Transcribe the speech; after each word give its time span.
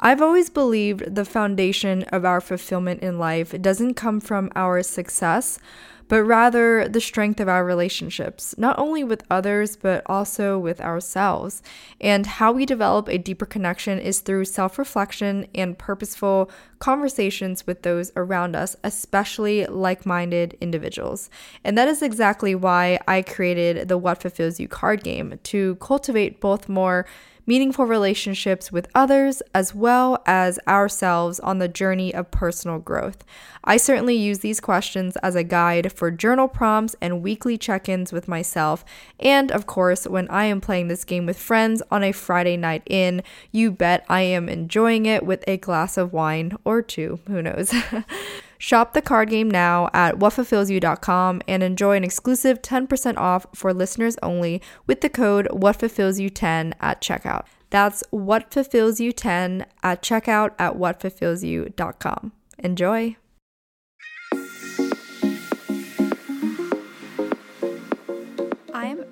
I've 0.00 0.22
always 0.22 0.48
believed 0.48 1.14
the 1.16 1.24
foundation 1.24 2.04
of 2.04 2.24
our 2.24 2.40
fulfillment 2.40 3.02
in 3.02 3.18
life 3.18 3.60
doesn't 3.60 3.94
come 3.94 4.20
from 4.20 4.50
our 4.54 4.80
success, 4.84 5.58
but 6.06 6.22
rather 6.22 6.88
the 6.88 7.00
strength 7.00 7.40
of 7.40 7.48
our 7.48 7.64
relationships, 7.64 8.54
not 8.56 8.78
only 8.78 9.02
with 9.02 9.24
others, 9.28 9.76
but 9.76 10.02
also 10.06 10.56
with 10.56 10.80
ourselves. 10.80 11.62
And 12.00 12.26
how 12.26 12.52
we 12.52 12.64
develop 12.64 13.08
a 13.08 13.18
deeper 13.18 13.44
connection 13.44 13.98
is 13.98 14.20
through 14.20 14.44
self 14.46 14.78
reflection 14.78 15.48
and 15.52 15.76
purposeful 15.76 16.48
conversations 16.78 17.66
with 17.66 17.82
those 17.82 18.12
around 18.14 18.54
us, 18.54 18.76
especially 18.84 19.66
like 19.66 20.06
minded 20.06 20.56
individuals. 20.60 21.28
And 21.64 21.76
that 21.76 21.88
is 21.88 22.02
exactly 22.02 22.54
why 22.54 23.00
I 23.08 23.22
created 23.22 23.88
the 23.88 23.98
What 23.98 24.22
Fulfills 24.22 24.60
You 24.60 24.68
card 24.68 25.02
game 25.02 25.40
to 25.42 25.74
cultivate 25.76 26.40
both 26.40 26.68
more 26.68 27.04
meaningful 27.48 27.86
relationships 27.86 28.70
with 28.70 28.86
others, 28.94 29.42
as 29.54 29.74
well 29.74 30.22
as 30.26 30.60
ourselves 30.68 31.40
on 31.40 31.58
the 31.58 31.66
journey 31.66 32.14
of 32.14 32.30
personal 32.30 32.78
growth. 32.78 33.24
I 33.64 33.78
certainly 33.78 34.14
use 34.14 34.40
these 34.40 34.60
questions 34.60 35.16
as 35.16 35.34
a 35.34 35.42
guide 35.42 35.90
for 35.90 36.10
journal 36.10 36.46
prompts 36.46 36.94
and 37.00 37.22
weekly 37.22 37.56
check 37.56 37.88
ins 37.88 38.12
with 38.12 38.28
myself. 38.28 38.84
And 39.18 39.50
of 39.50 39.66
course, 39.66 40.06
when 40.06 40.28
I 40.28 40.44
am 40.44 40.60
playing 40.60 40.88
this 40.88 41.04
game 41.04 41.24
with 41.24 41.38
friends 41.38 41.82
on 41.90 42.04
a 42.04 42.12
Friday 42.12 42.58
night 42.58 42.82
in, 42.86 43.22
you 43.50 43.72
bet 43.72 44.04
I 44.10 44.20
am 44.20 44.50
enjoying 44.50 45.06
it 45.06 45.24
with 45.24 45.42
a 45.48 45.56
glass 45.56 45.96
of 45.96 46.12
wine 46.12 46.54
or 46.66 46.82
two. 46.82 47.18
Who 47.28 47.40
knows? 47.40 47.74
Shop 48.58 48.92
the 48.92 49.02
card 49.02 49.30
game 49.30 49.50
now 49.50 49.88
at 49.94 50.16
whatfulfillsyou.com 50.16 51.42
and 51.46 51.62
enjoy 51.62 51.96
an 51.96 52.04
exclusive 52.04 52.60
10% 52.60 53.16
off 53.16 53.46
for 53.54 53.72
listeners 53.72 54.16
only 54.22 54.60
with 54.86 55.00
the 55.00 55.08
code 55.08 55.46
whatfulfillsyou10 55.52 56.72
at 56.80 57.00
checkout. 57.00 57.46
That's 57.70 58.02
whatfulfillsyou10 58.12 59.64
at 59.82 60.02
checkout 60.02 60.50
at 60.58 60.74
whatfulfillsyou.com. 60.74 62.32
Enjoy. 62.58 63.16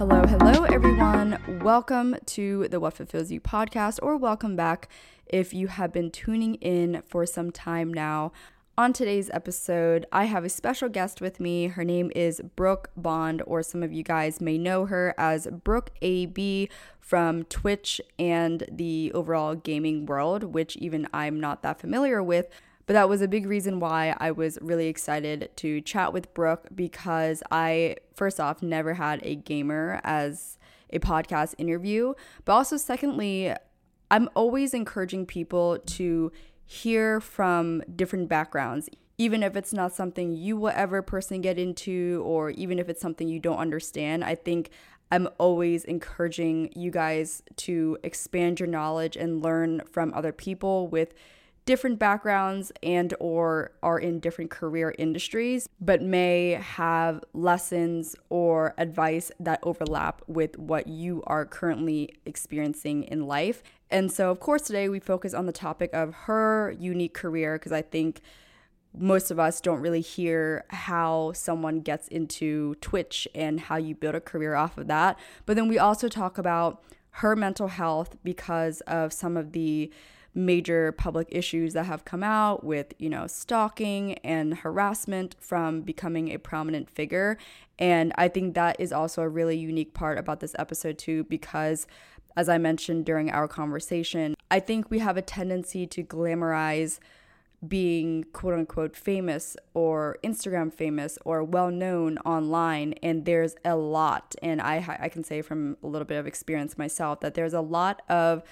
Hello, 0.00 0.22
hello, 0.22 0.64
everyone. 0.64 1.60
Welcome 1.62 2.16
to 2.24 2.68
the 2.68 2.80
What 2.80 2.94
Fulfills 2.94 3.30
You 3.30 3.38
podcast, 3.38 3.98
or 4.00 4.16
welcome 4.16 4.56
back 4.56 4.88
if 5.26 5.52
you 5.52 5.66
have 5.66 5.92
been 5.92 6.10
tuning 6.10 6.54
in 6.54 7.02
for 7.06 7.26
some 7.26 7.50
time 7.50 7.92
now. 7.92 8.32
On 8.78 8.94
today's 8.94 9.28
episode, 9.28 10.06
I 10.10 10.24
have 10.24 10.42
a 10.42 10.48
special 10.48 10.88
guest 10.88 11.20
with 11.20 11.38
me. 11.38 11.66
Her 11.66 11.84
name 11.84 12.10
is 12.16 12.40
Brooke 12.56 12.88
Bond, 12.96 13.42
or 13.46 13.62
some 13.62 13.82
of 13.82 13.92
you 13.92 14.02
guys 14.02 14.40
may 14.40 14.56
know 14.56 14.86
her 14.86 15.14
as 15.18 15.46
Brooke 15.64 15.90
AB 16.00 16.70
from 16.98 17.44
Twitch 17.44 18.00
and 18.18 18.64
the 18.72 19.12
overall 19.12 19.54
gaming 19.54 20.06
world, 20.06 20.44
which 20.44 20.76
even 20.76 21.08
I'm 21.12 21.38
not 21.38 21.62
that 21.62 21.78
familiar 21.78 22.22
with. 22.22 22.46
But 22.90 22.94
that 22.94 23.08
was 23.08 23.22
a 23.22 23.28
big 23.28 23.46
reason 23.46 23.78
why 23.78 24.16
I 24.18 24.32
was 24.32 24.58
really 24.60 24.88
excited 24.88 25.50
to 25.58 25.80
chat 25.80 26.12
with 26.12 26.34
Brooke 26.34 26.66
because 26.74 27.40
I, 27.48 27.94
first 28.16 28.40
off, 28.40 28.64
never 28.64 28.94
had 28.94 29.20
a 29.22 29.36
gamer 29.36 30.00
as 30.02 30.58
a 30.92 30.98
podcast 30.98 31.54
interview. 31.56 32.14
But 32.44 32.54
also, 32.54 32.76
secondly, 32.76 33.54
I'm 34.10 34.28
always 34.34 34.74
encouraging 34.74 35.26
people 35.26 35.78
to 35.78 36.32
hear 36.66 37.20
from 37.20 37.84
different 37.94 38.28
backgrounds, 38.28 38.88
even 39.18 39.44
if 39.44 39.54
it's 39.54 39.72
not 39.72 39.92
something 39.92 40.34
you 40.34 40.56
will 40.56 40.72
ever 40.74 41.00
personally 41.00 41.40
get 41.40 41.60
into, 41.60 42.24
or 42.26 42.50
even 42.50 42.80
if 42.80 42.88
it's 42.88 43.00
something 43.00 43.28
you 43.28 43.38
don't 43.38 43.58
understand. 43.58 44.24
I 44.24 44.34
think 44.34 44.70
I'm 45.12 45.28
always 45.38 45.84
encouraging 45.84 46.72
you 46.74 46.90
guys 46.90 47.44
to 47.58 47.98
expand 48.02 48.58
your 48.58 48.66
knowledge 48.66 49.16
and 49.16 49.44
learn 49.44 49.82
from 49.92 50.12
other 50.12 50.32
people 50.32 50.88
with 50.88 51.14
different 51.66 51.98
backgrounds 51.98 52.72
and 52.82 53.14
or 53.20 53.72
are 53.82 53.98
in 53.98 54.18
different 54.18 54.50
career 54.50 54.94
industries 54.98 55.68
but 55.80 56.02
may 56.02 56.58
have 56.60 57.22
lessons 57.32 58.16
or 58.28 58.74
advice 58.78 59.30
that 59.38 59.60
overlap 59.62 60.22
with 60.26 60.58
what 60.58 60.86
you 60.86 61.22
are 61.26 61.44
currently 61.44 62.14
experiencing 62.26 63.04
in 63.04 63.26
life. 63.26 63.62
And 63.90 64.10
so 64.10 64.30
of 64.30 64.40
course 64.40 64.62
today 64.62 64.88
we 64.88 65.00
focus 65.00 65.34
on 65.34 65.46
the 65.46 65.52
topic 65.52 65.90
of 65.92 66.14
her 66.14 66.74
unique 66.78 67.14
career 67.14 67.58
because 67.58 67.72
I 67.72 67.82
think 67.82 68.20
most 68.96 69.30
of 69.30 69.38
us 69.38 69.60
don't 69.60 69.80
really 69.80 70.00
hear 70.00 70.64
how 70.70 71.32
someone 71.32 71.80
gets 71.80 72.08
into 72.08 72.74
Twitch 72.76 73.28
and 73.34 73.60
how 73.60 73.76
you 73.76 73.94
build 73.94 74.14
a 74.14 74.20
career 74.20 74.54
off 74.54 74.76
of 74.78 74.88
that. 74.88 75.18
But 75.46 75.56
then 75.56 75.68
we 75.68 75.78
also 75.78 76.08
talk 76.08 76.38
about 76.38 76.82
her 77.14 77.36
mental 77.36 77.68
health 77.68 78.16
because 78.24 78.80
of 78.82 79.12
some 79.12 79.36
of 79.36 79.52
the 79.52 79.92
major 80.34 80.92
public 80.92 81.28
issues 81.30 81.72
that 81.72 81.86
have 81.86 82.04
come 82.04 82.22
out 82.22 82.62
with, 82.62 82.94
you 82.98 83.08
know, 83.08 83.26
stalking 83.26 84.14
and 84.18 84.58
harassment 84.58 85.34
from 85.40 85.80
becoming 85.80 86.28
a 86.28 86.38
prominent 86.38 86.88
figure. 86.88 87.36
And 87.78 88.12
I 88.16 88.28
think 88.28 88.54
that 88.54 88.76
is 88.78 88.92
also 88.92 89.22
a 89.22 89.28
really 89.28 89.58
unique 89.58 89.94
part 89.94 90.18
about 90.18 90.40
this 90.40 90.54
episode, 90.58 90.98
too, 90.98 91.24
because 91.24 91.86
as 92.36 92.48
I 92.48 92.58
mentioned 92.58 93.04
during 93.04 93.30
our 93.30 93.48
conversation, 93.48 94.36
I 94.50 94.60
think 94.60 94.90
we 94.90 95.00
have 95.00 95.16
a 95.16 95.22
tendency 95.22 95.86
to 95.88 96.02
glamorize 96.02 97.00
being 97.66 98.24
quote 98.32 98.54
unquote 98.54 98.96
famous 98.96 99.56
or 99.74 100.16
Instagram 100.24 100.72
famous 100.72 101.18
or 101.24 101.44
well 101.44 101.70
known 101.70 102.18
online. 102.18 102.94
And 103.02 103.24
there's 103.24 103.56
a 103.64 103.76
lot, 103.76 104.34
and 104.42 104.62
I, 104.62 104.98
I 105.00 105.08
can 105.08 105.24
say 105.24 105.42
from 105.42 105.76
a 105.82 105.86
little 105.86 106.06
bit 106.06 106.18
of 106.18 106.26
experience 106.26 106.78
myself, 106.78 107.20
that 107.20 107.34
there's 107.34 107.52
a 107.52 107.60
lot 107.60 108.02
of 108.08 108.42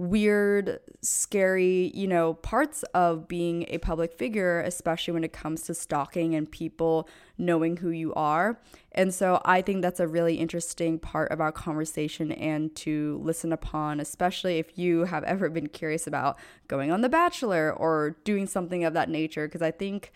weird, 0.00 0.80
scary, 1.02 1.92
you 1.94 2.08
know, 2.08 2.32
parts 2.32 2.82
of 2.94 3.28
being 3.28 3.66
a 3.68 3.76
public 3.76 4.14
figure, 4.14 4.60
especially 4.62 5.12
when 5.12 5.24
it 5.24 5.32
comes 5.32 5.60
to 5.60 5.74
stalking 5.74 6.34
and 6.34 6.50
people 6.50 7.06
knowing 7.36 7.76
who 7.76 7.90
you 7.90 8.14
are. 8.14 8.58
And 8.92 9.12
so 9.12 9.42
I 9.44 9.60
think 9.60 9.82
that's 9.82 10.00
a 10.00 10.08
really 10.08 10.36
interesting 10.36 10.98
part 10.98 11.30
of 11.30 11.38
our 11.38 11.52
conversation 11.52 12.32
and 12.32 12.74
to 12.76 13.20
listen 13.22 13.52
upon, 13.52 14.00
especially 14.00 14.58
if 14.58 14.78
you 14.78 15.04
have 15.04 15.22
ever 15.24 15.50
been 15.50 15.68
curious 15.68 16.06
about 16.06 16.38
going 16.66 16.90
on 16.90 17.02
The 17.02 17.10
Bachelor 17.10 17.70
or 17.70 18.16
doing 18.24 18.46
something 18.46 18.84
of 18.84 18.94
that 18.94 19.10
nature, 19.10 19.46
because 19.46 19.60
I 19.60 19.70
think 19.70 20.12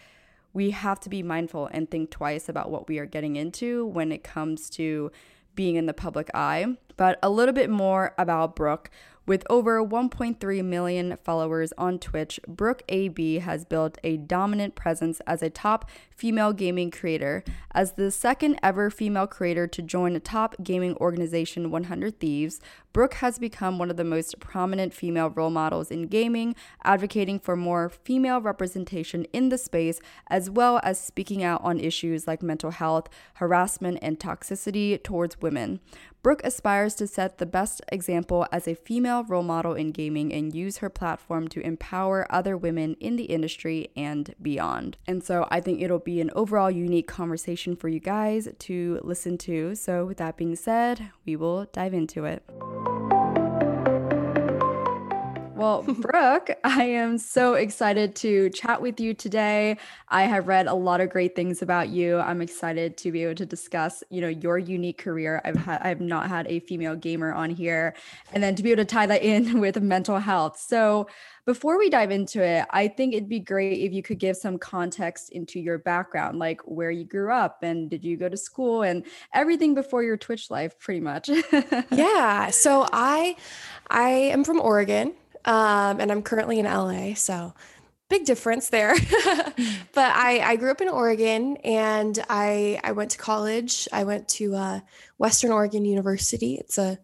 we 0.54 0.70
have 0.70 0.98
to 1.00 1.10
be 1.10 1.22
mindful 1.22 1.68
and 1.72 1.90
think 1.90 2.10
twice 2.10 2.48
about 2.48 2.70
what 2.70 2.88
we 2.88 2.98
are 2.98 3.06
getting 3.06 3.36
into 3.36 3.84
when 3.84 4.10
it 4.12 4.24
comes 4.24 4.70
to 4.70 5.12
being 5.54 5.76
in 5.76 5.84
the 5.84 5.92
public 5.92 6.30
eye. 6.32 6.78
But 6.96 7.18
a 7.22 7.28
little 7.28 7.52
bit 7.52 7.68
more 7.68 8.14
about 8.16 8.56
Brooke. 8.56 8.90
With 9.26 9.46
over 9.48 9.82
1.3 9.82 10.64
million 10.64 11.16
followers 11.24 11.72
on 11.78 11.98
Twitch, 11.98 12.38
Brooke 12.46 12.82
AB 12.90 13.38
has 13.38 13.64
built 13.64 13.96
a 14.04 14.18
dominant 14.18 14.74
presence 14.74 15.20
as 15.26 15.42
a 15.42 15.48
top 15.48 15.88
female 16.10 16.52
gaming 16.52 16.90
creator. 16.90 17.42
As 17.72 17.92
the 17.92 18.10
second 18.10 18.60
ever 18.62 18.90
female 18.90 19.26
creator 19.26 19.66
to 19.66 19.80
join 19.80 20.14
a 20.14 20.20
top 20.20 20.56
gaming 20.62 20.94
organization 20.96 21.70
100 21.70 22.20
Thieves, 22.20 22.60
Brooke 22.94 23.14
has 23.14 23.40
become 23.40 23.76
one 23.76 23.90
of 23.90 23.96
the 23.96 24.04
most 24.04 24.38
prominent 24.38 24.94
female 24.94 25.28
role 25.28 25.50
models 25.50 25.90
in 25.90 26.06
gaming, 26.06 26.54
advocating 26.84 27.40
for 27.40 27.56
more 27.56 27.88
female 27.88 28.40
representation 28.40 29.24
in 29.32 29.48
the 29.48 29.58
space, 29.58 29.98
as 30.28 30.48
well 30.48 30.78
as 30.84 31.00
speaking 31.00 31.42
out 31.42 31.60
on 31.64 31.80
issues 31.80 32.28
like 32.28 32.40
mental 32.40 32.70
health, 32.70 33.08
harassment, 33.34 33.98
and 34.00 34.20
toxicity 34.20 35.02
towards 35.02 35.42
women. 35.42 35.80
Brooke 36.22 36.40
aspires 36.42 36.94
to 36.94 37.06
set 37.06 37.36
the 37.36 37.44
best 37.44 37.82
example 37.92 38.46
as 38.50 38.66
a 38.66 38.74
female 38.74 39.24
role 39.24 39.42
model 39.42 39.74
in 39.74 39.90
gaming 39.90 40.32
and 40.32 40.54
use 40.54 40.78
her 40.78 40.88
platform 40.88 41.48
to 41.48 41.60
empower 41.60 42.26
other 42.30 42.56
women 42.56 42.94
in 42.98 43.16
the 43.16 43.24
industry 43.24 43.88
and 43.94 44.34
beyond. 44.40 44.96
And 45.06 45.22
so 45.22 45.46
I 45.50 45.60
think 45.60 45.82
it'll 45.82 45.98
be 45.98 46.22
an 46.22 46.30
overall 46.34 46.70
unique 46.70 47.08
conversation 47.08 47.76
for 47.76 47.88
you 47.88 48.00
guys 48.00 48.48
to 48.56 49.00
listen 49.02 49.36
to. 49.38 49.74
So, 49.74 50.06
with 50.06 50.16
that 50.16 50.38
being 50.38 50.56
said, 50.56 51.10
we 51.26 51.36
will 51.36 51.66
dive 51.72 51.92
into 51.92 52.24
it 52.24 52.42
thank 52.84 53.12
you 53.12 53.13
well, 55.64 55.82
Brooke, 55.82 56.50
I 56.62 56.84
am 56.84 57.16
so 57.16 57.54
excited 57.54 58.14
to 58.16 58.50
chat 58.50 58.82
with 58.82 59.00
you 59.00 59.14
today. 59.14 59.78
I 60.10 60.24
have 60.24 60.46
read 60.46 60.66
a 60.66 60.74
lot 60.74 61.00
of 61.00 61.08
great 61.08 61.34
things 61.34 61.62
about 61.62 61.88
you. 61.88 62.18
I'm 62.18 62.42
excited 62.42 62.98
to 62.98 63.10
be 63.10 63.22
able 63.22 63.36
to 63.36 63.46
discuss, 63.46 64.04
you 64.10 64.20
know, 64.20 64.28
your 64.28 64.58
unique 64.58 64.98
career. 64.98 65.40
I've 65.42 65.66
I've 65.66 66.02
not 66.02 66.28
had 66.28 66.46
a 66.48 66.60
female 66.60 66.96
gamer 66.96 67.32
on 67.32 67.48
here, 67.48 67.94
and 68.34 68.42
then 68.42 68.54
to 68.56 68.62
be 68.62 68.72
able 68.72 68.82
to 68.82 68.84
tie 68.84 69.06
that 69.06 69.22
in 69.22 69.58
with 69.64 69.80
mental 69.80 70.18
health. 70.18 70.58
So, 70.58 71.08
before 71.46 71.78
we 71.78 71.88
dive 71.88 72.10
into 72.10 72.44
it, 72.44 72.66
I 72.68 72.88
think 72.88 73.14
it'd 73.14 73.30
be 73.30 73.40
great 73.40 73.80
if 73.80 73.92
you 73.94 74.02
could 74.02 74.18
give 74.18 74.36
some 74.36 74.58
context 74.58 75.30
into 75.30 75.60
your 75.60 75.78
background, 75.78 76.38
like 76.38 76.60
where 76.66 76.90
you 76.90 77.04
grew 77.04 77.32
up 77.32 77.62
and 77.62 77.88
did 77.88 78.04
you 78.04 78.18
go 78.18 78.28
to 78.28 78.36
school 78.36 78.82
and 78.82 79.06
everything 79.32 79.74
before 79.74 80.02
your 80.02 80.18
Twitch 80.18 80.50
life, 80.50 80.78
pretty 80.78 81.00
much. 81.00 81.30
yeah. 81.90 82.50
So 82.50 82.86
I 82.92 83.36
I 83.88 84.10
am 84.10 84.44
from 84.44 84.60
Oregon, 84.60 85.14
um, 85.44 86.00
and 86.00 86.10
I'm 86.10 86.22
currently 86.22 86.58
in 86.58 86.66
LA. 86.66 87.14
So 87.14 87.54
big 88.08 88.24
difference 88.24 88.68
there. 88.68 88.94
but 89.92 90.12
I, 90.16 90.40
I 90.44 90.56
grew 90.56 90.70
up 90.70 90.80
in 90.80 90.88
Oregon 90.88 91.56
and 91.64 92.18
I 92.28 92.80
I 92.84 92.92
went 92.92 93.10
to 93.12 93.18
college. 93.18 93.88
I 93.92 94.04
went 94.04 94.28
to 94.28 94.54
uh, 94.54 94.80
Western 95.18 95.50
Oregon 95.50 95.84
University. 95.84 96.54
It's 96.54 96.78
a 96.78 96.98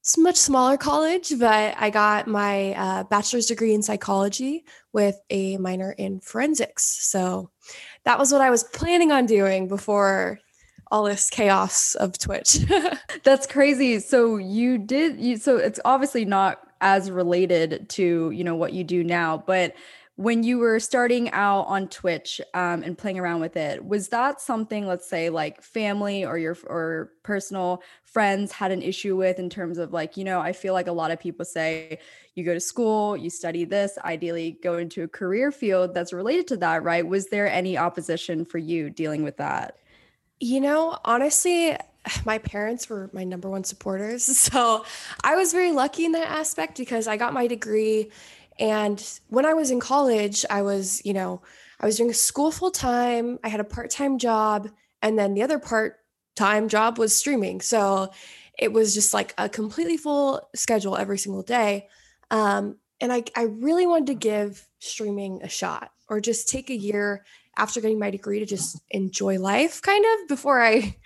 it's 0.00 0.18
much 0.18 0.36
smaller 0.36 0.76
college, 0.76 1.32
but 1.38 1.76
I 1.78 1.90
got 1.90 2.26
my 2.26 2.74
uh, 2.74 3.04
bachelor's 3.04 3.46
degree 3.46 3.72
in 3.72 3.82
psychology 3.82 4.64
with 4.92 5.20
a 5.30 5.58
minor 5.58 5.92
in 5.92 6.18
forensics. 6.18 6.84
So 7.08 7.50
that 8.04 8.18
was 8.18 8.32
what 8.32 8.40
I 8.40 8.50
was 8.50 8.64
planning 8.64 9.12
on 9.12 9.26
doing 9.26 9.68
before 9.68 10.40
all 10.90 11.04
this 11.04 11.30
chaos 11.30 11.94
of 11.94 12.18
Twitch. 12.18 12.58
That's 13.22 13.46
crazy. 13.46 14.00
So 14.00 14.38
you 14.38 14.76
did 14.76 15.20
you 15.20 15.36
so 15.36 15.56
it's 15.56 15.80
obviously 15.84 16.24
not 16.24 16.58
as 16.82 17.10
related 17.10 17.88
to, 17.90 18.30
you 18.30 18.44
know, 18.44 18.54
what 18.54 18.74
you 18.74 18.84
do 18.84 19.02
now, 19.02 19.42
but 19.46 19.74
when 20.16 20.42
you 20.42 20.58
were 20.58 20.78
starting 20.78 21.30
out 21.30 21.62
on 21.62 21.88
Twitch 21.88 22.38
um, 22.52 22.82
and 22.82 22.98
playing 22.98 23.18
around 23.18 23.40
with 23.40 23.56
it, 23.56 23.84
was 23.84 24.08
that 24.10 24.42
something, 24.42 24.86
let's 24.86 25.08
say, 25.08 25.30
like 25.30 25.62
family 25.62 26.24
or 26.24 26.36
your 26.36 26.56
or 26.66 27.12
personal 27.22 27.82
friends 28.04 28.52
had 28.52 28.70
an 28.70 28.82
issue 28.82 29.16
with 29.16 29.38
in 29.38 29.48
terms 29.48 29.78
of 29.78 29.92
like, 29.92 30.18
you 30.18 30.24
know, 30.24 30.38
I 30.38 30.52
feel 30.52 30.74
like 30.74 30.86
a 30.86 30.92
lot 30.92 31.10
of 31.10 31.18
people 31.18 31.46
say 31.46 31.98
you 32.34 32.44
go 32.44 32.52
to 32.52 32.60
school, 32.60 33.16
you 33.16 33.30
study 33.30 33.64
this, 33.64 33.96
ideally 34.04 34.58
go 34.62 34.76
into 34.76 35.02
a 35.02 35.08
career 35.08 35.50
field 35.50 35.94
that's 35.94 36.12
related 36.12 36.46
to 36.48 36.56
that, 36.58 36.82
right? 36.82 37.06
Was 37.06 37.28
there 37.28 37.50
any 37.50 37.78
opposition 37.78 38.44
for 38.44 38.58
you 38.58 38.90
dealing 38.90 39.22
with 39.22 39.38
that? 39.38 39.78
You 40.40 40.60
know, 40.60 40.98
honestly, 41.06 41.76
my 42.24 42.38
parents 42.38 42.88
were 42.88 43.10
my 43.12 43.24
number 43.24 43.48
one 43.48 43.64
supporters. 43.64 44.24
So 44.52 44.84
I 45.22 45.36
was 45.36 45.52
very 45.52 45.72
lucky 45.72 46.04
in 46.04 46.12
that 46.12 46.28
aspect 46.28 46.76
because 46.76 47.06
I 47.06 47.16
got 47.16 47.32
my 47.32 47.46
degree 47.46 48.10
and 48.58 49.02
when 49.28 49.46
I 49.46 49.54
was 49.54 49.70
in 49.70 49.80
college, 49.80 50.44
I 50.50 50.62
was, 50.62 51.00
you 51.04 51.12
know, 51.14 51.42
I 51.80 51.86
was 51.86 51.96
doing 51.96 52.12
school 52.12 52.50
full 52.50 52.70
time, 52.70 53.38
I 53.42 53.48
had 53.48 53.60
a 53.60 53.64
part 53.64 53.90
time 53.90 54.18
job, 54.18 54.68
and 55.00 55.18
then 55.18 55.34
the 55.34 55.42
other 55.42 55.58
part 55.58 55.96
time 56.36 56.68
job 56.68 56.98
was 56.98 57.16
streaming. 57.16 57.60
So 57.60 58.10
it 58.58 58.72
was 58.72 58.94
just 58.94 59.14
like 59.14 59.34
a 59.38 59.48
completely 59.48 59.96
full 59.96 60.48
schedule 60.54 60.96
every 60.96 61.18
single 61.18 61.42
day. 61.42 61.88
Um, 62.30 62.76
and 63.00 63.12
I, 63.12 63.24
I 63.34 63.44
really 63.44 63.86
wanted 63.86 64.06
to 64.08 64.14
give 64.14 64.68
streaming 64.78 65.42
a 65.42 65.48
shot 65.48 65.90
or 66.08 66.20
just 66.20 66.48
take 66.48 66.70
a 66.70 66.76
year 66.76 67.24
after 67.56 67.80
getting 67.80 67.98
my 67.98 68.10
degree 68.10 68.38
to 68.38 68.46
just 68.46 68.80
enjoy 68.90 69.38
life 69.38 69.82
kind 69.82 70.04
of 70.04 70.28
before 70.28 70.62
I 70.62 70.96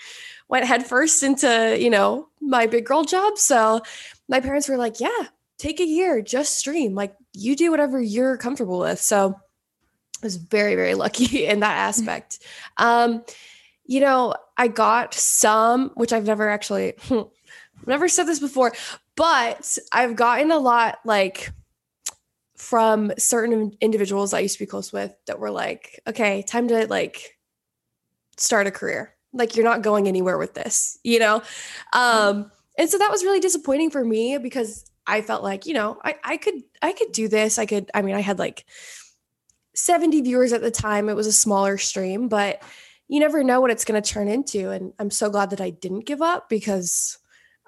went 0.49 0.65
headfirst 0.65 1.23
into, 1.23 1.77
you 1.79 1.91
know, 1.91 2.29
my 2.41 2.67
big 2.67 2.87
girl 2.87 3.05
job. 3.05 3.39
So 3.39 3.83
my 4.29 4.41
parents 4.41 4.69
were 4.69 4.77
like, 4.77 5.01
yeah, 5.01 5.27
take 5.59 5.81
a 5.81 5.87
year, 5.87 6.23
just 6.23 6.59
stream. 6.59 6.95
Like 6.95 7.15
you 7.33 7.57
do 7.57 7.71
whatever 7.71 8.01
you're 8.01 8.37
comfortable 8.37 8.79
with. 8.79 9.01
So 9.01 9.35
I 10.23 10.27
was 10.27 10.37
very, 10.37 10.75
very 10.75 10.95
lucky 10.95 11.47
in 11.47 11.61
that 11.61 11.77
aspect. 11.77 12.39
Um, 12.77 13.25
you 13.85 14.01
know, 14.01 14.35
I 14.57 14.69
got 14.69 15.15
some, 15.15 15.91
which 15.95 16.13
I've 16.13 16.27
never 16.27 16.49
actually 16.49 16.95
never 17.87 18.09
said 18.09 18.25
this 18.25 18.41
before, 18.41 18.73
but 19.15 19.79
I've 19.93 20.17
gotten 20.17 20.51
a 20.51 20.59
lot 20.59 20.99
like 21.05 21.51
from 22.57 23.13
certain 23.19 23.77
individuals 23.81 24.33
I 24.33 24.41
used 24.41 24.55
to 24.55 24.65
be 24.65 24.67
close 24.67 24.93
with 24.93 25.15
that 25.27 25.39
were 25.39 25.51
like, 25.51 26.01
okay, 26.07 26.43
time 26.43 26.69
to 26.69 26.87
like 26.89 27.37
start 28.39 28.67
a 28.67 28.71
career. 28.71 29.16
Like 29.37 29.57
you're 29.57 29.65
not 29.65 29.83
going 29.83 30.09
anywhere 30.09 30.39
with 30.39 30.55
this, 30.55 30.99
you 31.03 31.19
know? 31.19 31.43
Um, 31.93 32.51
and 32.79 32.91
so 32.91 32.99
that 32.99 33.11
was 33.11 33.25
really 33.25 33.41
disappointing 33.41 33.91
for 33.91 34.05
me 34.05 34.39
because 34.39 34.85
I 35.07 35.23
felt 35.23 35.43
like, 35.43 35.67
you 35.67 35.75
know, 35.75 35.99
I, 36.05 36.17
I 36.25 36.37
could 36.37 36.63
I 36.83 36.93
could 36.93 37.13
do 37.13 37.29
this. 37.29 37.59
I 37.59 37.67
could, 37.67 37.91
I 37.95 38.03
mean, 38.03 38.15
I 38.15 38.21
had 38.21 38.39
like 38.39 38.65
70 39.75 40.23
viewers 40.23 40.53
at 40.53 40.63
the 40.63 40.71
time. 40.71 41.09
It 41.09 41.17
was 41.17 41.27
a 41.27 41.33
smaller 41.33 41.79
stream, 41.79 42.29
but 42.29 42.63
you 43.09 43.21
never 43.21 43.45
know 43.45 43.61
what 43.61 43.71
it's 43.71 43.85
going 43.85 44.01
to 44.01 44.13
turn 44.13 44.29
into. 44.29 44.71
And 44.71 44.93
I'm 44.99 45.11
so 45.11 45.31
glad 45.31 45.51
that 45.51 45.61
I 45.61 45.71
didn't 45.71 46.07
give 46.07 46.23
up 46.23 46.49
because 46.49 47.19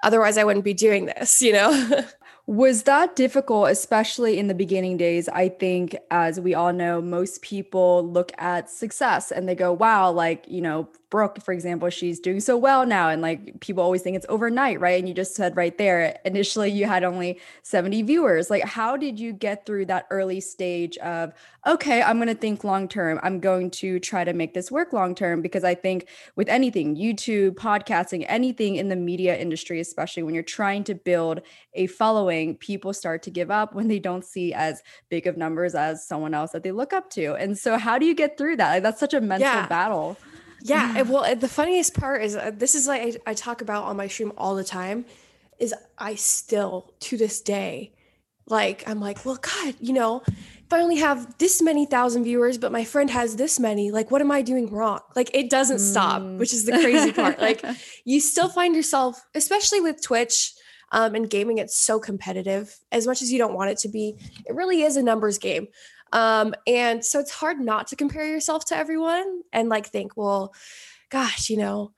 otherwise 0.02 0.36
I 0.36 0.44
wouldn't 0.44 0.64
be 0.64 0.74
doing 0.74 1.06
this, 1.06 1.40
you 1.40 1.52
know? 1.52 2.02
Was 2.46 2.84
that 2.84 3.14
difficult, 3.14 3.68
especially 3.68 4.38
in 4.38 4.48
the 4.48 4.54
beginning 4.54 4.96
days? 4.96 5.28
I 5.28 5.50
think, 5.50 5.94
as 6.10 6.40
we 6.40 6.54
all 6.54 6.72
know, 6.72 7.02
most 7.02 7.42
people 7.42 8.10
look 8.10 8.32
at 8.38 8.70
success 8.70 9.30
and 9.30 9.46
they 9.46 9.54
go, 9.54 9.70
wow, 9.70 10.10
like, 10.10 10.46
you 10.48 10.62
know, 10.62 10.88
Brooke, 11.10 11.40
for 11.42 11.52
example, 11.52 11.88
she's 11.88 12.20
doing 12.20 12.40
so 12.40 12.56
well 12.56 12.84
now. 12.84 13.08
And 13.08 13.22
like 13.22 13.60
people 13.60 13.82
always 13.82 14.02
think 14.02 14.16
it's 14.16 14.26
overnight, 14.28 14.78
right? 14.78 14.98
And 14.98 15.08
you 15.08 15.14
just 15.14 15.34
said 15.34 15.56
right 15.56 15.76
there, 15.78 16.18
initially 16.24 16.70
you 16.70 16.84
had 16.84 17.02
only 17.02 17.40
70 17.62 18.02
viewers. 18.02 18.50
Like, 18.50 18.64
how 18.64 18.96
did 18.96 19.18
you 19.18 19.32
get 19.32 19.64
through 19.64 19.86
that 19.86 20.06
early 20.10 20.40
stage 20.40 20.98
of, 20.98 21.32
okay, 21.66 22.02
I'm 22.02 22.16
going 22.16 22.28
to 22.28 22.34
think 22.34 22.62
long 22.62 22.88
term. 22.88 23.18
I'm 23.22 23.40
going 23.40 23.70
to 23.72 23.98
try 24.00 24.22
to 24.22 24.34
make 24.34 24.52
this 24.52 24.70
work 24.70 24.92
long 24.92 25.14
term? 25.14 25.40
Because 25.40 25.64
I 25.64 25.74
think 25.74 26.08
with 26.36 26.48
anything, 26.48 26.94
YouTube, 26.94 27.54
podcasting, 27.54 28.26
anything 28.28 28.76
in 28.76 28.90
the 28.90 28.96
media 28.96 29.34
industry, 29.38 29.80
especially 29.80 30.22
when 30.24 30.34
you're 30.34 30.42
trying 30.42 30.84
to 30.84 30.94
build 30.94 31.40
a 31.72 31.86
following, 31.86 32.54
people 32.54 32.92
start 32.92 33.22
to 33.22 33.30
give 33.30 33.50
up 33.50 33.74
when 33.74 33.88
they 33.88 33.98
don't 33.98 34.26
see 34.26 34.52
as 34.52 34.82
big 35.08 35.26
of 35.26 35.38
numbers 35.38 35.74
as 35.74 36.06
someone 36.06 36.34
else 36.34 36.50
that 36.50 36.62
they 36.62 36.72
look 36.72 36.92
up 36.92 37.08
to. 37.10 37.34
And 37.34 37.56
so, 37.56 37.78
how 37.78 37.98
do 37.98 38.04
you 38.04 38.14
get 38.14 38.36
through 38.36 38.56
that? 38.56 38.72
Like, 38.72 38.82
that's 38.82 39.00
such 39.00 39.14
a 39.14 39.22
mental 39.22 39.48
yeah. 39.48 39.66
battle. 39.66 40.18
Yeah. 40.62 41.02
well, 41.02 41.34
the 41.36 41.48
funniest 41.48 41.94
part 41.94 42.22
is 42.22 42.36
uh, 42.36 42.50
this 42.54 42.74
is 42.74 42.86
like 42.86 43.20
I, 43.26 43.30
I 43.30 43.34
talk 43.34 43.60
about 43.60 43.84
on 43.84 43.96
my 43.96 44.08
stream 44.08 44.32
all 44.36 44.54
the 44.54 44.64
time 44.64 45.04
is 45.58 45.74
I 45.98 46.14
still 46.14 46.92
to 47.00 47.16
this 47.16 47.40
day, 47.40 47.92
like, 48.46 48.88
I'm 48.88 49.00
like, 49.00 49.24
well, 49.24 49.36
God, 49.36 49.74
you 49.80 49.92
know, 49.92 50.22
if 50.26 50.72
I 50.72 50.80
only 50.80 50.96
have 50.96 51.36
this 51.38 51.60
many 51.60 51.86
thousand 51.86 52.24
viewers, 52.24 52.58
but 52.58 52.72
my 52.72 52.84
friend 52.84 53.10
has 53.10 53.36
this 53.36 53.58
many, 53.58 53.90
like, 53.90 54.10
what 54.10 54.20
am 54.20 54.30
I 54.30 54.42
doing 54.42 54.70
wrong? 54.70 55.00
Like, 55.16 55.30
it 55.34 55.50
doesn't 55.50 55.78
mm. 55.78 55.90
stop, 55.90 56.22
which 56.38 56.52
is 56.52 56.64
the 56.64 56.72
crazy 56.72 57.12
part. 57.12 57.38
Like, 57.48 57.64
you 58.04 58.20
still 58.20 58.48
find 58.48 58.74
yourself, 58.74 59.24
especially 59.34 59.80
with 59.80 60.02
Twitch 60.02 60.52
um, 60.92 61.14
and 61.14 61.28
gaming, 61.28 61.58
it's 61.58 61.78
so 61.78 61.98
competitive. 61.98 62.74
As 62.90 63.06
much 63.06 63.22
as 63.22 63.30
you 63.30 63.38
don't 63.38 63.54
want 63.54 63.70
it 63.70 63.78
to 63.78 63.88
be, 63.88 64.16
it 64.46 64.54
really 64.54 64.82
is 64.82 64.96
a 64.96 65.02
numbers 65.02 65.38
game. 65.38 65.68
Um, 66.12 66.54
and 66.66 67.04
so 67.04 67.20
it's 67.20 67.30
hard 67.30 67.60
not 67.60 67.88
to 67.88 67.96
compare 67.96 68.26
yourself 68.26 68.64
to 68.66 68.76
everyone 68.76 69.42
and 69.52 69.68
like 69.68 69.86
think, 69.86 70.16
well, 70.16 70.54
gosh, 71.10 71.50
you 71.50 71.56
know, 71.56 71.92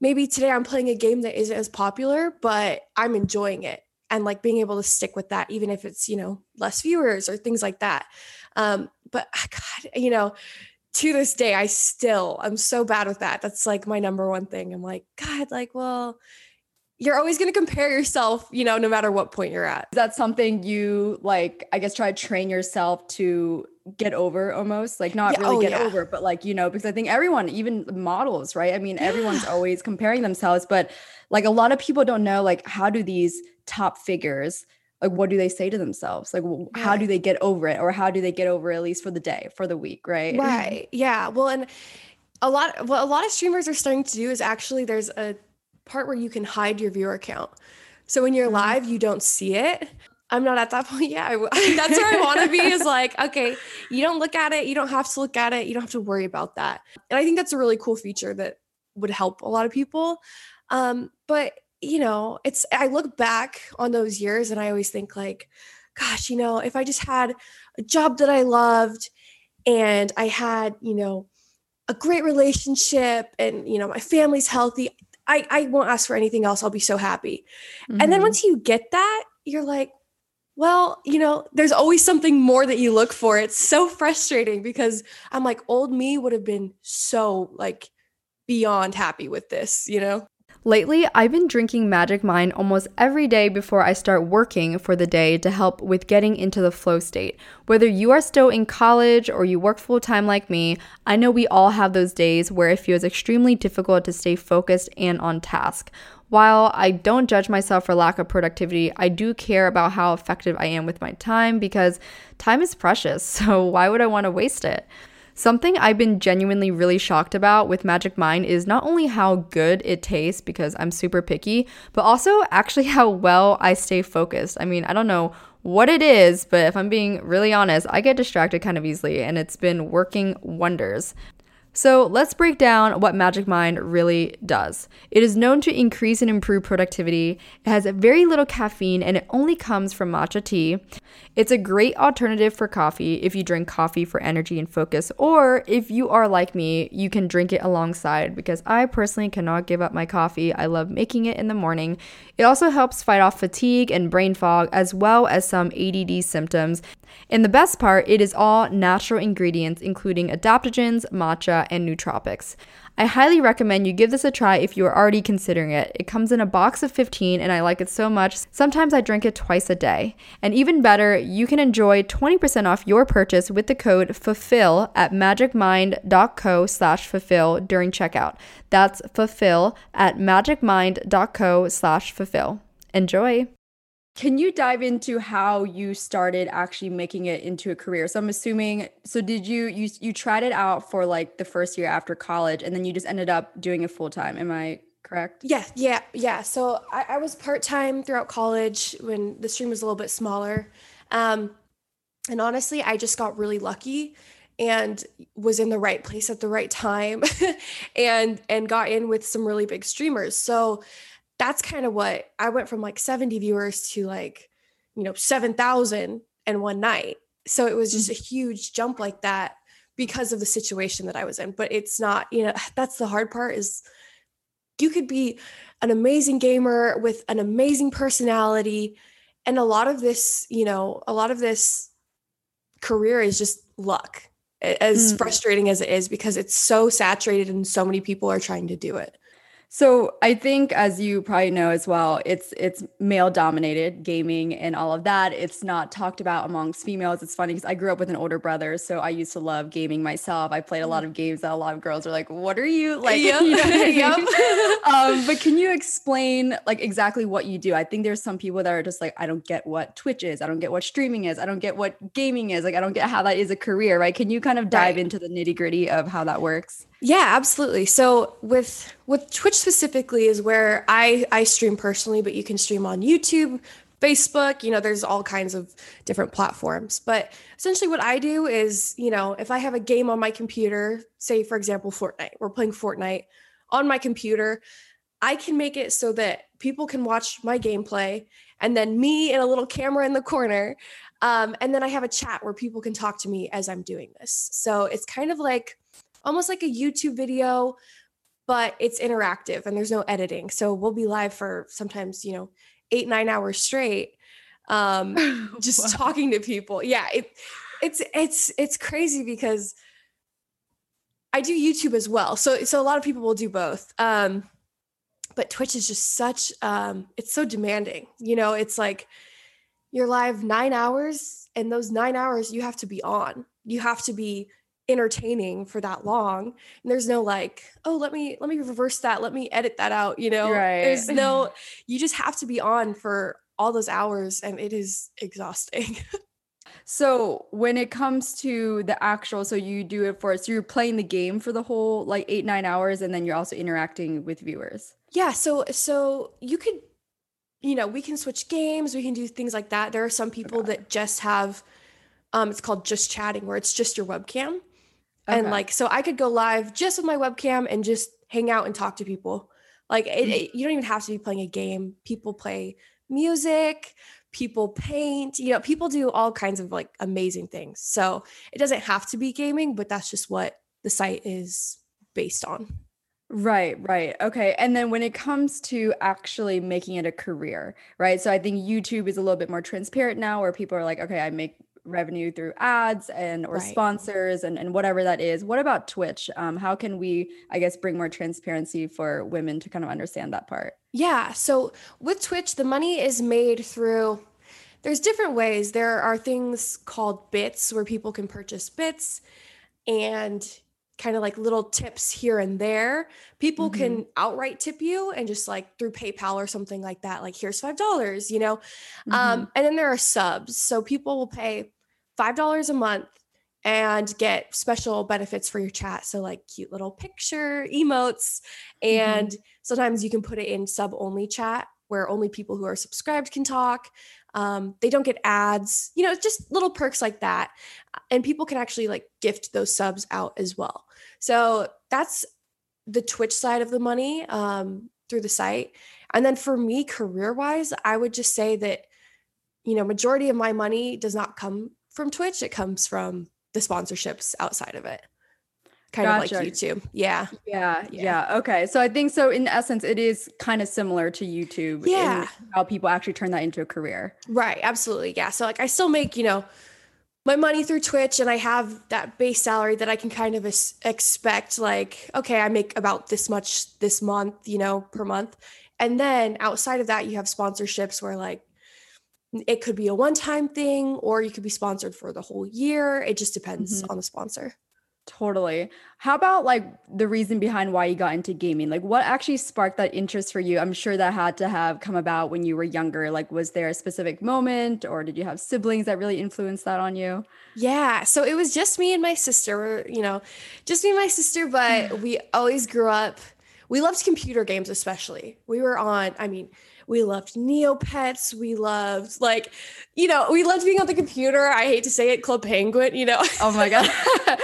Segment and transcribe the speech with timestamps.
[0.00, 4.24] maybe today I'm playing a game that isn't as popular, but I'm enjoying it and
[4.24, 7.36] like being able to stick with that, even if it's, you know, less viewers or
[7.36, 8.06] things like that.
[8.56, 10.34] Um, but ah, God, you know,
[10.94, 13.42] to this day, I still, I'm so bad with that.
[13.42, 14.72] That's like my number one thing.
[14.72, 16.18] I'm like, God, like, well,
[16.98, 19.88] you're always going to compare yourself, you know, no matter what point you're at.
[19.92, 24.98] Is that something you like, I guess, try to train yourself to get over almost?
[24.98, 25.86] Like, not yeah, really oh, get yeah.
[25.86, 28.74] over, but like, you know, because I think everyone, even models, right?
[28.74, 29.04] I mean, yeah.
[29.04, 30.90] everyone's always comparing themselves, but
[31.30, 34.66] like a lot of people don't know, like, how do these top figures,
[35.00, 36.34] like, what do they say to themselves?
[36.34, 36.42] Like,
[36.74, 37.78] how do they get over it?
[37.78, 40.08] Or how do they get over it, at least for the day, for the week,
[40.08, 40.36] right?
[40.36, 40.88] Right.
[40.90, 41.28] Yeah.
[41.28, 41.66] Well, and,
[42.40, 45.34] a lot what a lot of streamers are starting to do is actually there's a
[45.88, 47.50] part where you can hide your viewer count.
[48.06, 48.54] So when you're mm-hmm.
[48.54, 49.88] live, you don't see it.
[50.30, 51.38] I'm not at that point yet.
[51.52, 53.56] that's where I want to be is like, okay,
[53.90, 54.66] you don't look at it.
[54.66, 55.66] You don't have to look at it.
[55.66, 56.80] You don't have to worry about that.
[57.10, 58.58] And I think that's a really cool feature that
[58.94, 60.18] would help a lot of people.
[60.70, 65.16] Um, but, you know, it's, I look back on those years and I always think
[65.16, 65.48] like,
[65.98, 67.34] gosh, you know, if I just had
[67.78, 69.10] a job that I loved
[69.66, 71.26] and I had, you know,
[71.88, 74.90] a great relationship and, you know, my family's healthy,
[75.28, 76.62] I, I won't ask for anything else.
[76.62, 77.44] I'll be so happy.
[77.90, 78.00] Mm-hmm.
[78.00, 78.22] And then mm-hmm.
[78.22, 79.90] once you get that, you're like,
[80.56, 83.38] well, you know, there's always something more that you look for.
[83.38, 87.88] It's so frustrating because I'm like, old me would have been so like
[88.48, 90.26] beyond happy with this, you know?
[90.68, 95.06] Lately, I've been drinking Magic Mind almost every day before I start working for the
[95.06, 97.40] day to help with getting into the flow state.
[97.64, 101.30] Whether you are still in college or you work full time like me, I know
[101.30, 105.40] we all have those days where it feels extremely difficult to stay focused and on
[105.40, 105.90] task.
[106.28, 110.54] While I don't judge myself for lack of productivity, I do care about how effective
[110.60, 111.98] I am with my time because
[112.36, 114.86] time is precious, so why would I want to waste it?
[115.38, 119.82] Something I've been genuinely really shocked about with Magic Mind is not only how good
[119.84, 124.56] it tastes because I'm super picky, but also actually how well I stay focused.
[124.58, 128.00] I mean, I don't know what it is, but if I'm being really honest, I
[128.00, 131.14] get distracted kind of easily and it's been working wonders.
[131.72, 134.88] So let's break down what Magic Mind really does.
[135.12, 137.38] It is known to increase and improve productivity.
[137.64, 140.78] It has very little caffeine and it only comes from matcha tea.
[141.36, 145.62] It's a great alternative for coffee if you drink coffee for energy and focus, or
[145.68, 149.80] if you are like me, you can drink it alongside because I personally cannot give
[149.80, 150.52] up my coffee.
[150.52, 151.96] I love making it in the morning.
[152.36, 156.82] It also helps fight off fatigue and brain fog as well as some ADD symptoms.
[157.30, 162.56] And the best part, it is all natural ingredients, including adaptogens, matcha, and nootropics.
[162.96, 165.92] I highly recommend you give this a try if you are already considering it.
[165.94, 168.36] It comes in a box of 15 and I like it so much.
[168.50, 170.16] Sometimes I drink it twice a day.
[170.42, 175.12] And even better, you can enjoy 20% off your purchase with the code FULFILL at
[175.12, 178.36] magicmind.co slash fulfill during checkout.
[178.70, 182.60] That's fulfill at magicmind.co slash fulfill.
[182.92, 183.46] Enjoy!
[184.18, 188.08] Can you dive into how you started actually making it into a career?
[188.08, 191.78] So I'm assuming so did you you you tried it out for like the first
[191.78, 194.36] year after college and then you just ended up doing it full time.
[194.36, 195.44] Am I correct?
[195.44, 196.42] Yeah, yeah, yeah.
[196.42, 200.10] So I, I was part time throughout college when the stream was a little bit
[200.10, 200.68] smaller.
[201.12, 201.52] Um,
[202.28, 204.16] and honestly, I just got really lucky
[204.58, 205.04] and
[205.36, 207.22] was in the right place at the right time
[207.94, 210.34] and and got in with some really big streamers.
[210.34, 210.82] So
[211.38, 214.48] that's kind of what I went from like 70 viewers to like,
[214.96, 217.16] you know, 7,000 in one night.
[217.46, 219.54] So it was just a huge jump like that
[219.96, 221.52] because of the situation that I was in.
[221.52, 223.82] But it's not, you know, that's the hard part is
[224.80, 225.38] you could be
[225.82, 228.96] an amazing gamer with an amazing personality.
[229.46, 231.90] And a lot of this, you know, a lot of this
[232.80, 234.22] career is just luck,
[234.60, 235.18] as mm.
[235.18, 238.76] frustrating as it is, because it's so saturated and so many people are trying to
[238.76, 239.16] do it.
[239.70, 244.74] So I think, as you probably know as well, it's it's male dominated gaming and
[244.74, 245.34] all of that.
[245.34, 247.22] It's not talked about amongst females.
[247.22, 249.68] It's funny because I grew up with an older brother, so I used to love
[249.68, 250.52] gaming myself.
[250.52, 252.66] I played a lot of games that a lot of girls are like, "What are
[252.66, 253.42] you like?" Yep.
[253.48, 255.20] You know I mean?
[255.20, 257.74] um, but can you explain like exactly what you do?
[257.74, 260.40] I think there's some people that are just like, "I don't get what Twitch is.
[260.40, 261.38] I don't get what streaming is.
[261.38, 262.64] I don't get what gaming is.
[262.64, 264.14] Like, I don't get how that is a career." Right?
[264.14, 264.98] Can you kind of dive right.
[264.98, 266.87] into the nitty gritty of how that works?
[267.00, 267.86] Yeah, absolutely.
[267.86, 272.86] So with with Twitch specifically is where I I stream personally, but you can stream
[272.86, 273.60] on YouTube,
[274.00, 275.74] Facebook, you know, there's all kinds of
[276.04, 277.00] different platforms.
[277.04, 280.32] But essentially what I do is, you know, if I have a game on my
[280.32, 283.24] computer, say for example Fortnite, we're playing Fortnite
[283.70, 284.60] on my computer,
[285.22, 288.26] I can make it so that people can watch my gameplay
[288.60, 290.76] and then me and a little camera in the corner.
[291.22, 293.82] Um, and then I have a chat where people can talk to me as I'm
[293.82, 294.48] doing this.
[294.52, 295.76] So it's kind of like
[296.28, 297.76] almost like a YouTube video,
[298.46, 300.50] but it's interactive and there's no editing.
[300.50, 302.50] So we'll be live for sometimes, you know,
[302.92, 304.12] eight, nine hours straight.
[304.68, 306.06] Um, just wow.
[306.06, 306.82] talking to people.
[306.82, 307.30] Yeah, it
[307.82, 309.74] it's it's it's crazy because
[311.32, 312.36] I do YouTube as well.
[312.36, 313.92] So so a lot of people will do both.
[313.98, 314.44] Um,
[315.34, 318.06] but Twitch is just such um it's so demanding.
[318.18, 319.08] You know, it's like
[319.92, 323.46] you're live nine hours, and those nine hours you have to be on.
[323.64, 324.50] You have to be
[324.88, 326.46] entertaining for that long.
[326.82, 329.22] And there's no like oh let me let me reverse that.
[329.22, 330.50] Let me edit that out you know?
[330.50, 330.82] Right.
[330.82, 331.52] there's no
[331.86, 335.96] you just have to be on for all those hours and it is exhausting.
[336.90, 340.96] So when it comes to the actual so you do it for so you're playing
[340.96, 344.40] the game for the whole like eight nine hours and then you're also interacting with
[344.40, 344.94] viewers?
[345.12, 346.80] Yeah so so you could
[347.60, 349.92] you know we can switch games we can do things like that.
[349.92, 350.76] There are some people okay.
[350.76, 351.62] that just have
[352.32, 354.60] um it's called just chatting where it's just your webcam
[355.28, 355.38] Okay.
[355.38, 358.66] And like, so I could go live just with my webcam and just hang out
[358.66, 359.50] and talk to people.
[359.90, 360.30] Like, it, mm.
[360.30, 361.94] it, you don't even have to be playing a game.
[362.04, 362.76] People play
[363.10, 363.94] music,
[364.32, 367.80] people paint, you know, people do all kinds of like amazing things.
[367.80, 371.78] So it doesn't have to be gaming, but that's just what the site is
[372.14, 372.72] based on.
[373.30, 374.16] Right, right.
[374.20, 374.54] Okay.
[374.58, 378.18] And then when it comes to actually making it a career, right?
[378.20, 380.98] So I think YouTube is a little bit more transparent now where people are like,
[380.98, 381.56] okay, I make
[381.88, 383.62] revenue through ads and or right.
[383.62, 385.44] sponsors and, and whatever that is.
[385.44, 386.30] What about Twitch?
[386.36, 390.32] Um, how can we, I guess, bring more transparency for women to kind of understand
[390.32, 390.74] that part?
[390.92, 391.32] Yeah.
[391.32, 394.20] So with Twitch, the money is made through
[394.82, 395.72] there's different ways.
[395.72, 399.20] There are things called bits where people can purchase bits
[399.86, 400.46] and
[400.98, 403.08] kind of like little tips here and there.
[403.38, 403.82] People mm-hmm.
[403.82, 407.60] can outright tip you and just like through PayPal or something like that, like here's
[407.60, 408.54] five dollars, you know.
[408.54, 409.14] Um, mm-hmm.
[409.14, 411.70] Um, and then there are subs, so people will pay
[412.18, 413.08] five dollars a month
[413.64, 416.04] and get special benefits for your chat.
[416.04, 418.40] So like cute little picture emotes,
[418.82, 419.40] and mm-hmm.
[419.62, 423.30] sometimes you can put it in sub only chat where only people who are subscribed
[423.32, 423.88] can talk.
[424.34, 427.50] Um, they don't get ads, you know, just little perks like that.
[428.10, 430.84] And people can actually like gift those subs out as well.
[431.18, 432.26] So that's
[432.86, 435.72] the Twitch side of the money um, through the site.
[436.12, 438.82] And then for me, career wise, I would just say that,
[439.64, 442.44] you know, majority of my money does not come from Twitch.
[442.44, 445.02] It comes from the sponsorships outside of it.
[445.92, 446.36] Kind gotcha.
[446.36, 446.82] of like YouTube.
[446.92, 447.26] Yeah.
[447.44, 447.84] yeah.
[447.90, 448.02] Yeah.
[448.02, 448.36] Yeah.
[448.38, 448.66] Okay.
[448.66, 451.86] So I think so in essence, it is kind of similar to YouTube.
[451.86, 452.28] Yeah.
[452.54, 454.14] how people actually turn that into a career.
[454.28, 454.60] Right.
[454.62, 455.14] Absolutely.
[455.16, 455.30] Yeah.
[455.30, 456.44] So like I still make, you know,
[457.24, 460.46] my money through Twitch and I have that base salary that I can kind of
[460.46, 465.36] expect like okay I make about this much this month you know per month
[465.78, 468.47] and then outside of that you have sponsorships where like
[469.46, 472.46] it could be a one time thing or you could be sponsored for the whole
[472.46, 473.90] year it just depends mm-hmm.
[473.90, 474.54] on the sponsor
[475.08, 475.70] Totally.
[475.96, 478.68] How about like the reason behind why you got into gaming?
[478.68, 480.58] Like what actually sparked that interest for you?
[480.58, 483.10] I'm sure that had to have come about when you were younger.
[483.10, 486.78] Like was there a specific moment or did you have siblings that really influenced that
[486.78, 487.24] on you?
[487.56, 490.20] Yeah, so it was just me and my sister, you know,
[490.66, 493.18] just me and my sister, but we always grew up
[493.70, 495.38] we loved computer games especially.
[495.46, 496.48] We were on, I mean,
[496.88, 498.34] we loved Neopets.
[498.34, 499.52] We loved like,
[499.94, 501.46] you know, we loved being on the computer.
[501.46, 503.22] I hate to say it, Club Penguin, you know.
[503.40, 503.88] Oh my God.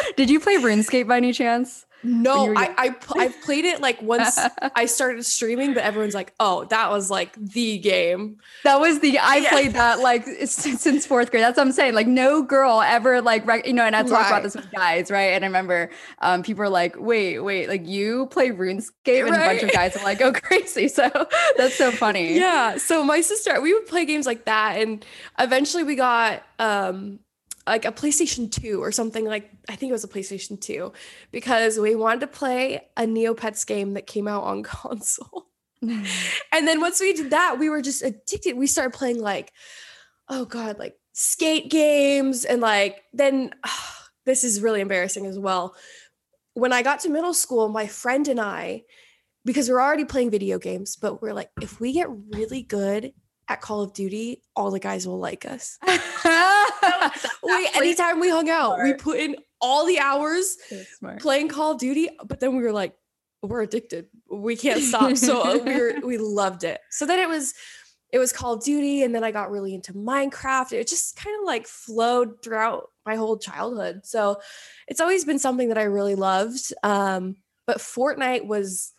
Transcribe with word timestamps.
Did 0.16 0.30
you 0.30 0.38
play 0.38 0.56
RuneScape 0.56 1.08
by 1.08 1.16
any 1.16 1.32
chance? 1.32 1.86
No, 2.04 2.54
I, 2.54 2.75
I 2.76 2.94
I've 3.16 3.40
played 3.42 3.64
it 3.64 3.80
like 3.80 4.00
once 4.02 4.38
I 4.75 4.87
started 4.87 5.25
streaming, 5.25 5.75
but 5.75 5.82
everyone's 5.82 6.14
like, 6.14 6.34
"Oh, 6.38 6.64
that 6.66 6.90
was 6.90 7.11
like 7.11 7.34
the 7.34 7.78
game." 7.78 8.37
That 8.62 8.78
was 8.78 9.00
the 9.00 9.18
I 9.18 9.37
yeah. 9.37 9.48
played 9.50 9.72
that 9.72 10.00
like 10.00 10.24
since 10.44 11.07
fourth 11.07 11.31
grade. 11.31 11.42
That's 11.42 11.57
what 11.57 11.66
I'm 11.66 11.72
saying. 11.72 11.94
Like 11.94 12.07
no 12.07 12.42
girl 12.42 12.83
ever 12.83 13.22
like 13.22 13.46
rec- 13.46 13.66
you 13.66 13.72
know. 13.72 13.85
And 13.85 13.96
I 13.96 14.02
talk 14.02 14.12
right. 14.12 14.29
about 14.29 14.42
this 14.42 14.55
with 14.55 14.70
guys, 14.70 15.11
right? 15.11 15.33
And 15.33 15.44
I 15.44 15.48
remember 15.48 15.90
um, 16.20 16.42
people 16.42 16.62
are 16.64 16.68
like, 16.68 16.96
"Wait, 16.98 17.38
wait, 17.38 17.68
like 17.68 17.87
you 17.87 18.26
play 18.26 18.50
RuneScape?" 18.50 19.22
And 19.22 19.31
right. 19.31 19.40
a 19.40 19.61
bunch 19.61 19.62
of 19.62 19.72
guys 19.72 19.96
are 19.96 20.05
like, 20.05 20.18
"Go 20.18 20.33
crazy!" 20.35 20.88
So 20.88 21.11
that's 21.57 21.74
so 21.74 21.90
funny. 21.90 22.35
Yeah. 22.35 22.76
So 22.76 23.02
my 23.02 23.22
sister, 23.22 23.61
we 23.61 23.72
would 23.72 23.87
play 23.87 24.05
games 24.05 24.26
like 24.26 24.44
that, 24.44 24.81
and 24.81 25.05
eventually 25.38 25.85
we 25.85 25.96
got 25.96 26.42
um 26.59 27.18
like 27.66 27.85
a 27.85 27.92
PlayStation 27.92 28.50
2 28.50 28.83
or 28.83 28.92
something 28.92 29.24
like 29.24 29.50
I 29.68 29.77
think 29.77 29.90
it 29.90 29.94
was 29.94 30.05
a 30.05 30.09
PlayStation 30.09 30.61
2 30.61 30.92
because 31.33 31.79
we 31.79 31.94
wanted 31.94 32.20
to 32.20 32.27
play 32.27 32.88
a 32.96 33.03
Neopets 33.03 33.66
game 33.66 33.94
that 33.94 34.07
came 34.07 34.29
out 34.29 34.44
on 34.44 34.62
console. 34.62 35.46
Mm-hmm. 35.83 36.05
and 36.53 36.66
then 36.66 36.81
once 36.81 36.98
we 36.98 37.12
did 37.12 37.31
that, 37.31 37.59
we 37.59 37.68
were 37.68 37.83
just 37.83 38.03
addicted. 38.03 38.57
We 38.57 38.66
started 38.66 38.96
playing 38.96 39.20
like 39.20 39.53
oh 40.29 40.44
god, 40.46 40.79
like 40.79 40.96
skate 41.12 41.70
games 41.70 42.44
and 42.44 42.61
like 42.61 43.03
then 43.12 43.50
oh, 43.64 43.96
this 44.27 44.44
is 44.44 44.62
really 44.62 44.81
embarrassing 44.81 45.27
as 45.27 45.38
well. 45.38 45.74
When 46.55 46.72
I 46.72 46.83
got 46.83 47.00
to 47.00 47.11
middle 47.11 47.35
school, 47.35 47.68
my 47.68 47.87
friend 47.87 48.27
and 48.29 48.40
I 48.40 48.85
because 49.44 49.68
we're 49.68 49.83
already 49.83 50.07
playing 50.07 50.31
video 50.31 50.59
games, 50.59 50.96
but 50.96 51.20
we're 51.20 51.35
like 51.35 51.50
if 51.61 51.81
we 51.81 51.92
get 51.92 52.09
really 52.33 52.62
good 52.62 53.12
at 53.48 53.61
Call 53.61 53.83
of 53.83 53.92
Duty, 53.92 54.42
all 54.57 54.70
the 54.70 54.81
guys 54.81 55.07
will 55.07 55.18
like 55.18 55.44
us. 55.44 55.79
we, 57.42 57.68
anytime 57.75 58.20
we 58.20 58.31
hung 58.31 58.49
out, 58.51 58.77
smart. 58.77 58.85
we 58.85 58.94
put 58.94 59.18
in 59.18 59.37
all 59.61 59.87
the 59.87 59.99
hours 59.99 60.57
playing 61.20 61.49
Call 61.49 61.73
of 61.73 61.79
Duty, 61.79 62.09
but 62.25 62.40
then 62.40 62.57
we 62.57 62.62
were 62.62 62.73
like, 62.73 62.94
we're 63.42 63.62
addicted. 63.62 64.07
We 64.31 64.57
can't 64.57 64.83
stop. 64.83 65.16
So 65.16 65.62
we 65.62 65.79
were, 65.79 65.94
we 66.05 66.18
loved 66.18 66.64
it. 66.64 66.81
So 66.90 67.07
then 67.07 67.18
it 67.18 67.29
was 67.29 67.55
it 68.12 68.18
was 68.18 68.33
Call 68.33 68.55
of 68.55 68.62
Duty, 68.62 69.03
and 69.03 69.14
then 69.14 69.25
I 69.25 69.33
got 69.33 69.51
really 69.51 69.75
into 69.75 69.92
Minecraft. 69.92 70.73
It 70.73 70.87
just 70.87 71.16
kind 71.16 71.37
of 71.40 71.47
like 71.47 71.66
flowed 71.66 72.42
throughout 72.42 72.90
my 73.05 73.16
whole 73.16 73.37
childhood. 73.38 74.03
So 74.05 74.40
it's 74.87 75.01
always 75.01 75.25
been 75.25 75.40
something 75.40 75.68
that 75.68 75.79
I 75.79 75.85
really 75.85 76.14
loved. 76.14 76.73
Um, 76.83 77.37
but 77.66 77.79
Fortnite 77.79 78.47
was 78.47 78.92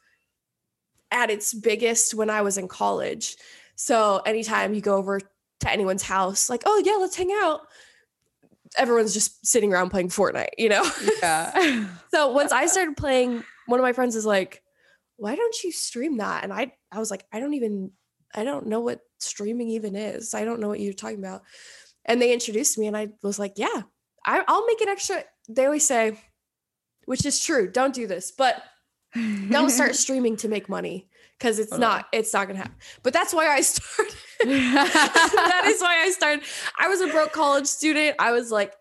at 1.12 1.30
its 1.30 1.54
biggest 1.54 2.14
when 2.14 2.30
I 2.30 2.42
was 2.42 2.58
in 2.58 2.68
college. 2.68 3.38
So 3.76 4.18
anytime 4.26 4.74
you 4.74 4.82
go 4.82 4.96
over 4.98 5.22
to 5.66 5.72
anyone's 5.72 6.04
house, 6.04 6.50
like, 6.50 6.64
oh 6.66 6.82
yeah, 6.86 6.96
let's 6.96 7.16
hang 7.16 7.32
out. 7.42 7.62
Everyone's 8.78 9.14
just 9.14 9.46
sitting 9.46 9.72
around 9.72 9.90
playing 9.90 10.10
Fortnite, 10.10 10.50
you 10.58 10.70
know? 10.70 10.84
Yeah. 11.22 11.88
so 12.14 12.32
once 12.32 12.52
I 12.52 12.66
started 12.68 12.98
playing, 12.98 13.44
one 13.68 13.80
of 13.80 13.84
my 13.84 13.94
friends 13.94 14.16
is 14.16 14.26
like, 14.26 14.62
why 15.18 15.36
don't 15.36 15.64
you 15.64 15.72
stream 15.72 16.18
that? 16.18 16.44
And 16.44 16.52
I 16.52 16.74
I 16.92 17.00
was 17.00 17.10
like, 17.10 17.26
I 17.32 17.40
don't 17.40 17.54
even 17.54 17.92
I 18.34 18.44
don't 18.44 18.68
know 18.68 18.82
what 18.82 19.00
streaming 19.20 19.70
even 19.70 19.96
is. 19.96 20.34
I 20.34 20.44
don't 20.44 20.60
know 20.60 20.68
what 20.68 20.80
you're 20.80 20.94
talking 20.94 21.20
about. 21.20 21.44
And 22.04 22.22
they 22.22 22.34
introduced 22.34 22.78
me 22.78 22.88
and 22.88 22.98
I 22.98 23.10
was 23.24 23.40
like, 23.40 23.54
yeah, 23.56 23.84
I, 24.26 24.44
I'll 24.48 24.66
make 24.66 24.82
an 24.82 24.90
extra. 24.90 25.24
They 25.48 25.66
always 25.66 25.88
say, 25.88 26.20
which 27.06 27.26
is 27.26 27.40
true, 27.40 27.72
don't 27.72 27.94
do 27.94 28.08
this, 28.08 28.32
but 28.32 28.62
don't 29.50 29.70
start 29.70 29.96
streaming 29.96 30.36
to 30.38 30.50
make 30.50 30.68
money 30.68 31.08
because 31.38 31.60
it's 31.60 31.74
oh, 31.74 31.78
not 31.78 32.08
it's 32.12 32.34
not 32.34 32.48
gonna 32.48 32.60
happen. 32.60 32.76
But 33.04 33.14
that's 33.14 33.34
why 33.34 33.48
i 33.48 33.62
started. 33.62 34.16
That 34.46 35.64
is 35.66 35.82
why 35.82 36.04
i 36.04 36.12
started. 36.12 36.44
I 36.78 36.88
was 36.88 37.02
a 37.02 37.08
broke 37.08 37.32
college 37.32 37.68
student. 37.68 38.16
I 38.20 38.32
was 38.32 38.52
like 38.52 38.74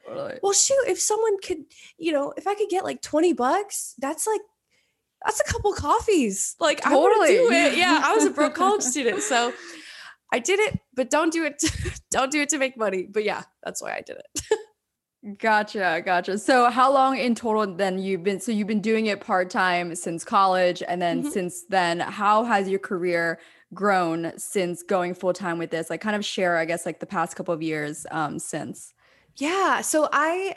well 0.43 0.53
shoot 0.53 0.85
if 0.89 1.01
someone 1.01 1.39
could 1.41 1.65
you 1.99 2.13
know 2.13 2.33
if 2.37 2.47
i 2.47 2.55
could 2.55 2.69
get 2.69 2.85
like 2.85 3.03
20 3.03 3.33
bucks 3.33 3.95
that's 3.99 4.27
like 4.27 4.41
that's 5.25 5.41
a 5.41 5.45
couple 5.45 5.73
coffees. 5.73 6.55
Like 6.61 6.83
totally. 6.83 6.97
i 6.97 7.01
want 7.01 7.27
to 7.27 7.33
do 7.33 7.51
it. 7.53 7.79
Yeah 7.79 8.01
i 8.05 8.15
was 8.15 8.25
a 8.25 8.31
broke 8.31 8.55
college 8.55 8.83
student 8.83 9.23
so 9.23 9.53
i 10.33 10.39
did 10.39 10.61
it 10.61 10.79
but 10.95 11.11
don't 11.11 11.33
do 11.33 11.45
it 11.45 11.59
to, 11.59 12.01
don't 12.11 12.31
do 12.31 12.41
it 12.43 12.51
to 12.51 12.59
make 12.59 12.77
money. 12.77 13.07
But 13.11 13.25
yeah 13.25 13.43
that's 13.63 13.83
why 13.83 13.95
i 13.95 14.01
did 14.01 14.17
it 14.17 14.59
Gotcha, 15.39 16.03
gotcha. 16.05 16.37
So 16.37 16.69
how 16.69 16.93
long 16.93 17.17
in 17.17 17.35
total 17.35 17.75
then 17.75 17.99
you've 17.99 18.23
been 18.23 18.41
so 18.41 18.53
you've 18.53 18.67
been 18.67 18.83
doing 18.83 19.07
it 19.07 19.23
part-time 19.23 19.95
since 19.95 20.23
college 20.23 20.83
and 20.87 21.01
then 21.01 21.21
mm-hmm. 21.23 21.31
since 21.31 21.65
then 21.65 22.01
how 22.01 22.45
has 22.45 22.69
your 22.69 22.79
career 22.79 23.41
grown 23.73 24.33
since 24.37 24.83
going 24.83 25.15
full-time 25.15 25.59
with 25.59 25.71
this? 25.71 25.89
Like 25.89 26.03
kind 26.03 26.15
of 26.15 26.27
share 26.27 26.59
I 26.59 26.67
guess 26.67 26.85
like 26.85 27.01
the 27.01 27.07
past 27.07 27.37
couple 27.37 27.55
of 27.55 27.63
years 27.63 28.05
um 28.11 28.39
since. 28.39 28.93
Yeah, 29.37 29.81
so 29.81 30.11
I 30.13 30.57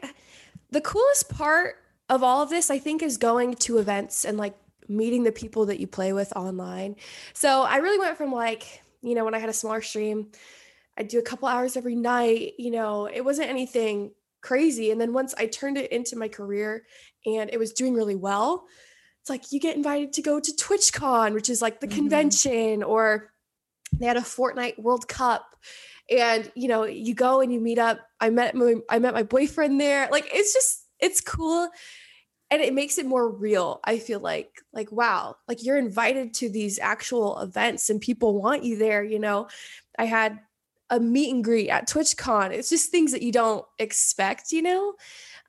the 0.71 0.81
coolest 0.81 1.29
part 1.29 1.75
of 2.09 2.21
all 2.21 2.41
of 2.41 2.49
this 2.49 2.69
I 2.69 2.77
think 2.77 3.01
is 3.01 3.15
going 3.15 3.53
to 3.55 3.77
events 3.77 4.25
and 4.25 4.37
like 4.37 4.57
meeting 4.89 5.23
the 5.23 5.31
people 5.31 5.65
that 5.67 5.79
you 5.79 5.87
play 5.87 6.11
with 6.11 6.35
online. 6.35 6.97
So 7.31 7.61
I 7.61 7.77
really 7.77 7.99
went 7.99 8.17
from 8.17 8.33
like 8.33 8.81
you 9.01 9.15
know, 9.15 9.23
when 9.23 9.33
I 9.33 9.39
had 9.39 9.47
a 9.47 9.53
smaller 9.53 9.81
stream, 9.81 10.29
I'd 10.97 11.07
do 11.07 11.19
a 11.19 11.23
couple 11.23 11.47
hours 11.47 11.77
every 11.77 11.95
night. 11.95 12.55
You 12.57 12.71
know, 12.71 13.05
it 13.05 13.23
wasn't 13.23 13.49
anything 13.49 14.11
crazy. 14.41 14.91
And 14.91 14.99
then 14.99 15.13
once 15.13 15.33
I 15.37 15.47
turned 15.47 15.77
it 15.77 15.91
into 15.91 16.15
my 16.15 16.27
career 16.27 16.85
and 17.25 17.49
it 17.51 17.59
was 17.59 17.73
doing 17.73 17.93
really 17.93 18.15
well, 18.15 18.65
it's 19.21 19.29
like 19.29 19.51
you 19.51 19.59
get 19.59 19.75
invited 19.75 20.13
to 20.13 20.21
go 20.21 20.39
to 20.39 20.51
TwitchCon, 20.51 21.33
which 21.33 21.49
is 21.49 21.61
like 21.61 21.79
the 21.79 21.87
mm-hmm. 21.87 21.97
convention, 21.97 22.83
or 22.83 23.31
they 23.93 24.05
had 24.05 24.17
a 24.17 24.21
Fortnite 24.21 24.79
World 24.79 25.07
Cup. 25.07 25.55
And 26.09 26.49
you 26.55 26.69
know, 26.69 26.85
you 26.85 27.13
go 27.13 27.41
and 27.41 27.51
you 27.51 27.59
meet 27.59 27.79
up. 27.79 27.99
I 28.19 28.29
met 28.29 28.55
my 28.55 28.75
I 28.89 28.99
met 28.99 29.13
my 29.13 29.23
boyfriend 29.23 29.81
there. 29.81 30.07
Like 30.09 30.29
it's 30.31 30.53
just 30.53 30.85
it's 30.99 31.21
cool 31.21 31.69
and 32.49 32.61
it 32.61 32.73
makes 32.73 32.97
it 32.97 33.05
more 33.05 33.29
real 33.29 33.79
i 33.83 33.99
feel 33.99 34.19
like 34.19 34.49
like 34.73 34.91
wow 34.91 35.35
like 35.47 35.63
you're 35.63 35.77
invited 35.77 36.33
to 36.33 36.49
these 36.49 36.79
actual 36.79 37.39
events 37.39 37.89
and 37.89 38.01
people 38.01 38.41
want 38.41 38.63
you 38.63 38.77
there 38.77 39.03
you 39.03 39.19
know 39.19 39.47
i 39.97 40.05
had 40.05 40.39
a 40.89 40.99
meet 40.99 41.33
and 41.33 41.43
greet 41.43 41.69
at 41.69 41.87
twitchcon. 41.87 42.51
It's 42.51 42.69
just 42.69 42.91
things 42.91 43.11
that 43.11 43.21
you 43.21 43.31
don't 43.31 43.65
expect 43.79 44.51
you 44.51 44.61
know? 44.61 44.93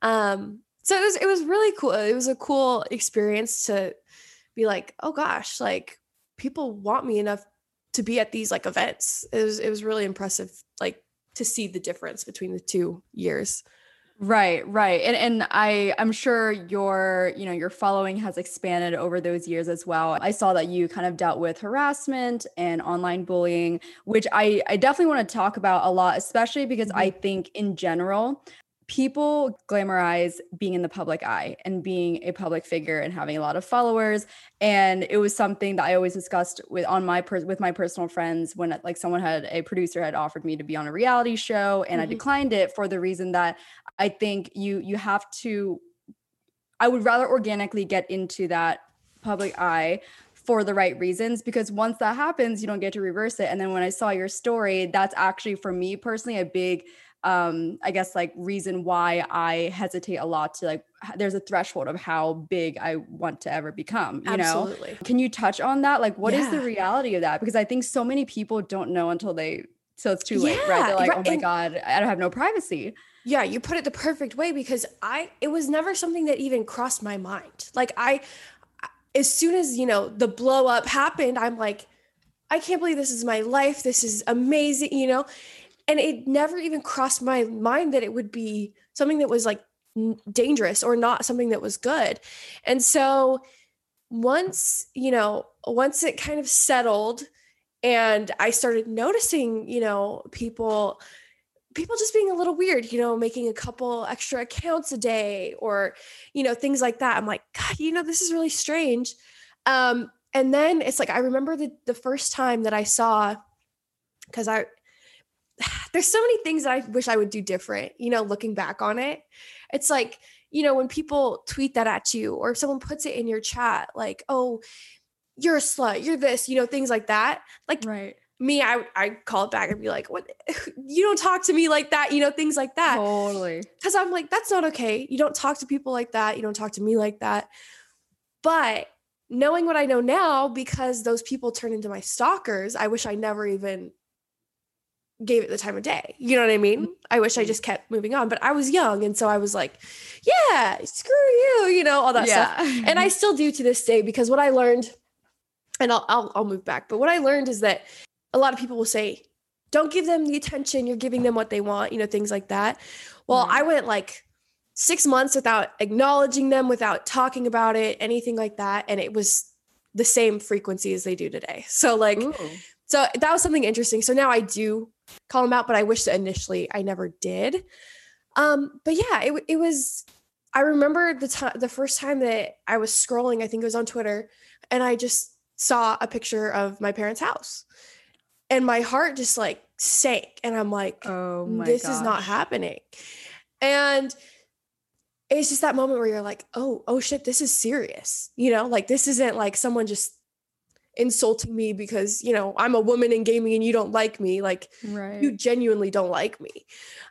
Um 0.02 0.60
so 0.82 0.96
it 0.96 1.04
was 1.04 1.16
it 1.16 1.26
was 1.26 1.44
really 1.44 1.76
cool. 1.78 1.92
It 1.92 2.14
was 2.14 2.28
a 2.28 2.36
cool 2.36 2.84
experience 2.90 3.64
to 3.66 3.94
be 4.54 4.66
like 4.66 4.94
oh 5.02 5.12
gosh 5.12 5.60
like 5.60 5.98
people 6.36 6.72
want 6.72 7.06
me 7.06 7.18
enough 7.18 7.44
to 7.94 8.02
be 8.02 8.20
at 8.20 8.32
these 8.32 8.50
like 8.50 8.66
events. 8.66 9.24
It 9.32 9.42
was 9.42 9.58
it 9.58 9.70
was 9.70 9.84
really 9.84 10.04
impressive 10.04 10.50
like 10.80 11.02
to 11.34 11.44
see 11.44 11.68
the 11.68 11.80
difference 11.80 12.24
between 12.24 12.52
the 12.52 12.60
two 12.60 13.02
years 13.12 13.62
Right, 14.20 14.66
right. 14.66 15.00
And 15.02 15.14
and 15.14 15.46
I 15.52 15.94
I'm 15.96 16.10
sure 16.10 16.50
your, 16.50 17.32
you 17.36 17.46
know, 17.46 17.52
your 17.52 17.70
following 17.70 18.16
has 18.16 18.36
expanded 18.36 18.94
over 18.94 19.20
those 19.20 19.46
years 19.46 19.68
as 19.68 19.86
well. 19.86 20.18
I 20.20 20.32
saw 20.32 20.52
that 20.54 20.66
you 20.66 20.88
kind 20.88 21.06
of 21.06 21.16
dealt 21.16 21.38
with 21.38 21.60
harassment 21.60 22.44
and 22.56 22.82
online 22.82 23.22
bullying, 23.22 23.80
which 24.06 24.26
I 24.32 24.60
I 24.66 24.76
definitely 24.76 25.14
want 25.14 25.28
to 25.28 25.32
talk 25.32 25.56
about 25.56 25.86
a 25.86 25.90
lot, 25.92 26.18
especially 26.18 26.66
because 26.66 26.88
mm-hmm. 26.88 26.98
I 26.98 27.10
think 27.10 27.50
in 27.54 27.76
general, 27.76 28.42
people 28.88 29.56
glamorize 29.68 30.38
being 30.58 30.72
in 30.72 30.80
the 30.80 30.88
public 30.88 31.22
eye 31.22 31.54
and 31.64 31.82
being 31.82 32.24
a 32.24 32.32
public 32.32 32.64
figure 32.64 33.00
and 33.00 33.12
having 33.12 33.36
a 33.36 33.40
lot 33.40 33.54
of 33.54 33.62
followers 33.62 34.26
and 34.62 35.06
it 35.10 35.18
was 35.18 35.36
something 35.36 35.76
that 35.76 35.84
i 35.84 35.94
always 35.94 36.14
discussed 36.14 36.62
with 36.70 36.86
on 36.86 37.04
my 37.04 37.20
per- 37.20 37.44
with 37.44 37.60
my 37.60 37.70
personal 37.70 38.08
friends 38.08 38.56
when 38.56 38.80
like 38.82 38.96
someone 38.96 39.20
had 39.20 39.46
a 39.50 39.60
producer 39.60 40.02
had 40.02 40.14
offered 40.14 40.42
me 40.42 40.56
to 40.56 40.64
be 40.64 40.74
on 40.74 40.86
a 40.86 40.92
reality 40.92 41.36
show 41.36 41.84
and 41.90 42.00
mm-hmm. 42.00 42.10
i 42.10 42.14
declined 42.14 42.52
it 42.54 42.74
for 42.74 42.88
the 42.88 42.98
reason 42.98 43.30
that 43.30 43.58
i 43.98 44.08
think 44.08 44.50
you 44.54 44.78
you 44.78 44.96
have 44.96 45.28
to 45.30 45.80
i 46.80 46.88
would 46.88 47.04
rather 47.04 47.28
organically 47.28 47.84
get 47.84 48.10
into 48.10 48.48
that 48.48 48.80
public 49.20 49.58
eye 49.58 50.00
for 50.32 50.64
the 50.64 50.72
right 50.72 50.98
reasons 50.98 51.42
because 51.42 51.70
once 51.70 51.98
that 51.98 52.16
happens 52.16 52.62
you 52.62 52.66
don't 52.66 52.80
get 52.80 52.92
to 52.92 53.00
reverse 53.00 53.38
it 53.38 53.48
and 53.50 53.60
then 53.60 53.72
when 53.72 53.82
i 53.82 53.88
saw 53.88 54.10
your 54.10 54.28
story 54.28 54.86
that's 54.86 55.14
actually 55.16 55.54
for 55.54 55.72
me 55.72 55.94
personally 55.96 56.38
a 56.38 56.44
big 56.44 56.84
um 57.24 57.78
i 57.82 57.90
guess 57.90 58.14
like 58.14 58.32
reason 58.36 58.84
why 58.84 59.24
i 59.28 59.70
hesitate 59.74 60.16
a 60.16 60.24
lot 60.24 60.54
to 60.54 60.66
like 60.66 60.84
there's 61.16 61.34
a 61.34 61.40
threshold 61.40 61.88
of 61.88 61.96
how 61.96 62.32
big 62.48 62.78
i 62.78 62.96
want 62.96 63.40
to 63.40 63.52
ever 63.52 63.72
become 63.72 64.22
you 64.24 64.30
Absolutely. 64.30 64.92
know 64.92 64.96
can 65.04 65.18
you 65.18 65.28
touch 65.28 65.60
on 65.60 65.82
that 65.82 66.00
like 66.00 66.16
what 66.16 66.32
yeah. 66.32 66.40
is 66.40 66.50
the 66.50 66.60
reality 66.60 67.14
of 67.16 67.22
that 67.22 67.40
because 67.40 67.56
i 67.56 67.64
think 67.64 67.82
so 67.82 68.04
many 68.04 68.24
people 68.24 68.62
don't 68.62 68.90
know 68.90 69.10
until 69.10 69.34
they 69.34 69.64
so 69.96 70.12
it's 70.12 70.22
too 70.22 70.38
late 70.38 70.56
yeah, 70.56 70.70
right 70.70 70.86
they're 70.86 70.96
like 70.96 71.10
right. 71.10 71.18
oh 71.18 71.22
my 71.26 71.32
and, 71.32 71.42
god 71.42 71.82
i 71.84 71.98
don't 71.98 72.08
have 72.08 72.18
no 72.18 72.30
privacy 72.30 72.94
yeah 73.28 73.42
you 73.42 73.60
put 73.60 73.76
it 73.76 73.84
the 73.84 73.90
perfect 73.90 74.34
way 74.36 74.52
because 74.52 74.86
i 75.02 75.30
it 75.40 75.48
was 75.48 75.68
never 75.68 75.94
something 75.94 76.24
that 76.24 76.38
even 76.38 76.64
crossed 76.64 77.02
my 77.02 77.16
mind. 77.16 77.70
Like 77.74 77.92
i 77.96 78.20
as 79.14 79.32
soon 79.32 79.54
as 79.54 79.76
you 79.76 79.86
know 79.86 80.08
the 80.08 80.28
blow 80.28 80.66
up 80.66 80.86
happened 80.86 81.38
i'm 81.38 81.58
like 81.58 81.86
i 82.50 82.58
can't 82.58 82.80
believe 82.80 82.96
this 82.96 83.10
is 83.10 83.24
my 83.24 83.40
life. 83.40 83.82
This 83.82 84.02
is 84.04 84.24
amazing 84.26 84.92
you 84.92 85.06
know? 85.06 85.24
And 85.86 85.98
it 85.98 86.26
never 86.26 86.58
even 86.58 86.82
crossed 86.82 87.22
my 87.22 87.44
mind 87.44 87.94
that 87.94 88.02
it 88.02 88.12
would 88.12 88.30
be 88.30 88.74
something 88.92 89.18
that 89.18 89.30
was 89.30 89.46
like 89.46 89.62
dangerous 90.30 90.82
or 90.82 90.96
not 90.96 91.24
something 91.24 91.48
that 91.48 91.62
was 91.62 91.76
good. 91.76 92.20
And 92.64 92.82
so 92.82 93.40
once 94.10 94.86
you 94.94 95.10
know 95.10 95.46
once 95.66 96.02
it 96.02 96.16
kind 96.16 96.40
of 96.40 96.48
settled 96.48 97.24
and 97.82 98.30
i 98.40 98.48
started 98.48 98.86
noticing 98.86 99.68
you 99.68 99.80
know 99.80 100.22
people 100.32 100.98
people 101.78 101.96
just 101.96 102.12
being 102.12 102.30
a 102.30 102.34
little 102.34 102.56
weird 102.56 102.90
you 102.92 103.00
know 103.00 103.16
making 103.16 103.48
a 103.48 103.52
couple 103.52 104.04
extra 104.06 104.42
accounts 104.42 104.90
a 104.90 104.98
day 104.98 105.54
or 105.58 105.94
you 106.34 106.42
know 106.42 106.54
things 106.54 106.82
like 106.82 106.98
that 106.98 107.16
i'm 107.16 107.26
like 107.26 107.42
god 107.54 107.78
you 107.78 107.92
know 107.92 108.02
this 108.02 108.20
is 108.20 108.32
really 108.32 108.48
strange 108.48 109.14
um 109.66 110.10
and 110.34 110.52
then 110.52 110.82
it's 110.82 110.98
like 110.98 111.10
i 111.10 111.18
remember 111.18 111.56
the 111.56 111.70
the 111.86 111.94
first 111.94 112.32
time 112.32 112.64
that 112.64 112.74
i 112.74 112.82
saw 112.82 113.36
because 114.26 114.48
i 114.48 114.64
there's 115.92 116.06
so 116.06 116.20
many 116.20 116.38
things 116.42 116.64
that 116.64 116.72
I 116.72 116.88
wish 116.90 117.08
I 117.08 117.16
would 117.16 117.30
do 117.30 117.42
different, 117.42 117.92
you 117.98 118.10
know, 118.10 118.22
looking 118.22 118.54
back 118.54 118.82
on 118.82 118.98
it. 118.98 119.22
It's 119.72 119.90
like, 119.90 120.18
you 120.50 120.62
know, 120.62 120.74
when 120.74 120.88
people 120.88 121.42
tweet 121.46 121.74
that 121.74 121.86
at 121.86 122.14
you 122.14 122.34
or 122.34 122.50
if 122.50 122.58
someone 122.58 122.80
puts 122.80 123.06
it 123.06 123.16
in 123.16 123.26
your 123.26 123.40
chat, 123.40 123.90
like, 123.94 124.22
oh, 124.28 124.60
you're 125.36 125.56
a 125.56 125.60
slut, 125.60 126.04
you're 126.04 126.16
this, 126.16 126.48
you 126.48 126.56
know, 126.56 126.66
things 126.66 126.90
like 126.90 127.08
that. 127.08 127.42
Like 127.66 127.84
right. 127.84 128.16
Me, 128.40 128.62
I 128.62 128.84
I 128.94 129.10
call 129.24 129.44
it 129.44 129.50
back 129.50 129.70
and 129.70 129.80
be 129.80 129.88
like, 129.88 130.08
what 130.08 130.26
you 130.86 131.02
don't 131.02 131.18
talk 131.18 131.44
to 131.46 131.52
me 131.52 131.68
like 131.68 131.90
that, 131.90 132.12
you 132.12 132.20
know, 132.20 132.30
things 132.30 132.56
like 132.56 132.76
that. 132.76 132.96
Totally. 132.96 133.62
Cause 133.82 133.94
I'm 133.94 134.10
like, 134.10 134.30
that's 134.30 134.50
not 134.50 134.64
okay. 134.66 135.06
You 135.10 135.18
don't 135.18 135.34
talk 135.34 135.58
to 135.58 135.66
people 135.66 135.92
like 135.92 136.12
that. 136.12 136.36
You 136.36 136.42
don't 136.42 136.54
talk 136.54 136.72
to 136.72 136.82
me 136.82 136.96
like 136.96 137.20
that. 137.20 137.48
But 138.42 138.88
knowing 139.28 139.66
what 139.66 139.76
I 139.76 139.86
know 139.86 140.00
now, 140.00 140.48
because 140.48 141.02
those 141.02 141.22
people 141.22 141.52
turn 141.52 141.72
into 141.72 141.88
my 141.88 142.00
stalkers, 142.00 142.76
I 142.76 142.86
wish 142.86 143.06
I 143.06 143.14
never 143.14 143.46
even 143.46 143.90
gave 145.24 145.42
it 145.42 145.50
the 145.50 145.58
time 145.58 145.76
of 145.76 145.82
day. 145.82 146.14
You 146.18 146.36
know 146.36 146.42
what 146.42 146.52
I 146.52 146.58
mean? 146.58 146.82
Mm-hmm. 146.82 146.92
I 147.10 147.20
wish 147.20 147.38
I 147.38 147.44
just 147.44 147.62
kept 147.62 147.90
moving 147.90 148.14
on, 148.14 148.28
but 148.28 148.42
I 148.42 148.52
was 148.52 148.70
young. 148.70 149.04
And 149.04 149.16
so 149.16 149.28
I 149.28 149.38
was 149.38 149.54
like, 149.54 149.74
yeah, 150.24 150.78
screw 150.84 151.12
you, 151.12 151.66
you 151.70 151.84
know, 151.84 152.00
all 152.00 152.12
that 152.12 152.28
yeah. 152.28 152.54
stuff. 152.54 152.84
And 152.86 152.98
I 152.98 153.08
still 153.08 153.34
do 153.34 153.50
to 153.50 153.62
this 153.62 153.84
day 153.84 154.02
because 154.02 154.30
what 154.30 154.38
I 154.38 154.50
learned, 154.50 154.90
and 155.80 155.92
I'll, 155.92 156.04
I'll, 156.08 156.32
I'll 156.36 156.44
move 156.44 156.64
back, 156.64 156.88
but 156.88 156.98
what 156.98 157.08
I 157.08 157.18
learned 157.18 157.48
is 157.48 157.60
that 157.60 157.82
a 158.32 158.38
lot 158.38 158.52
of 158.52 158.58
people 158.58 158.76
will 158.76 158.84
say, 158.84 159.22
don't 159.70 159.92
give 159.92 160.06
them 160.06 160.26
the 160.26 160.36
attention. 160.36 160.86
You're 160.86 160.96
giving 160.96 161.22
them 161.22 161.34
what 161.34 161.50
they 161.50 161.60
want, 161.60 161.92
you 161.92 161.98
know, 161.98 162.06
things 162.06 162.30
like 162.30 162.48
that. 162.48 162.80
Well, 163.26 163.46
I 163.48 163.62
went 163.62 163.86
like 163.86 164.24
six 164.74 165.06
months 165.06 165.34
without 165.34 165.70
acknowledging 165.80 166.48
them, 166.48 166.68
without 166.68 167.04
talking 167.04 167.46
about 167.46 167.76
it, 167.76 167.98
anything 168.00 168.36
like 168.36 168.56
that. 168.56 168.86
And 168.88 168.98
it 169.00 169.12
was 169.12 169.52
the 169.94 170.04
same 170.04 170.38
frequency 170.38 170.94
as 170.94 171.04
they 171.04 171.14
do 171.14 171.28
today. 171.28 171.66
So 171.68 171.96
like, 171.96 172.18
Ooh. 172.18 172.34
so 172.86 173.06
that 173.20 173.32
was 173.32 173.42
something 173.42 173.64
interesting. 173.64 174.00
So 174.00 174.12
now 174.14 174.30
I 174.30 174.40
do 174.40 174.90
call 175.28 175.42
them 175.42 175.52
out, 175.52 175.66
but 175.66 175.76
I 175.76 175.82
wish 175.82 176.04
that 176.04 176.14
initially 176.14 176.68
I 176.72 176.82
never 176.82 177.08
did. 177.08 177.64
Um, 178.36 178.80
but 178.84 178.94
yeah, 178.94 179.22
it, 179.22 179.44
it 179.48 179.56
was, 179.56 180.04
I 180.54 180.60
remember 180.60 181.12
the 181.12 181.28
time, 181.28 181.52
the 181.56 181.68
first 181.68 181.98
time 181.98 182.20
that 182.20 182.58
I 182.66 182.78
was 182.78 182.90
scrolling, 182.90 183.42
I 183.42 183.48
think 183.48 183.62
it 183.62 183.66
was 183.66 183.74
on 183.74 183.84
Twitter, 183.84 184.30
and 184.70 184.82
I 184.82 184.96
just 184.96 185.32
saw 185.56 185.96
a 186.00 186.06
picture 186.06 186.50
of 186.50 186.80
my 186.80 186.92
parents' 186.92 187.20
house. 187.20 187.64
And 188.50 188.64
my 188.64 188.80
heart 188.80 189.16
just 189.16 189.36
like 189.36 189.62
sank. 189.76 190.40
And 190.42 190.56
I'm 190.56 190.70
like, 190.70 191.06
oh 191.06 191.62
this 191.64 191.82
gosh. 191.82 191.92
is 191.92 192.02
not 192.02 192.22
happening. 192.22 192.78
And 193.60 194.14
it's 195.30 195.50
just 195.50 195.60
that 195.60 195.76
moment 195.76 195.98
where 195.98 196.08
you're 196.08 196.22
like, 196.22 196.44
oh, 196.54 196.84
oh 196.86 197.00
shit, 197.00 197.24
this 197.24 197.40
is 197.40 197.54
serious. 197.54 198.30
You 198.36 198.50
know, 198.50 198.66
like 198.66 198.86
this 198.86 199.08
isn't 199.08 199.36
like 199.36 199.56
someone 199.56 199.86
just 199.86 200.12
insulting 200.98 201.54
me 201.54 201.72
because 201.72 202.24
you 202.24 202.32
know 202.32 202.52
i'm 202.56 202.74
a 202.74 202.80
woman 202.80 203.12
in 203.12 203.22
gaming 203.22 203.54
and 203.54 203.62
you 203.62 203.72
don't 203.72 203.92
like 203.92 204.18
me 204.18 204.42
like 204.42 204.68
right. 204.88 205.22
you 205.22 205.30
genuinely 205.30 205.92
don't 205.92 206.10
like 206.10 206.40
me 206.40 206.50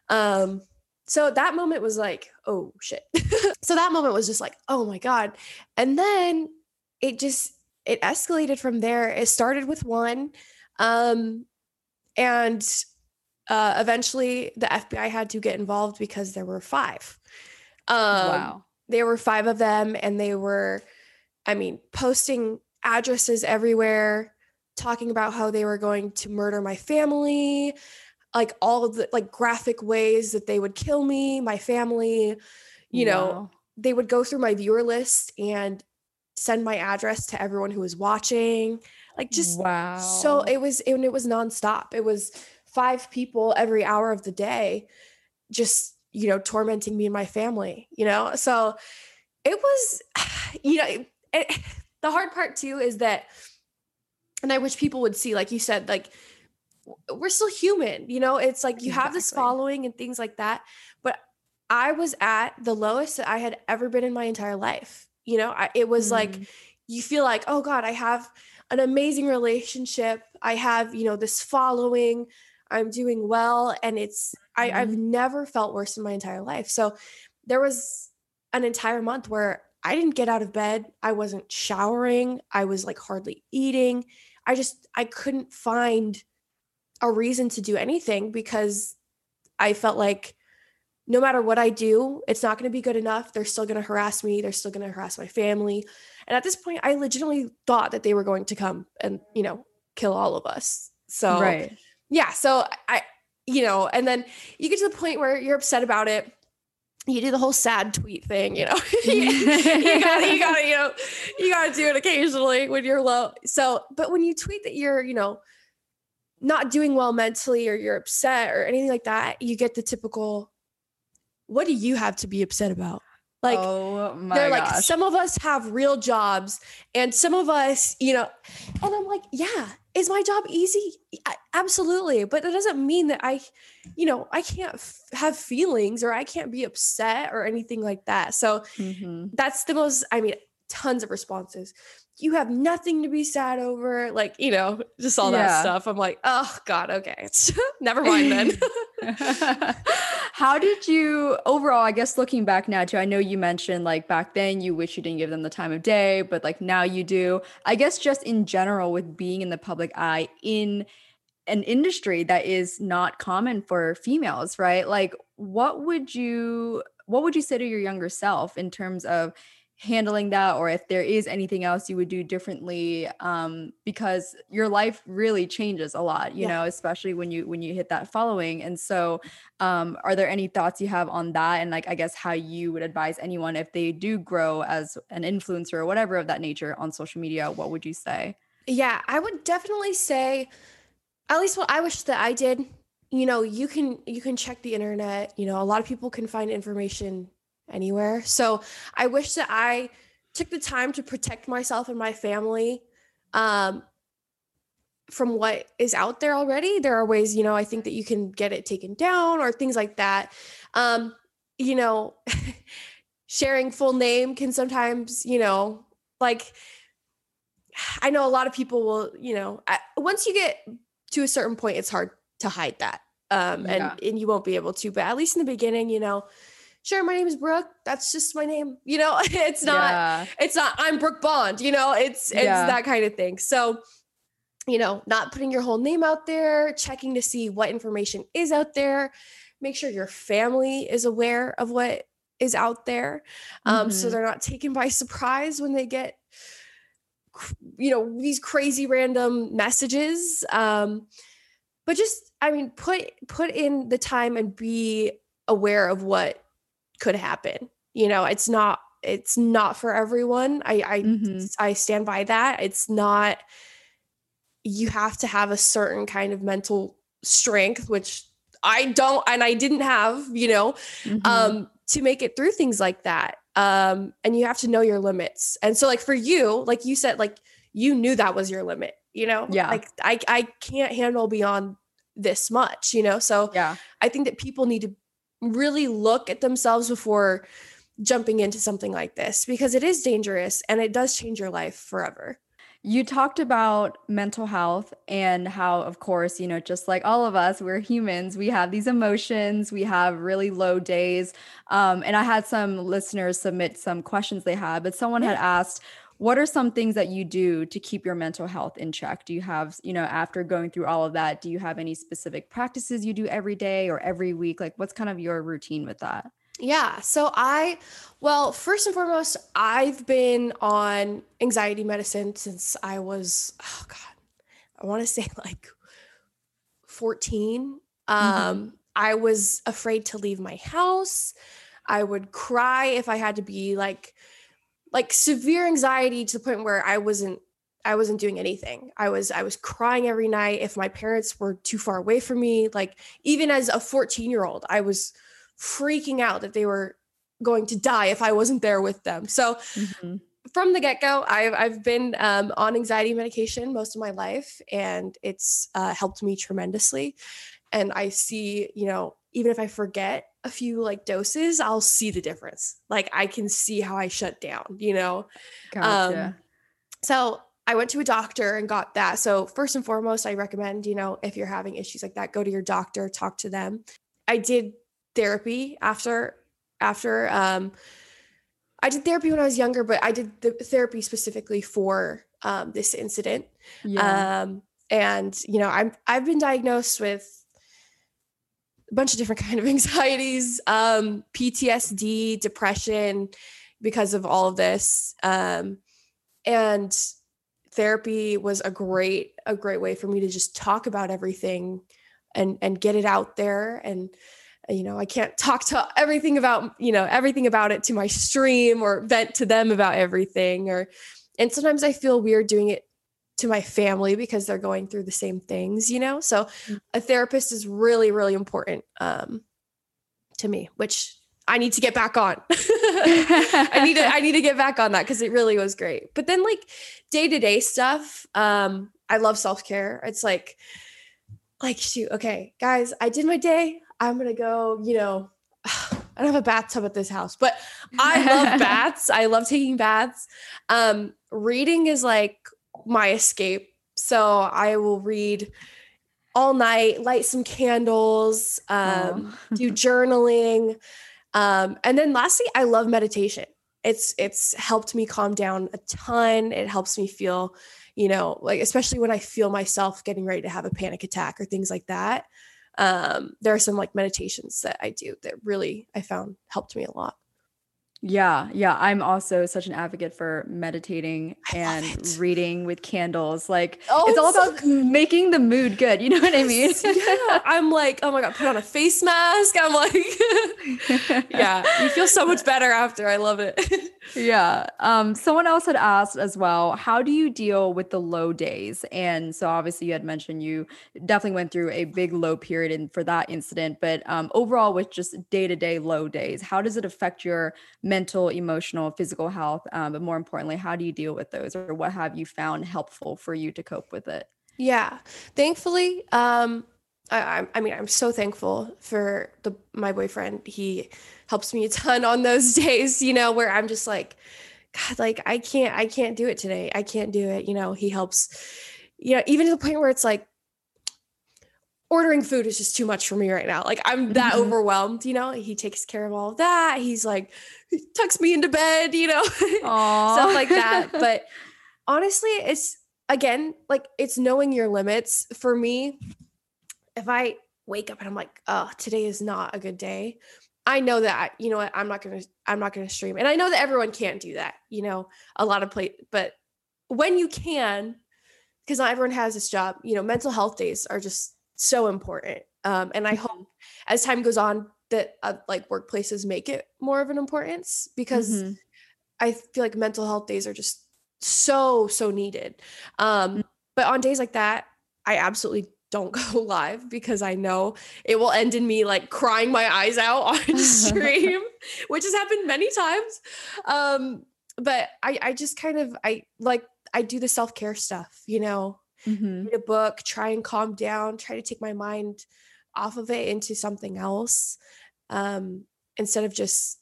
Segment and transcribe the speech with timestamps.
[0.09, 0.61] um
[1.05, 3.03] so that moment was like oh shit
[3.63, 5.31] so that moment was just like oh my god
[5.77, 6.49] and then
[6.99, 7.53] it just
[7.85, 10.31] it escalated from there it started with one
[10.79, 11.45] um
[12.15, 12.67] and
[13.49, 17.19] uh eventually the fbi had to get involved because there were five.
[17.87, 18.65] Um wow.
[18.89, 20.83] there were five of them and they were
[21.45, 24.33] i mean posting addresses everywhere
[24.75, 27.73] talking about how they were going to murder my family
[28.35, 32.37] like all of the like graphic ways that they would kill me my family
[32.91, 33.11] you wow.
[33.11, 35.83] know they would go through my viewer list and
[36.35, 38.79] send my address to everyone who was watching
[39.17, 42.31] like just wow so it was and it was nonstop it was
[42.65, 44.87] five people every hour of the day
[45.51, 48.75] just you know tormenting me and my family you know so
[49.43, 50.01] it was
[50.63, 51.59] you know it,
[52.01, 53.25] the hard part too is that
[54.43, 56.09] and I wish people would see, like you said, like
[57.11, 58.37] we're still human, you know?
[58.37, 59.03] It's like you exactly.
[59.03, 60.61] have this following and things like that.
[61.03, 61.17] But
[61.69, 65.07] I was at the lowest that I had ever been in my entire life.
[65.25, 66.11] You know, I, it was mm.
[66.11, 66.39] like
[66.87, 68.29] you feel like, oh God, I have
[68.69, 70.21] an amazing relationship.
[70.41, 72.27] I have, you know, this following.
[72.69, 73.75] I'm doing well.
[73.81, 75.11] And it's, I, I've mm-hmm.
[75.11, 76.67] never felt worse in my entire life.
[76.69, 76.97] So
[77.45, 78.09] there was
[78.53, 80.85] an entire month where I didn't get out of bed.
[81.01, 82.41] I wasn't showering.
[82.51, 84.05] I was like hardly eating.
[84.45, 86.21] I just, I couldn't find
[87.01, 88.95] a reason to do anything because
[89.59, 90.35] I felt like
[91.07, 93.31] no matter what I do, it's not going to be good enough.
[93.31, 94.41] They're still going to harass me.
[94.41, 95.87] They're still going to harass my family.
[96.27, 99.43] And at this point, I legitimately thought that they were going to come and, you
[99.43, 100.91] know, kill all of us.
[101.07, 101.77] So, right.
[102.09, 102.31] yeah.
[102.31, 103.01] So I,
[103.45, 104.25] you know, and then
[104.59, 106.31] you get to the point where you're upset about it.
[107.05, 108.77] You do the whole sad tweet thing, you know.
[109.05, 109.45] you
[110.03, 110.91] gotta, you gotta, you know,
[111.39, 113.31] you gotta do it occasionally when you're low.
[113.45, 115.39] So, but when you tweet that you're, you know,
[116.41, 120.51] not doing well mentally or you're upset or anything like that, you get the typical,
[121.47, 123.01] what do you have to be upset about?
[123.43, 124.73] Like, oh my they're gosh.
[124.73, 126.59] like, some of us have real jobs
[126.95, 128.27] and some of us, you know,
[128.81, 130.93] and I'm like, yeah, is my job easy?
[131.53, 132.23] Absolutely.
[132.25, 133.39] But it doesn't mean that I,
[133.95, 138.05] you know, I can't f- have feelings or I can't be upset or anything like
[138.05, 138.33] that.
[138.33, 139.27] So mm-hmm.
[139.33, 140.33] that's the most, I mean,
[140.69, 141.73] tons of responses
[142.19, 145.47] you have nothing to be sad over like you know just all yeah.
[145.47, 145.87] that stuff.
[145.87, 147.29] I'm like oh god okay.
[147.81, 148.57] Never mind then.
[150.33, 154.07] How did you overall i guess looking back now too i know you mentioned like
[154.07, 156.83] back then you wish you didn't give them the time of day but like now
[156.83, 157.41] you do.
[157.65, 160.85] I guess just in general with being in the public eye in
[161.45, 164.87] an industry that is not common for females right?
[164.87, 169.33] Like what would you what would you say to your younger self in terms of
[169.79, 174.67] handling that or if there is anything else you would do differently um, because your
[174.67, 176.47] life really changes a lot you yeah.
[176.47, 179.21] know especially when you when you hit that following and so
[179.59, 182.71] um, are there any thoughts you have on that and like i guess how you
[182.71, 186.75] would advise anyone if they do grow as an influencer or whatever of that nature
[186.79, 188.35] on social media what would you say
[188.65, 190.49] yeah i would definitely say
[191.29, 192.65] at least what i wish that i did
[193.11, 196.09] you know you can you can check the internet you know a lot of people
[196.09, 197.29] can find information
[197.71, 198.23] anywhere.
[198.23, 198.61] So
[198.95, 199.89] I wish that I
[200.33, 202.81] took the time to protect myself and my family
[203.33, 203.83] um,
[205.09, 206.79] from what is out there already.
[206.79, 209.51] There are ways, you know, I think that you can get it taken down or
[209.51, 210.31] things like that.
[210.73, 211.15] Um,
[211.57, 212.15] you know,
[213.27, 215.85] sharing full name can sometimes, you know,
[216.19, 216.53] like
[218.01, 220.57] I know a lot of people will, you know, I, once you get
[221.11, 223.01] to a certain point, it's hard to hide that.
[223.29, 223.91] Um, yeah.
[223.91, 226.25] and, and you won't be able to, but at least in the beginning, you know,
[226.87, 227.67] sure, my name is Brooke.
[227.83, 228.77] That's just my name.
[228.85, 230.25] You know, it's not, yeah.
[230.39, 232.65] it's not, I'm Brooke Bond, you know, it's, it's yeah.
[232.65, 233.37] that kind of thing.
[233.39, 233.79] So,
[234.67, 238.53] you know, not putting your whole name out there, checking to see what information is
[238.53, 239.11] out there,
[239.59, 242.03] make sure your family is aware of what
[242.39, 243.23] is out there.
[243.65, 243.91] Um, mm-hmm.
[243.91, 246.17] so they're not taken by surprise when they get,
[247.77, 250.45] you know, these crazy random messages.
[250.53, 251.07] Um,
[251.85, 255.11] but just, I mean, put, put in the time and be
[255.49, 256.41] aware of what
[256.99, 257.69] could happen.
[257.93, 260.61] You know, it's not it's not for everyone.
[260.65, 261.45] I I mm-hmm.
[261.59, 262.61] I stand by that.
[262.61, 263.39] It's not
[264.63, 268.23] you have to have a certain kind of mental strength which
[268.63, 271.25] I don't and I didn't have, you know, mm-hmm.
[271.25, 273.37] um to make it through things like that.
[273.55, 275.57] Um and you have to know your limits.
[275.61, 277.37] And so like for you, like you said like
[277.73, 279.47] you knew that was your limit, you know?
[279.49, 279.69] Yeah.
[279.69, 281.77] Like I I can't handle beyond
[282.15, 283.19] this much, you know?
[283.19, 283.75] So yeah.
[284.01, 284.95] I think that people need to
[285.41, 287.45] really look at themselves before
[288.01, 291.75] jumping into something like this because it is dangerous and it does change your life
[291.75, 292.39] forever.
[292.83, 297.35] You talked about mental health and how, of course, you know, just like all of
[297.35, 298.37] us, we're humans.
[298.37, 301.33] We have these emotions, we have really low days.
[301.69, 305.81] Um, and I had some listeners submit some questions they had, but someone had asked,
[306.17, 309.25] what are some things that you do to keep your mental health in check?
[309.25, 311.95] Do you have you know after going through all of that do you have any
[311.95, 314.59] specific practices you do every day or every week?
[314.59, 316.31] Like what's kind of your routine with that?
[316.59, 317.77] Yeah so i
[318.19, 323.97] well first and foremost i've been on anxiety medicine since i was oh god
[324.81, 325.67] i want to say like
[326.87, 328.11] 14 mm-hmm.
[328.11, 331.33] um i was afraid to leave my house.
[331.89, 334.15] I would cry if i had to be like
[334.97, 337.39] like severe anxiety to the point where I wasn't
[337.85, 338.89] I wasn't doing anything.
[338.97, 342.39] I was I was crying every night if my parents were too far away from
[342.39, 342.67] me.
[342.73, 345.13] Like even as a 14-year-old, I was
[345.55, 346.95] freaking out that they were
[347.43, 349.27] going to die if I wasn't there with them.
[349.27, 350.15] So mm-hmm.
[350.51, 354.59] from the get go, I've I've been um, on anxiety medication most of my life,
[354.71, 357.15] and it's uh, helped me tremendously.
[357.71, 362.09] And I see, you know, even if I forget a few like doses, I'll see
[362.09, 362.77] the difference.
[362.89, 365.27] Like I can see how I shut down, you know.
[365.71, 366.29] Gotcha.
[366.29, 366.35] Um,
[367.03, 369.19] so I went to a doctor and got that.
[369.19, 372.43] So first and foremost, I recommend, you know, if you're having issues like that, go
[372.43, 373.83] to your doctor, talk to them.
[374.27, 374.73] I did
[375.13, 376.35] therapy after
[376.79, 377.73] after um
[378.81, 382.71] I did therapy when I was younger, but I did the therapy specifically for um
[382.71, 383.45] this incident.
[383.83, 384.41] Yeah.
[384.41, 387.36] Um and you know, I'm I've been diagnosed with
[388.91, 393.29] a bunch of different kind of anxieties, um PTSD, depression
[393.81, 395.15] because of all of this.
[395.23, 395.77] Um
[396.45, 396.95] and
[397.71, 401.81] therapy was a great a great way for me to just talk about everything
[402.33, 404.09] and and get it out there and
[404.67, 408.07] you know i can't talk to everything about you know everything about it to my
[408.07, 410.89] stream or vent to them about everything or
[411.37, 412.86] and sometimes i feel weird doing it
[413.37, 416.79] to my family because they're going through the same things you know so mm.
[416.93, 419.41] a therapist is really really important um
[420.37, 422.41] to me which I need to get back on.
[422.51, 426.13] I need to I need to get back on that because it really was great.
[426.13, 426.59] But then like
[427.09, 430.03] day to day stuff, um, I love self care.
[430.05, 430.57] It's like
[431.61, 433.79] like shoot, okay, guys, I did my day.
[433.99, 434.81] I'm gonna go.
[434.83, 435.29] You know,
[435.65, 437.55] I don't have a bathtub at this house, but
[437.97, 439.09] I love baths.
[439.09, 440.27] I love taking baths.
[440.67, 442.37] Um, reading is like
[442.87, 443.69] my escape.
[443.95, 445.51] So I will read
[446.35, 450.79] all night, light some candles, um, do journaling.
[451.33, 453.45] Um, and then lastly, I love meditation.
[453.83, 456.51] It's it's helped me calm down a ton.
[456.51, 457.55] It helps me feel,
[457.95, 461.39] you know, like especially when I feel myself getting ready to have a panic attack
[461.39, 462.25] or things like that.
[462.77, 466.85] Um, there are some like meditations that I do that really I found helped me
[466.85, 467.15] a lot.
[468.01, 468.77] Yeah, yeah.
[468.79, 473.49] I'm also such an advocate for meditating and reading with candles.
[473.49, 475.99] Like oh, it's all about so making the mood good.
[476.01, 476.73] You know what I mean?
[476.83, 477.39] yeah.
[477.43, 479.55] I'm like, oh my God, put on a face mask.
[479.59, 479.93] I'm like,
[481.31, 483.07] yeah, you feel so much better after.
[483.07, 483.59] I love it.
[484.15, 484.67] yeah.
[484.79, 488.85] Um, someone else had asked as well, how do you deal with the low days?
[488.91, 490.67] And so obviously you had mentioned you
[491.05, 494.91] definitely went through a big low period in, for that incident, but um, overall with
[494.91, 497.53] just day-to-day low days, how does it affect your
[497.87, 499.65] mental, emotional, physical health.
[499.71, 502.65] Um, but more importantly, how do you deal with those or what have you found
[502.65, 504.27] helpful for you to cope with it?
[504.57, 504.99] Yeah.
[505.35, 506.65] Thankfully, um,
[507.09, 510.41] I, I mean, I'm so thankful for the my boyfriend.
[510.45, 510.89] He
[511.27, 514.17] helps me a ton on those days, you know, where I'm just like,
[514.73, 516.71] God, like I can't, I can't do it today.
[516.75, 517.47] I can't do it.
[517.47, 518.29] You know, he helps,
[518.97, 520.27] you know, even to the point where it's like,
[521.89, 523.63] ordering food is just too much for me right now.
[523.63, 524.41] Like I'm that mm-hmm.
[524.43, 525.31] overwhelmed, you know.
[525.31, 526.79] He takes care of all of that.
[526.79, 527.31] He's like
[527.69, 530.89] he tucks me into bed, you know, stuff like that.
[530.97, 531.25] But
[531.87, 532.77] honestly, it's
[533.09, 535.27] again like it's knowing your limits.
[535.37, 535.99] For me,
[536.95, 540.17] if I wake up and I'm like, oh, today is not a good day.
[540.65, 543.35] I know that you know what I'm not gonna I'm not gonna stream, and I
[543.35, 544.55] know that everyone can't do that.
[544.69, 546.33] You know, a lot of play, but
[546.89, 547.95] when you can,
[548.65, 549.77] because not everyone has this job.
[549.83, 552.39] You know, mental health days are just so important.
[552.63, 553.27] Um, and I mm-hmm.
[553.27, 553.47] hope
[553.87, 558.31] as time goes on that uh, like workplaces make it more of an importance because
[558.31, 558.53] mm-hmm.
[559.19, 560.85] I feel like mental health days are just
[561.19, 562.55] so so needed.
[562.99, 563.41] Um, mm-hmm.
[563.75, 564.65] but on days like that,
[565.05, 569.51] I absolutely don't go live because I know it will end in me like crying
[569.51, 571.41] my eyes out on stream,
[571.87, 573.21] which has happened many times.
[573.65, 574.23] Um,
[574.57, 578.79] but I I just kind of I like I do the self-care stuff, you know,
[579.05, 579.45] mm-hmm.
[579.45, 582.25] read a book, try and calm down, try to take my mind
[582.75, 584.57] off of it into something else
[585.09, 585.63] um,
[585.97, 586.79] instead of just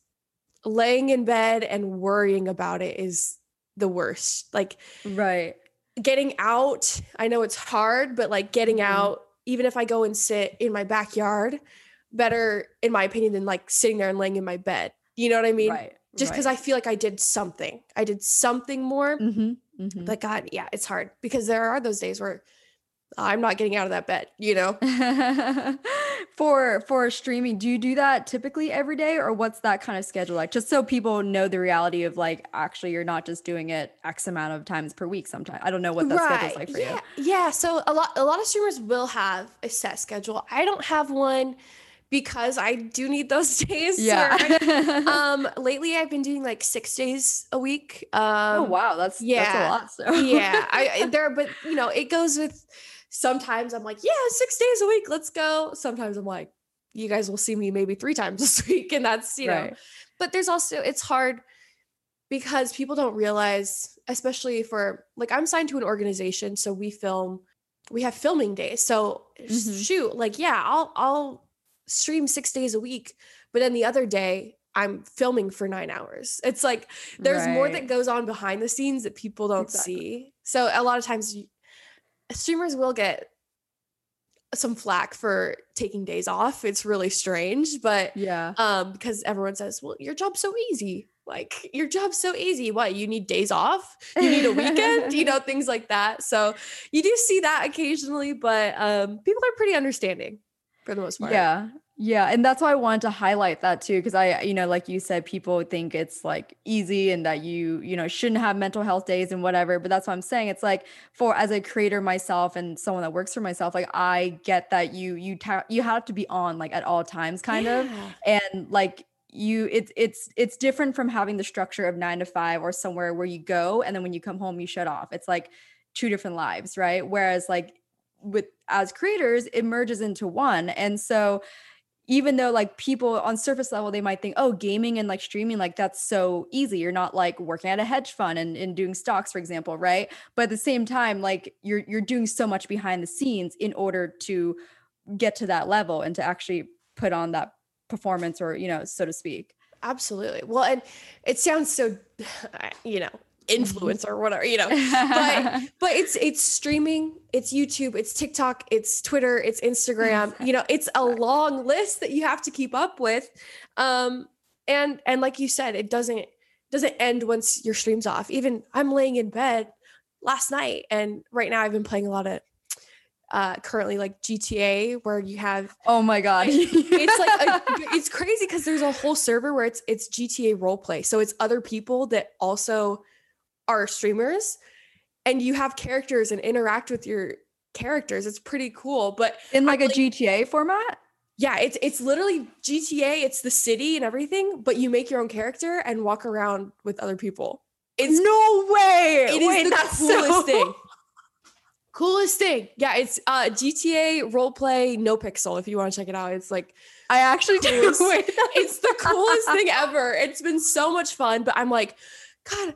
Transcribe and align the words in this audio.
laying 0.65 1.09
in 1.09 1.25
bed 1.25 1.63
and 1.63 1.99
worrying 1.99 2.47
about 2.47 2.81
it 2.81 2.99
is 2.99 3.37
the 3.77 3.87
worst. 3.87 4.53
Like, 4.53 4.77
right. 5.05 5.55
Getting 6.01 6.33
out, 6.39 6.99
I 7.17 7.29
know 7.29 7.43
it's 7.43 7.55
hard, 7.55 8.15
but 8.15 8.29
like 8.29 8.51
getting 8.51 8.77
mm-hmm. 8.77 8.93
out, 8.93 9.21
even 9.45 9.65
if 9.65 9.77
I 9.77 9.85
go 9.85 10.03
and 10.03 10.17
sit 10.17 10.57
in 10.59 10.73
my 10.73 10.83
backyard, 10.83 11.59
better, 12.11 12.67
in 12.81 12.91
my 12.91 13.03
opinion, 13.03 13.33
than 13.33 13.45
like 13.45 13.69
sitting 13.69 13.97
there 13.97 14.09
and 14.09 14.17
laying 14.17 14.35
in 14.35 14.43
my 14.43 14.57
bed. 14.57 14.91
You 15.15 15.29
know 15.29 15.37
what 15.37 15.45
I 15.45 15.53
mean? 15.53 15.69
Right. 15.69 15.93
Just 16.17 16.31
because 16.31 16.45
right. 16.45 16.57
I 16.57 16.61
feel 16.61 16.75
like 16.75 16.87
I 16.87 16.95
did 16.95 17.19
something. 17.19 17.81
I 17.95 18.03
did 18.03 18.23
something 18.23 18.81
more. 18.81 19.17
Mm-hmm. 19.17 19.83
Mm-hmm. 19.83 20.05
But 20.05 20.21
God, 20.21 20.49
yeah, 20.51 20.67
it's 20.71 20.85
hard 20.85 21.11
because 21.21 21.47
there 21.47 21.69
are 21.69 21.79
those 21.79 21.99
days 21.99 22.21
where 22.21 22.43
I'm 23.17 23.39
not 23.39 23.57
getting 23.57 23.75
out 23.75 23.85
of 23.85 23.91
that 23.91 24.07
bed, 24.07 24.27
you 24.37 24.55
know. 24.55 24.73
for 26.37 26.81
for 26.81 27.09
streaming, 27.09 27.57
do 27.57 27.69
you 27.69 27.77
do 27.77 27.95
that 27.95 28.27
typically 28.27 28.71
every 28.71 28.95
day 28.95 29.17
or 29.17 29.31
what's 29.31 29.61
that 29.61 29.81
kind 29.81 29.97
of 29.97 30.05
schedule 30.05 30.35
like? 30.35 30.51
Just 30.51 30.69
so 30.69 30.83
people 30.83 31.23
know 31.23 31.47
the 31.47 31.59
reality 31.59 32.03
of 32.03 32.17
like 32.17 32.45
actually 32.53 32.91
you're 32.91 33.03
not 33.03 33.25
just 33.25 33.45
doing 33.45 33.69
it 33.69 33.93
X 34.03 34.27
amount 34.27 34.53
of 34.53 34.65
times 34.65 34.93
per 34.93 35.07
week 35.07 35.27
sometimes. 35.27 35.61
I 35.63 35.71
don't 35.71 35.81
know 35.81 35.93
what 35.93 36.09
that 36.09 36.15
right. 36.15 36.39
schedule's 36.39 36.55
like 36.55 36.69
for 36.69 36.79
yeah. 36.79 36.99
you. 37.17 37.23
Yeah, 37.23 37.49
so 37.51 37.81
a 37.87 37.93
lot 37.93 38.11
a 38.17 38.25
lot 38.25 38.39
of 38.39 38.45
streamers 38.45 38.79
will 38.79 39.07
have 39.07 39.49
a 39.63 39.69
set 39.69 39.99
schedule. 39.99 40.45
I 40.51 40.65
don't 40.65 40.83
have 40.83 41.09
one 41.09 41.55
because 42.11 42.57
I 42.57 42.75
do 42.75 43.09
need 43.09 43.29
those 43.29 43.57
days. 43.71 43.99
Yeah. 43.99 45.03
um, 45.07 45.47
lately 45.57 45.95
I've 45.95 46.09
been 46.09 46.21
doing 46.21 46.43
like 46.43 46.63
six 46.63 46.95
days 46.95 47.47
a 47.51 47.59
week. 47.59 48.07
Oh, 48.13 48.21
um, 48.21 48.59
oh 48.59 48.63
wow, 48.63 48.95
that's 48.95 49.21
yeah, 49.21 49.43
that's 49.43 49.55
a 49.55 49.69
lot. 49.69 49.91
So. 49.91 50.13
yeah, 50.21 50.65
I 50.71 51.07
there, 51.11 51.29
but 51.29 51.49
you 51.63 51.75
know, 51.75 51.89
it 51.89 52.09
goes 52.09 52.37
with. 52.37 52.65
Sometimes 53.09 53.73
I'm 53.73 53.83
like, 53.83 54.03
yeah, 54.03 54.11
six 54.27 54.57
days 54.57 54.81
a 54.81 54.87
week, 54.87 55.05
let's 55.07 55.29
go. 55.29 55.71
Sometimes 55.73 56.17
I'm 56.17 56.25
like, 56.25 56.51
you 56.91 57.07
guys 57.07 57.29
will 57.29 57.37
see 57.37 57.55
me 57.55 57.71
maybe 57.71 57.95
three 57.95 58.13
times 58.13 58.41
this 58.41 58.67
week, 58.67 58.91
and 58.91 59.05
that's 59.05 59.37
you 59.37 59.49
right. 59.49 59.71
know. 59.71 59.77
But 60.19 60.33
there's 60.33 60.49
also 60.49 60.77
it's 60.81 61.01
hard 61.01 61.39
because 62.29 62.73
people 62.73 62.95
don't 62.95 63.15
realize, 63.15 63.97
especially 64.07 64.63
for 64.63 65.05
like 65.15 65.31
I'm 65.31 65.45
signed 65.45 65.69
to 65.69 65.77
an 65.77 65.83
organization, 65.83 66.57
so 66.57 66.73
we 66.73 66.91
film, 66.91 67.41
we 67.89 68.01
have 68.01 68.15
filming 68.15 68.55
days. 68.55 68.85
So 68.85 69.27
Mhm. 69.39 69.85
shoot, 69.85 70.15
like 70.15 70.37
yeah, 70.39 70.61
I'll 70.63 70.91
I'll 70.95 71.44
stream 71.87 72.27
six 72.27 72.51
days 72.51 72.73
a 72.75 72.79
week, 72.79 73.15
but 73.53 73.59
then 73.59 73.73
the 73.73 73.85
other 73.85 74.05
day 74.05 74.57
I'm 74.73 75.03
filming 75.03 75.49
for 75.49 75.67
nine 75.67 75.89
hours. 75.89 76.41
It's 76.43 76.63
like 76.63 76.89
there's 77.19 77.47
more 77.47 77.69
that 77.69 77.87
goes 77.87 78.07
on 78.07 78.25
behind 78.25 78.61
the 78.61 78.67
scenes 78.69 79.03
that 79.03 79.15
people 79.15 79.47
don't 79.47 79.63
Exactly. 79.63 79.93
see. 79.95 80.33
So 80.43 80.69
a 80.71 80.83
lot 80.83 80.97
of 80.97 81.05
times 81.05 81.35
streamers 82.31 82.75
will 82.75 82.93
get 82.93 83.29
some 84.53 84.75
flack 84.75 85.13
for 85.13 85.55
taking 85.75 86.05
days 86.05 86.27
off. 86.27 86.63
It's 86.65 86.85
really 86.85 87.09
strange, 87.09 87.81
but 87.81 88.15
Yeah. 88.15 88.53
um 88.57 88.91
because 88.93 89.23
everyone 89.23 89.55
says, 89.55 89.81
"Well, 89.81 89.95
your 89.99 90.13
job's 90.15 90.39
so 90.39 90.53
easy." 90.71 91.09
Like 91.27 91.71
your 91.73 91.87
job's 91.87 92.17
so 92.19 92.35
easy. 92.35 92.69
What? 92.69 92.93
You 92.93 93.07
need 93.07 93.25
days 93.25 93.49
off? 93.51 93.97
You 94.19 94.29
need 94.29 94.45
a 94.45 94.51
weekend? 94.51 95.11
you 95.11 95.25
know, 95.29 95.39
things 95.39 95.67
like 95.67 95.87
that. 95.87 96.21
So 96.21 96.53
you 96.91 97.01
do 97.01 97.15
see 97.17 97.39
that 97.39 97.65
occasionally, 97.65 98.33
but 98.33 98.75
um 98.77 99.19
people 99.19 99.41
are 99.43 99.55
pretty 99.57 99.73
understanding 99.73 100.39
for 100.85 100.95
the 100.95 101.01
most 101.01 101.19
part. 101.19 101.31
Yeah. 101.31 101.69
Yeah. 101.97 102.29
And 102.29 102.43
that's 102.43 102.61
why 102.61 102.71
I 102.73 102.75
wanted 102.75 103.01
to 103.01 103.09
highlight 103.09 103.61
that 103.61 103.81
too. 103.81 104.01
Cause 104.01 104.13
I, 104.13 104.41
you 104.41 104.53
know, 104.53 104.67
like 104.67 104.89
you 104.89 104.99
said, 104.99 105.25
people 105.25 105.63
think 105.63 105.95
it's 105.95 106.25
like 106.25 106.57
easy 106.65 107.11
and 107.11 107.25
that 107.25 107.41
you, 107.41 107.79
you 107.79 107.95
know, 107.95 108.09
shouldn't 108.09 108.41
have 108.41 108.57
mental 108.57 108.83
health 108.83 109.05
days 109.05 109.31
and 109.31 109.41
whatever. 109.41 109.79
But 109.79 109.89
that's 109.89 110.05
what 110.07 110.13
I'm 110.13 110.21
saying. 110.21 110.49
It's 110.49 110.61
like 110.61 110.87
for 111.13 111.33
as 111.35 111.51
a 111.51 111.61
creator 111.61 112.01
myself 112.01 112.57
and 112.57 112.77
someone 112.77 113.01
that 113.03 113.13
works 113.13 113.33
for 113.33 113.39
myself, 113.39 113.73
like 113.73 113.89
I 113.93 114.39
get 114.43 114.71
that 114.71 114.93
you, 114.93 115.15
you, 115.15 115.37
ta- 115.37 115.63
you 115.69 115.83
have 115.83 116.03
to 116.05 116.13
be 116.13 116.27
on 116.27 116.57
like 116.57 116.73
at 116.73 116.83
all 116.83 117.05
times 117.05 117.41
kind 117.41 117.65
of. 117.67 117.89
And 118.25 118.69
like 118.69 119.05
you 119.35 119.67
it's 119.71 119.91
it's 119.95 120.29
it's 120.37 120.57
different 120.57 120.95
from 120.95 121.09
having 121.09 121.37
the 121.37 121.43
structure 121.43 121.85
of 121.85 121.97
9 121.97 122.19
to 122.19 122.25
5 122.25 122.61
or 122.61 122.71
somewhere 122.71 123.13
where 123.13 123.25
you 123.25 123.39
go 123.39 123.81
and 123.81 123.95
then 123.95 124.01
when 124.01 124.13
you 124.13 124.21
come 124.21 124.39
home 124.39 124.59
you 124.59 124.67
shut 124.67 124.87
off 124.87 125.11
it's 125.11 125.27
like 125.27 125.49
two 125.93 126.09
different 126.09 126.37
lives 126.37 126.77
right 126.77 127.05
whereas 127.05 127.47
like 127.49 127.75
with 128.21 128.45
as 128.67 128.91
creators 128.91 129.47
it 129.47 129.63
merges 129.63 130.01
into 130.01 130.27
one 130.27 130.69
and 130.69 130.99
so 130.99 131.41
even 132.07 132.35
though 132.37 132.51
like 132.51 132.77
people 132.77 133.19
on 133.19 133.37
surface 133.37 133.71
level 133.71 133.91
they 133.91 134.01
might 134.01 134.21
think 134.21 134.33
oh 134.37 134.51
gaming 134.51 134.97
and 134.99 135.07
like 135.07 135.21
streaming 135.21 135.57
like 135.57 135.75
that's 135.75 136.01
so 136.01 136.47
easy 136.51 136.79
you're 136.79 136.91
not 136.91 137.15
like 137.15 137.39
working 137.39 137.69
at 137.69 137.79
a 137.79 137.85
hedge 137.85 138.13
fund 138.13 138.39
and, 138.39 138.57
and 138.57 138.75
doing 138.75 138.93
stocks 138.93 139.31
for 139.31 139.37
example 139.37 139.77
right 139.77 140.11
but 140.35 140.43
at 140.43 140.49
the 140.49 140.57
same 140.57 140.85
time 140.85 141.21
like 141.21 141.53
you're 141.61 141.83
you're 141.87 142.01
doing 142.01 142.25
so 142.25 142.47
much 142.47 142.67
behind 142.67 143.01
the 143.03 143.07
scenes 143.07 143.55
in 143.59 143.73
order 143.73 144.07
to 144.07 144.55
get 145.17 145.35
to 145.35 145.47
that 145.47 145.67
level 145.67 146.01
and 146.01 146.15
to 146.15 146.23
actually 146.23 146.67
put 146.95 147.13
on 147.13 147.31
that 147.31 147.53
performance 147.87 148.41
or 148.41 148.55
you 148.55 148.67
know 148.67 148.83
so 148.83 149.05
to 149.05 149.13
speak 149.13 149.53
Absolutely. 149.85 150.41
Well, 150.45 150.63
and 150.63 150.81
it 151.25 151.39
sounds 151.39 151.73
so 151.73 151.97
you 152.83 152.99
know. 152.99 153.09
Influencer 153.47 154.09
or 154.09 154.19
whatever, 154.19 154.45
you 154.45 154.57
know. 154.57 154.69
but 154.69 155.61
but 155.79 155.91
it's 155.91 156.15
it's 156.15 156.41
streaming 156.41 157.13
it's 157.33 157.53
youtube 157.53 157.95
it's 157.95 158.13
tiktok 158.13 158.63
it's 158.71 159.01
twitter 159.01 159.37
it's 159.37 159.59
instagram 159.61 160.33
you 160.45 160.53
know 160.53 160.63
it's 160.69 160.87
a 160.95 161.03
long 161.27 161.65
list 161.65 161.99
that 161.99 162.11
you 162.11 162.23
have 162.23 162.41
to 162.41 162.51
keep 162.51 162.73
up 162.73 162.99
with. 162.99 163.29
Um 163.77 164.27
and 164.67 165.01
and 165.05 165.21
like 165.21 165.39
you 165.39 165.47
said 165.47 165.75
it 165.75 165.89
doesn't 165.89 166.25
doesn't 166.71 166.95
end 166.99 167.23
once 167.23 167.63
your 167.63 167.73
stream's 167.73 168.07
off. 168.07 168.31
Even 168.31 168.63
i'm 168.73 168.91
laying 168.91 169.15
in 169.17 169.29
bed 169.29 169.71
last 170.21 170.49
night 170.49 170.85
and 170.89 171.23
right 171.31 171.49
now 171.49 171.61
i've 171.61 171.71
been 171.71 171.83
playing 171.83 172.07
a 172.07 172.09
lot 172.09 172.25
of 172.25 172.39
uh 173.31 173.55
currently 173.57 173.97
like 173.97 174.19
gta 174.21 174.99
where 175.03 175.19
you 175.19 175.37
have 175.37 175.75
oh 175.85 176.01
my 176.01 176.21
god. 176.21 176.47
It's 177.07 177.19
like 177.19 177.47
a, 177.47 177.61
it's 177.95 178.09
crazy 178.09 178.45
because 178.45 178.65
there's 178.65 178.81
a 178.81 178.91
whole 178.91 179.15
server 179.15 179.53
where 179.53 179.65
it's 179.65 179.81
it's 179.87 180.09
GTA 180.09 180.59
role 180.59 180.77
play 180.77 181.01
So 181.01 181.19
it's 181.19 181.33
other 181.39 181.61
people 181.61 182.07
that 182.07 182.29
also 182.39 183.03
are 183.67 183.87
streamers, 183.87 184.57
and 185.25 185.41
you 185.41 185.53
have 185.53 185.75
characters 185.75 186.31
and 186.31 186.39
interact 186.41 186.91
with 186.91 187.07
your 187.07 187.35
characters. 187.73 188.25
It's 188.25 188.39
pretty 188.39 188.71
cool. 188.75 189.11
But 189.11 189.37
in 189.51 189.65
like 189.65 189.81
a 189.81 189.85
like- 189.85 189.95
gta 189.95 190.47
format 190.47 190.97
yeah, 191.37 191.57
it's 191.59 191.77
it's 191.81 191.99
literally 191.99 192.47
GTA. 192.63 193.23
It's 193.23 193.41
the 193.41 193.51
city 193.51 193.97
and 193.97 194.05
everything, 194.05 194.61
but 194.63 194.77
you 194.77 194.89
make 194.89 195.09
your 195.09 195.19
own 195.19 195.27
character 195.27 195.81
and 195.85 196.03
walk 196.03 196.25
around 196.25 196.71
with 196.83 196.99
other 196.99 197.17
people. 197.17 197.61
It's 197.97 198.19
no 198.19 198.73
way 198.73 199.27
it 199.29 199.41
is 199.41 199.47
Wait, 199.47 199.63
the 199.63 199.75
coolest 199.97 200.27
so- 200.27 200.41
thing. 200.45 200.73
Coolest 201.91 202.39
thing. 202.39 202.69
Yeah, 202.77 202.95
it's 202.95 203.19
uh 203.27 203.45
GTA 203.49 204.31
roleplay 204.31 204.97
NoPixel 204.97 205.59
if 205.59 205.67
you 205.67 205.77
want 205.77 205.93
to 205.93 205.99
check 205.99 206.07
it 206.09 206.15
out. 206.15 206.33
It's 206.33 206.51
like 206.51 206.73
i 207.09 207.19
actually 207.19 207.59
do 207.59 207.93
Wait, 207.99 208.25
it's 208.55 208.79
the 208.79 208.95
coolest 208.99 209.47
thing 209.51 209.67
ever. 209.69 210.13
It's 210.13 210.41
been 210.41 210.59
so 210.59 210.91
much 210.91 211.15
fun, 211.15 211.43
but 211.43 211.57
I'm 211.57 211.69
like, 211.69 211.95
God, 212.49 212.75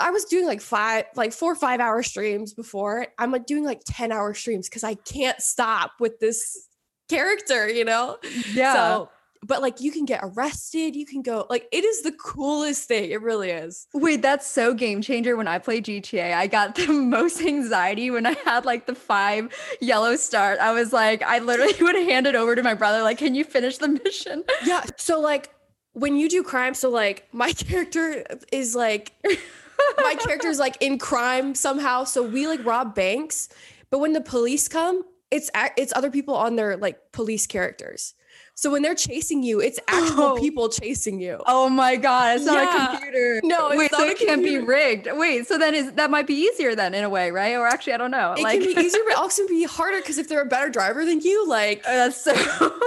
I 0.00 0.10
was 0.10 0.24
doing 0.24 0.46
like 0.46 0.60
five, 0.60 1.04
like 1.14 1.32
four 1.32 1.52
or 1.52 1.56
five 1.56 1.80
hour 1.80 2.02
streams 2.02 2.54
before. 2.54 3.06
I'm 3.18 3.30
like 3.30 3.46
doing 3.46 3.64
like 3.64 3.82
10 3.86 4.12
hour 4.12 4.34
streams 4.34 4.68
because 4.68 4.84
I 4.84 4.94
can't 4.94 5.40
stop 5.40 5.92
with 6.00 6.18
this 6.20 6.68
character, 7.08 7.68
you 7.68 7.84
know? 7.84 8.18
yeah 8.52 8.74
So, 8.74 9.10
but 9.42 9.62
like 9.62 9.80
you 9.80 9.90
can 9.90 10.04
get 10.04 10.20
arrested, 10.22 10.94
you 10.94 11.06
can 11.06 11.22
go, 11.22 11.46
like, 11.48 11.66
it 11.72 11.84
is 11.84 12.02
the 12.02 12.12
coolest 12.12 12.88
thing. 12.88 13.10
It 13.10 13.22
really 13.22 13.50
is. 13.50 13.86
Wait, 13.94 14.20
that's 14.22 14.46
so 14.46 14.74
game 14.74 15.00
changer. 15.00 15.36
When 15.36 15.48
I 15.48 15.58
played 15.58 15.86
GTA, 15.86 16.34
I 16.34 16.46
got 16.46 16.74
the 16.76 16.88
most 16.88 17.40
anxiety 17.40 18.10
when 18.10 18.26
I 18.26 18.34
had 18.44 18.64
like 18.64 18.86
the 18.86 18.94
five 18.94 19.54
yellow 19.80 20.16
stars. 20.16 20.58
I 20.60 20.72
was 20.72 20.92
like, 20.92 21.22
I 21.22 21.38
literally 21.38 21.74
would 21.80 21.96
hand 21.96 22.26
it 22.26 22.34
over 22.34 22.54
to 22.54 22.62
my 22.62 22.74
brother, 22.74 23.02
like, 23.02 23.18
can 23.18 23.34
you 23.34 23.44
finish 23.44 23.78
the 23.78 23.88
mission? 23.88 24.44
Yeah. 24.64 24.84
So, 24.96 25.20
like, 25.20 25.50
when 25.92 26.16
you 26.16 26.28
do 26.28 26.42
crime, 26.42 26.74
so 26.74 26.90
like 26.90 27.26
my 27.32 27.52
character 27.68 28.24
is 28.52 28.74
like, 28.74 29.12
my 29.98 30.14
character 30.16 30.48
is 30.48 30.58
like 30.58 30.76
in 30.80 30.98
crime 30.98 31.54
somehow. 31.54 32.04
So 32.04 32.22
we 32.22 32.46
like 32.46 32.64
rob 32.64 32.94
banks, 32.94 33.48
but 33.90 33.98
when 33.98 34.12
the 34.12 34.20
police 34.20 34.68
come, 34.68 35.02
it's 35.30 35.50
it's 35.76 35.92
other 35.94 36.10
people 36.10 36.34
on 36.34 36.56
their 36.56 36.76
like 36.76 37.12
police 37.12 37.46
characters. 37.46 38.14
So 38.56 38.70
when 38.70 38.82
they're 38.82 38.94
chasing 38.94 39.42
you, 39.42 39.58
it's 39.60 39.80
actual 39.88 40.22
Oh. 40.24 40.36
people 40.38 40.68
chasing 40.68 41.18
you. 41.18 41.40
Oh 41.46 41.70
my 41.70 41.96
god, 41.96 42.36
it's 42.36 42.44
not 42.44 42.56
Yeah. 42.56 42.84
a 42.84 42.90
computer. 42.98 43.40
No, 43.42 43.68
it's 43.68 43.78
wait, 43.78 43.90
so 43.90 44.04
it 44.04 44.18
can't 44.18 44.42
be 44.42 44.58
rigged. 44.58 45.08
Wait, 45.12 45.46
so 45.46 45.56
then 45.56 45.74
is 45.74 45.92
that 45.92 46.10
might 46.10 46.26
be 46.26 46.34
easier 46.34 46.74
then 46.74 46.92
in 46.92 47.02
a 47.02 47.08
way, 47.08 47.30
right? 47.30 47.54
Or 47.56 47.66
actually, 47.66 47.94
I 47.94 47.96
don't 47.96 48.10
know. 48.10 48.32
It 48.34 48.42
like 48.42 48.60
can 48.60 48.74
be 48.74 48.80
easier, 48.80 49.00
but 49.08 49.16
also 49.16 49.46
be 49.48 49.64
harder 49.64 49.98
because 49.98 50.18
if 50.18 50.28
they're 50.28 50.42
a 50.42 50.46
better 50.46 50.68
driver 50.68 51.06
than 51.06 51.20
you, 51.20 51.48
like 51.48 51.82
oh, 51.88 51.96
that's 51.96 52.22
so. 52.22 52.34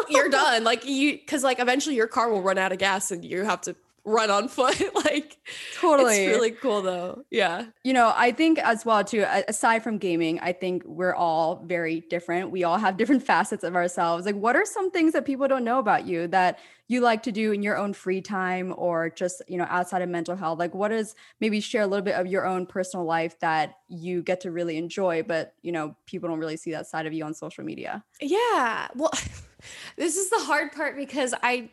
you're 0.09 0.29
done. 0.29 0.63
Like 0.63 0.85
you, 0.85 1.13
because 1.13 1.43
like 1.43 1.59
eventually 1.59 1.95
your 1.95 2.07
car 2.07 2.29
will 2.29 2.41
run 2.43 2.57
out 2.59 2.71
of 2.71 2.77
gas 2.77 3.09
and 3.09 3.25
you 3.25 3.43
have 3.43 3.61
to 3.61 3.75
run 4.05 4.29
on 4.29 4.47
foot. 4.47 4.81
like 5.05 5.37
totally. 5.79 6.25
it's 6.25 6.35
really 6.35 6.51
cool 6.51 6.81
though. 6.81 7.23
Yeah. 7.31 7.65
you 7.83 7.93
know 7.93 8.13
i 8.15 8.31
think 8.31 8.59
as 8.59 8.85
well 8.85 9.03
too 9.03 9.25
aside 9.47 9.83
from 9.83 9.97
gaming 9.97 10.39
i 10.41 10.51
think 10.51 10.83
we're 10.85 11.15
all 11.15 11.63
very 11.65 12.01
different 12.09 12.51
we 12.51 12.63
all 12.63 12.77
have 12.77 12.97
different 13.03 13.23
facets 13.23 13.63
of 13.63 13.75
ourselves 13.75 14.25
like 14.25 14.35
what 14.35 14.55
are 14.55 14.65
some 14.65 14.91
things 14.91 15.13
that 15.13 15.25
people 15.25 15.47
don't 15.47 15.63
know 15.63 15.79
about 15.79 16.05
you 16.05 16.27
that 16.27 16.59
you 16.89 16.99
like 16.99 17.23
to 17.23 17.31
do 17.31 17.51
in 17.53 17.63
your 17.63 17.77
own 17.77 17.93
free 17.93 18.21
time 18.21 18.73
or 18.77 19.09
just 19.09 19.41
you 19.47 19.57
know 19.57 19.65
outside 19.69 20.01
of 20.01 20.09
mental 20.09 20.35
health 20.35 20.59
like 20.59 20.75
what 20.75 20.91
is 20.91 21.15
maybe 21.39 21.59
share 21.59 21.81
a 21.83 21.87
little 21.87 22.03
bit 22.03 22.15
of 22.15 22.27
your 22.27 22.45
own 22.45 22.65
personal 22.65 23.05
life 23.05 23.39
that 23.39 23.75
you 23.87 24.21
get 24.21 24.41
to 24.41 24.51
really 24.51 24.77
enjoy 24.77 25.23
but 25.23 25.53
you 25.61 25.71
know 25.71 25.95
people 26.05 26.27
don't 26.29 26.39
really 26.39 26.57
see 26.57 26.71
that 26.71 26.85
side 26.87 27.05
of 27.05 27.13
you 27.13 27.23
on 27.23 27.33
social 27.33 27.63
media 27.63 28.03
Yeah. 28.21 28.87
Well, 28.95 29.11
this 29.97 30.17
is 30.17 30.29
the 30.29 30.39
hard 30.39 30.71
part 30.73 30.95
because 30.97 31.33
I 31.41 31.69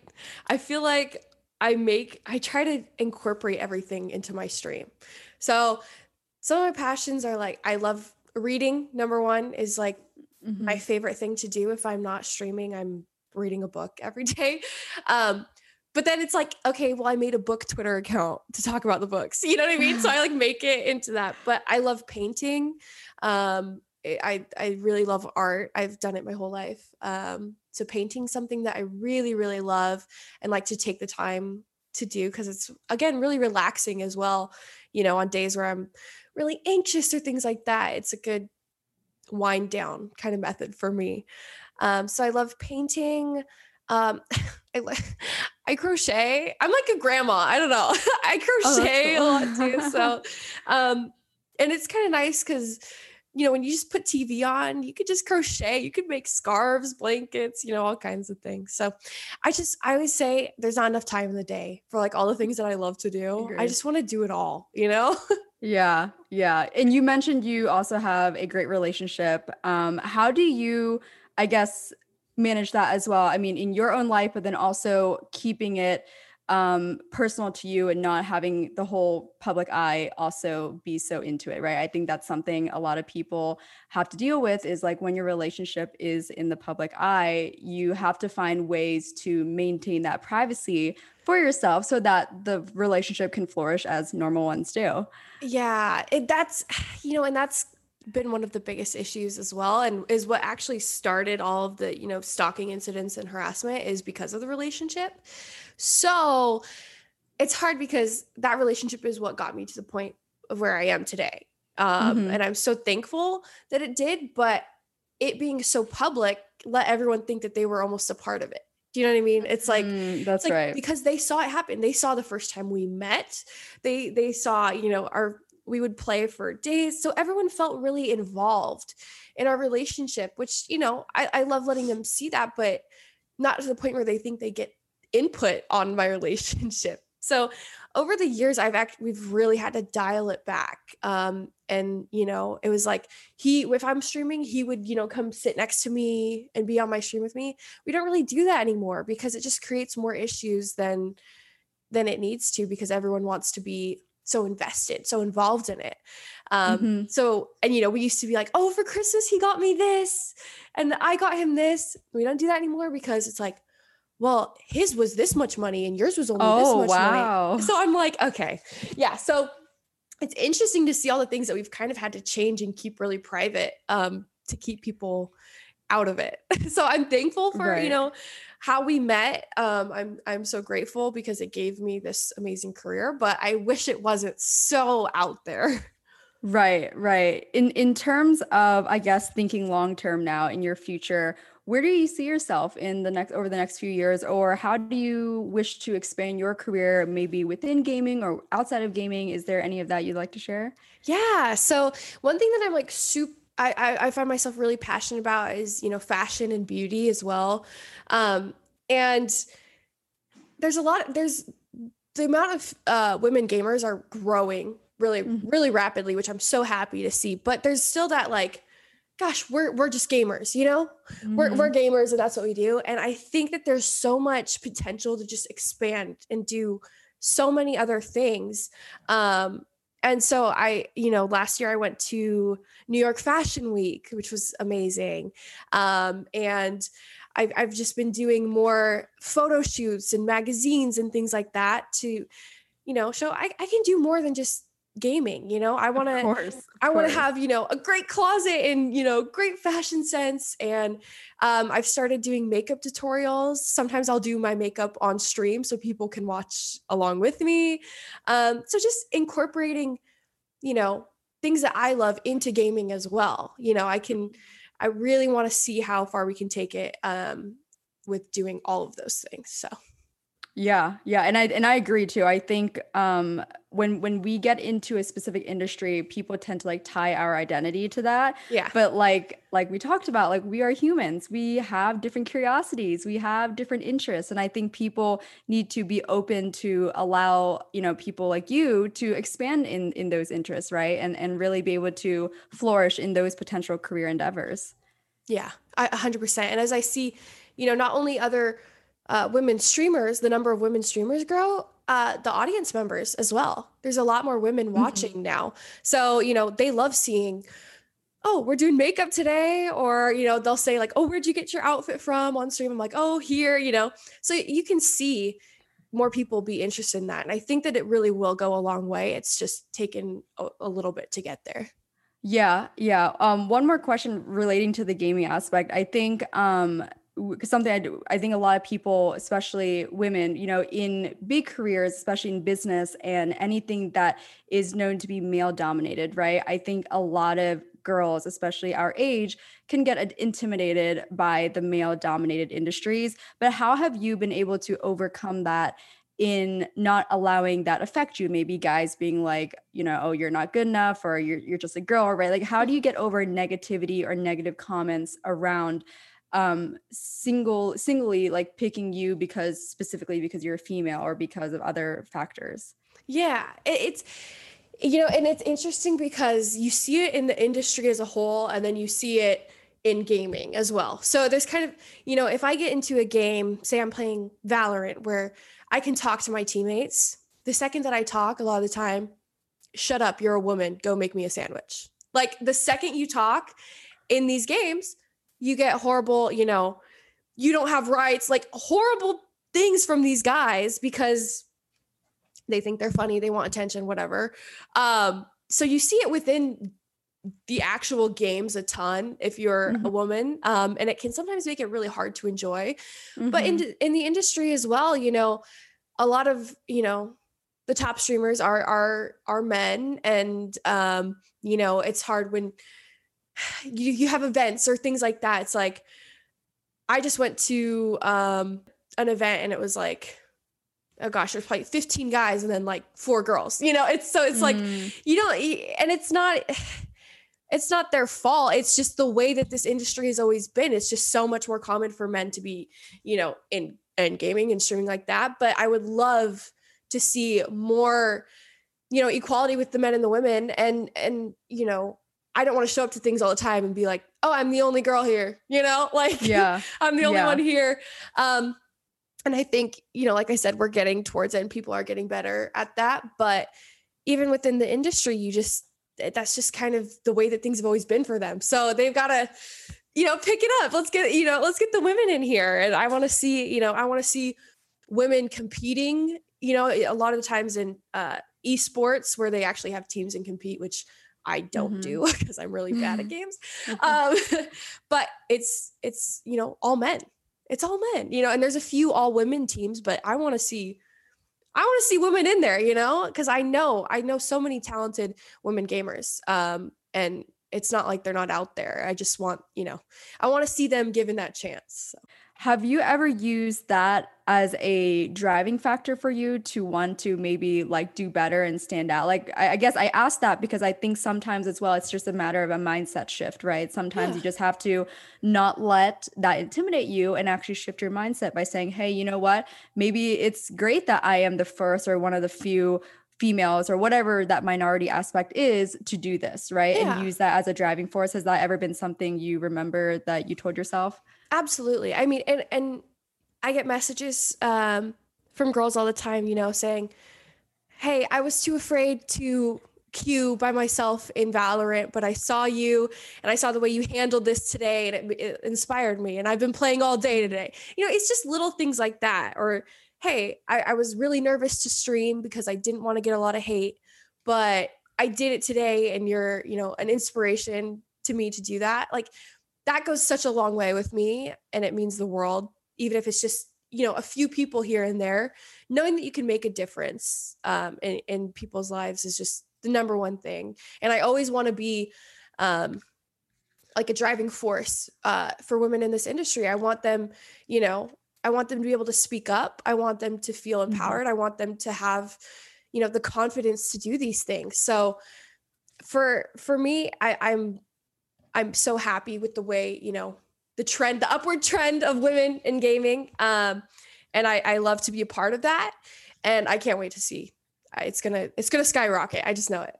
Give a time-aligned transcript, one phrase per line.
[0.47, 1.25] I feel like
[1.61, 4.91] I make I try to incorporate everything into my stream.
[5.39, 5.83] So
[6.41, 8.89] some of my passions are like I love reading.
[8.93, 9.99] Number 1 is like
[10.43, 12.75] my favorite thing to do if I'm not streaming.
[12.75, 13.05] I'm
[13.35, 14.63] reading a book every day.
[15.07, 15.47] Um
[15.93, 19.01] but then it's like, okay, well, I made a book Twitter account to talk about
[19.01, 19.43] the books.
[19.43, 19.99] You know what I mean?
[19.99, 21.37] So I like make it into that.
[21.45, 22.75] But I love painting.
[23.23, 25.71] Um, I I really love art.
[25.75, 26.83] I've done it my whole life.
[27.03, 30.07] Um, so painting something that I really really love
[30.41, 34.53] and like to take the time to do because it's again really relaxing as well.
[34.93, 35.91] You know, on days where I'm
[36.35, 38.49] really anxious or things like that, it's a good
[39.31, 41.27] wind down kind of method for me.
[41.81, 43.43] Um, so I love painting.
[43.89, 44.21] Um,
[44.75, 44.97] I, li-
[45.67, 46.55] I crochet.
[46.61, 47.35] I'm like a grandma.
[47.35, 47.93] I don't know.
[48.25, 49.91] I Oh, crochet a lot too.
[49.91, 50.23] So,
[50.67, 51.13] um,
[51.59, 52.81] and it's kind of nice because
[53.35, 56.27] you know, when you just put TV on, you could just crochet, you could make
[56.27, 58.73] scarves, blankets, you know, all kinds of things.
[58.73, 58.93] So
[59.45, 62.27] I just, I always say there's not enough time in the day for like all
[62.27, 63.51] the things that I love to do.
[63.57, 65.17] I, I just want to do it all, you know?
[65.61, 66.11] yeah.
[66.31, 66.69] Yeah.
[66.75, 69.49] And you mentioned you also have a great relationship.
[69.63, 71.01] Um, how do you,
[71.39, 71.93] I guess,
[72.37, 73.27] manage that as well?
[73.27, 76.09] I mean, in your own life, but then also keeping it
[76.51, 81.51] um, personal to you and not having the whole public eye also be so into
[81.51, 81.79] it, right?
[81.79, 85.15] I think that's something a lot of people have to deal with is like when
[85.15, 90.23] your relationship is in the public eye, you have to find ways to maintain that
[90.23, 95.07] privacy for yourself so that the relationship can flourish as normal ones do.
[95.41, 96.65] Yeah, it, that's,
[97.03, 97.67] you know, and that's
[98.11, 101.77] been one of the biggest issues as well and is what actually started all of
[101.77, 105.13] the you know stalking incidents and harassment is because of the relationship
[105.81, 106.63] so
[107.39, 110.15] it's hard because that relationship is what got me to the point
[110.49, 111.47] of where i am today
[111.79, 112.31] um, mm-hmm.
[112.31, 114.65] and i'm so thankful that it did but
[115.19, 118.63] it being so public let everyone think that they were almost a part of it
[118.93, 119.47] do you know what I mean?
[119.47, 121.81] It's like mm, that's it's like, right because they saw it happen.
[121.81, 123.45] They saw the first time we met.
[123.85, 125.39] They they saw you know our
[125.71, 127.03] we would play for days.
[127.03, 128.95] So everyone felt really involved
[129.37, 132.83] in our relationship, which, you know, I, I love letting them see that, but
[133.39, 134.73] not to the point where they think they get
[135.13, 137.03] input on my relationship.
[137.21, 137.51] So
[137.95, 140.79] over the years, I've actually, we've really had to dial it back.
[141.03, 145.07] Um, and, you know, it was like he, if I'm streaming, he would, you know,
[145.07, 147.57] come sit next to me and be on my stream with me.
[147.85, 151.17] We don't really do that anymore because it just creates more issues than,
[151.91, 155.97] than it needs to because everyone wants to be so invested, so involved in it.
[156.51, 157.03] Um, mm-hmm.
[157.09, 159.75] So, and you know, we used to be like, oh, for Christmas, he got me
[159.75, 160.35] this,
[160.77, 161.97] and I got him this.
[162.13, 163.57] We don't do that anymore because it's like,
[164.21, 167.51] well, his was this much money and yours was only oh, this much wow.
[167.51, 167.63] money.
[167.63, 168.61] So I'm like, okay,
[168.95, 169.17] yeah.
[169.17, 169.49] So
[170.21, 172.77] it's interesting to see all the things that we've kind of had to change and
[172.77, 175.33] keep really private um, to keep people
[175.89, 176.39] out of it.
[176.69, 177.83] so I'm thankful for, right.
[177.83, 178.13] you know,
[178.59, 179.47] how we met.
[179.57, 183.89] Um, I'm I'm so grateful because it gave me this amazing career, but I wish
[183.89, 185.85] it wasn't so out there.
[186.43, 187.47] Right, right.
[187.53, 191.37] In in terms of I guess thinking long term now in your future,
[191.71, 194.77] where do you see yourself in the next over the next few years or how
[194.77, 199.29] do you wish to expand your career maybe within gaming or outside of gaming?
[199.29, 200.75] Is there any of that you'd like to share?
[201.05, 201.93] Yeah, so
[202.23, 205.91] one thing that I'm like super I, I, find myself really passionate about is you
[205.91, 207.67] know fashion and beauty as well
[208.09, 208.55] um,
[208.89, 209.31] and
[210.59, 211.45] there's a lot there's
[212.15, 215.47] the amount of uh, women gamers are growing really mm-hmm.
[215.47, 218.65] really rapidly which i'm so happy to see but there's still that like
[219.21, 221.37] gosh we're we're just gamers you know mm-hmm.
[221.37, 224.63] we're, we're gamers and that's what we do and i think that there's so much
[224.63, 226.81] potential to just expand and do
[227.21, 228.71] so many other things
[229.09, 229.65] um,
[230.03, 232.59] and so I, you know, last year I went to
[232.89, 235.33] New York Fashion Week, which was amazing.
[235.73, 236.89] Um, and
[237.37, 242.25] I've, I've just been doing more photo shoots and magazines and things like that to,
[242.87, 244.65] you know, show I, I can do more than just
[244.99, 245.77] gaming you know?
[245.77, 249.23] I want to i want to have you know a great closet and you know
[249.23, 250.97] great fashion sense and
[251.43, 253.59] um, i've started doing makeup tutorials.
[253.59, 257.81] Sometimes i'll do my makeup on stream so people can watch along with me.
[258.27, 259.99] Um, so just incorporating
[260.63, 261.07] you know
[261.43, 263.87] things that i love into gaming as well you know?
[263.87, 264.31] I can
[264.79, 267.57] i really want to see how far we can take it um,
[268.07, 269.69] with doing all of those things so
[270.55, 272.25] yeah, yeah, and I and I agree too.
[272.25, 276.83] I think um when when we get into a specific industry, people tend to like
[276.85, 278.37] tie our identity to that.
[278.49, 278.69] Yeah.
[278.75, 281.31] But like like we talked about, like we are humans.
[281.31, 286.03] We have different curiosities, we have different interests, and I think people need to be
[286.05, 290.99] open to allow, you know, people like you to expand in in those interests, right?
[290.99, 294.75] And and really be able to flourish in those potential career endeavors.
[295.29, 296.43] Yeah, a 100%.
[296.43, 297.15] And as I see,
[297.57, 298.59] you know, not only other
[299.11, 303.69] uh, women streamers, the number of women streamers grow, uh, the audience members as well.
[303.83, 304.81] There's a lot more women mm-hmm.
[304.81, 305.23] watching mm-hmm.
[305.23, 305.55] now.
[305.83, 307.45] So, you know, they love seeing,
[308.25, 309.69] oh, we're doing makeup today.
[309.69, 312.71] Or, you know, they'll say, like, oh, where'd you get your outfit from on stream?
[312.71, 313.91] I'm like, oh, here, you know.
[314.23, 315.41] So you can see
[315.93, 317.25] more people be interested in that.
[317.25, 319.15] And I think that it really will go a long way.
[319.15, 321.69] It's just taken a, a little bit to get there.
[322.23, 323.13] Yeah, yeah.
[323.19, 325.73] Um, one more question relating to the gaming aspect.
[325.73, 326.85] I think um,
[327.43, 331.47] something I do, I think a lot of people, especially women, you know, in big
[331.47, 334.19] careers, especially in business and anything that
[334.51, 336.43] is known to be male dominated, right?
[336.47, 339.39] I think a lot of girls, especially our age,
[339.69, 343.17] can get intimidated by the male dominated industries.
[343.39, 345.77] But how have you been able to overcome that
[346.19, 350.53] in not allowing that affect you maybe guys being like you know oh you're not
[350.53, 353.25] good enough or you're, you're just a girl right like how do you get over
[353.25, 355.83] negativity or negative comments around
[356.33, 361.61] um single singly like picking you because specifically because you're a female or because of
[361.61, 362.75] other factors
[363.07, 364.05] yeah it's
[364.81, 368.47] you know and it's interesting because you see it in the industry as a whole
[368.47, 369.51] and then you see it
[369.83, 371.75] in gaming as well so there's kind of
[372.05, 375.33] you know if i get into a game say i'm playing valorant where
[375.71, 377.17] I can talk to my teammates.
[377.45, 379.11] The second that I talk, a lot of the time,
[379.75, 381.89] shut up, you're a woman, go make me a sandwich.
[382.13, 383.53] Like the second you talk
[384.09, 384.97] in these games,
[385.41, 386.81] you get horrible, you know,
[387.37, 389.21] you don't have rights, like horrible
[389.53, 391.45] things from these guys because
[392.49, 394.35] they think they're funny, they want attention, whatever.
[394.77, 396.73] Um, so you see it within
[397.49, 399.87] the actual games a ton if you're mm-hmm.
[399.87, 402.75] a woman um, and it can sometimes make it really hard to enjoy
[403.19, 403.29] mm-hmm.
[403.29, 405.43] but in in the industry as well you know
[405.99, 407.13] a lot of you know
[407.67, 412.55] the top streamers are are are men and um you know it's hard when
[413.65, 415.83] you you have events or things like that it's like
[416.89, 418.61] i just went to um
[418.99, 420.21] an event and it was like
[421.01, 423.61] oh gosh, there's probably 15 guys and then like four girls.
[423.61, 424.43] You know, it's so it's mm.
[424.43, 424.57] like
[425.05, 426.41] you know, and it's not
[427.51, 428.55] it's not their fault.
[428.55, 430.73] It's just the way that this industry has always been.
[430.73, 432.69] It's just so much more common for men to be,
[433.03, 435.37] you know, in in gaming and streaming like that.
[435.41, 436.51] But I would love
[436.91, 438.27] to see more,
[438.91, 440.51] you know, equality with the men and the women.
[440.51, 441.99] And and you know,
[442.35, 444.33] I don't want to show up to things all the time and be like, oh,
[444.33, 447.27] I'm the only girl here, you know, like yeah, I'm the only yeah.
[447.27, 447.81] one here.
[448.17, 448.57] Um,
[449.25, 451.83] and I think, you know, like I said, we're getting towards it and people are
[451.83, 453.07] getting better at that.
[453.19, 453.49] But
[454.07, 455.65] even within the industry, you just
[455.99, 458.41] that's just kind of the way that things have always been for them.
[458.41, 459.29] So they've got to,
[459.95, 460.73] you know, pick it up.
[460.73, 462.59] Let's get, you know, let's get the women in here.
[462.59, 464.37] And I want to see, you know, I want to see
[464.89, 468.17] women competing, you know, a lot of the times in uh,
[468.47, 470.87] esports where they actually have teams and compete, which
[471.25, 471.81] I don't mm-hmm.
[471.81, 473.39] do because I'm really bad at games.
[473.81, 474.15] um,
[474.89, 477.01] but it's, it's, you know, all men.
[477.49, 480.35] It's all men, you know, and there's a few all women teams, but I want
[480.35, 480.79] to see
[481.53, 484.41] I want to see women in there, you know, because I know I know so
[484.41, 488.85] many talented women gamers, um, and it's not like they're not out there.
[488.87, 489.81] I just want, you know,
[490.21, 491.93] I want to see them given that chance.
[491.93, 491.99] So.
[492.41, 497.65] Have you ever used that as a driving factor for you to want to maybe
[497.65, 499.07] like do better and stand out?
[499.07, 502.09] Like, I, I guess I asked that because I think sometimes as well, it's just
[502.09, 503.71] a matter of a mindset shift, right?
[503.71, 504.15] Sometimes yeah.
[504.15, 504.87] you just have to
[505.21, 509.19] not let that intimidate you and actually shift your mindset by saying, hey, you know
[509.19, 509.47] what?
[509.77, 512.81] Maybe it's great that I am the first or one of the few
[513.19, 516.77] females or whatever that minority aspect is to do this, right?
[516.77, 516.97] Yeah.
[516.97, 518.15] And use that as a driving force.
[518.15, 521.03] Has that ever been something you remember that you told yourself?
[521.31, 521.95] Absolutely.
[521.95, 522.83] I mean, and and
[523.43, 524.95] I get messages um,
[525.33, 526.91] from girls all the time, you know, saying,
[527.79, 529.61] "Hey, I was too afraid to
[529.93, 532.91] queue by myself in Valorant, but I saw you
[533.23, 536.19] and I saw the way you handled this today, and it, it inspired me.
[536.19, 537.55] And I've been playing all day today.
[537.77, 539.35] You know, it's just little things like that.
[539.37, 539.65] Or,
[540.03, 543.19] hey, I, I was really nervous to stream because I didn't want to get a
[543.21, 543.79] lot of hate,
[544.25, 548.61] but I did it today, and you're, you know, an inspiration to me to do
[548.61, 548.89] that.
[548.93, 549.09] Like
[549.67, 552.49] that goes such a long way with me and it means the world
[552.79, 555.35] even if it's just you know a few people here and there.
[555.69, 559.69] Knowing that you can make a difference um, in, in people's lives is just the
[559.69, 560.57] number one thing.
[560.83, 561.93] And i always want to be
[562.39, 562.81] um,
[563.77, 566.49] like a driving force uh, for women in this industry.
[566.49, 567.11] I want them
[567.47, 567.91] you know
[568.23, 569.63] i want them to be able to speak up.
[569.65, 570.73] I want them to feel mm-hmm.
[570.73, 571.03] empowered.
[571.03, 571.11] Mm-hmm.
[571.11, 572.17] i want them to have
[572.73, 574.59] you know the confidence to do these things.
[574.59, 574.99] So
[575.85, 577.61] for for me I, i'm
[578.35, 580.17] I'm so happy with the way, you know,
[580.57, 583.11] the trend, the upward trend of women in gaming.
[583.19, 583.63] Um,
[584.13, 585.75] and I, I love to be a part of that.
[586.23, 587.33] And I can't wait to see.
[587.79, 589.23] It's gonna, it's gonna skyrocket.
[589.25, 589.77] I just know it.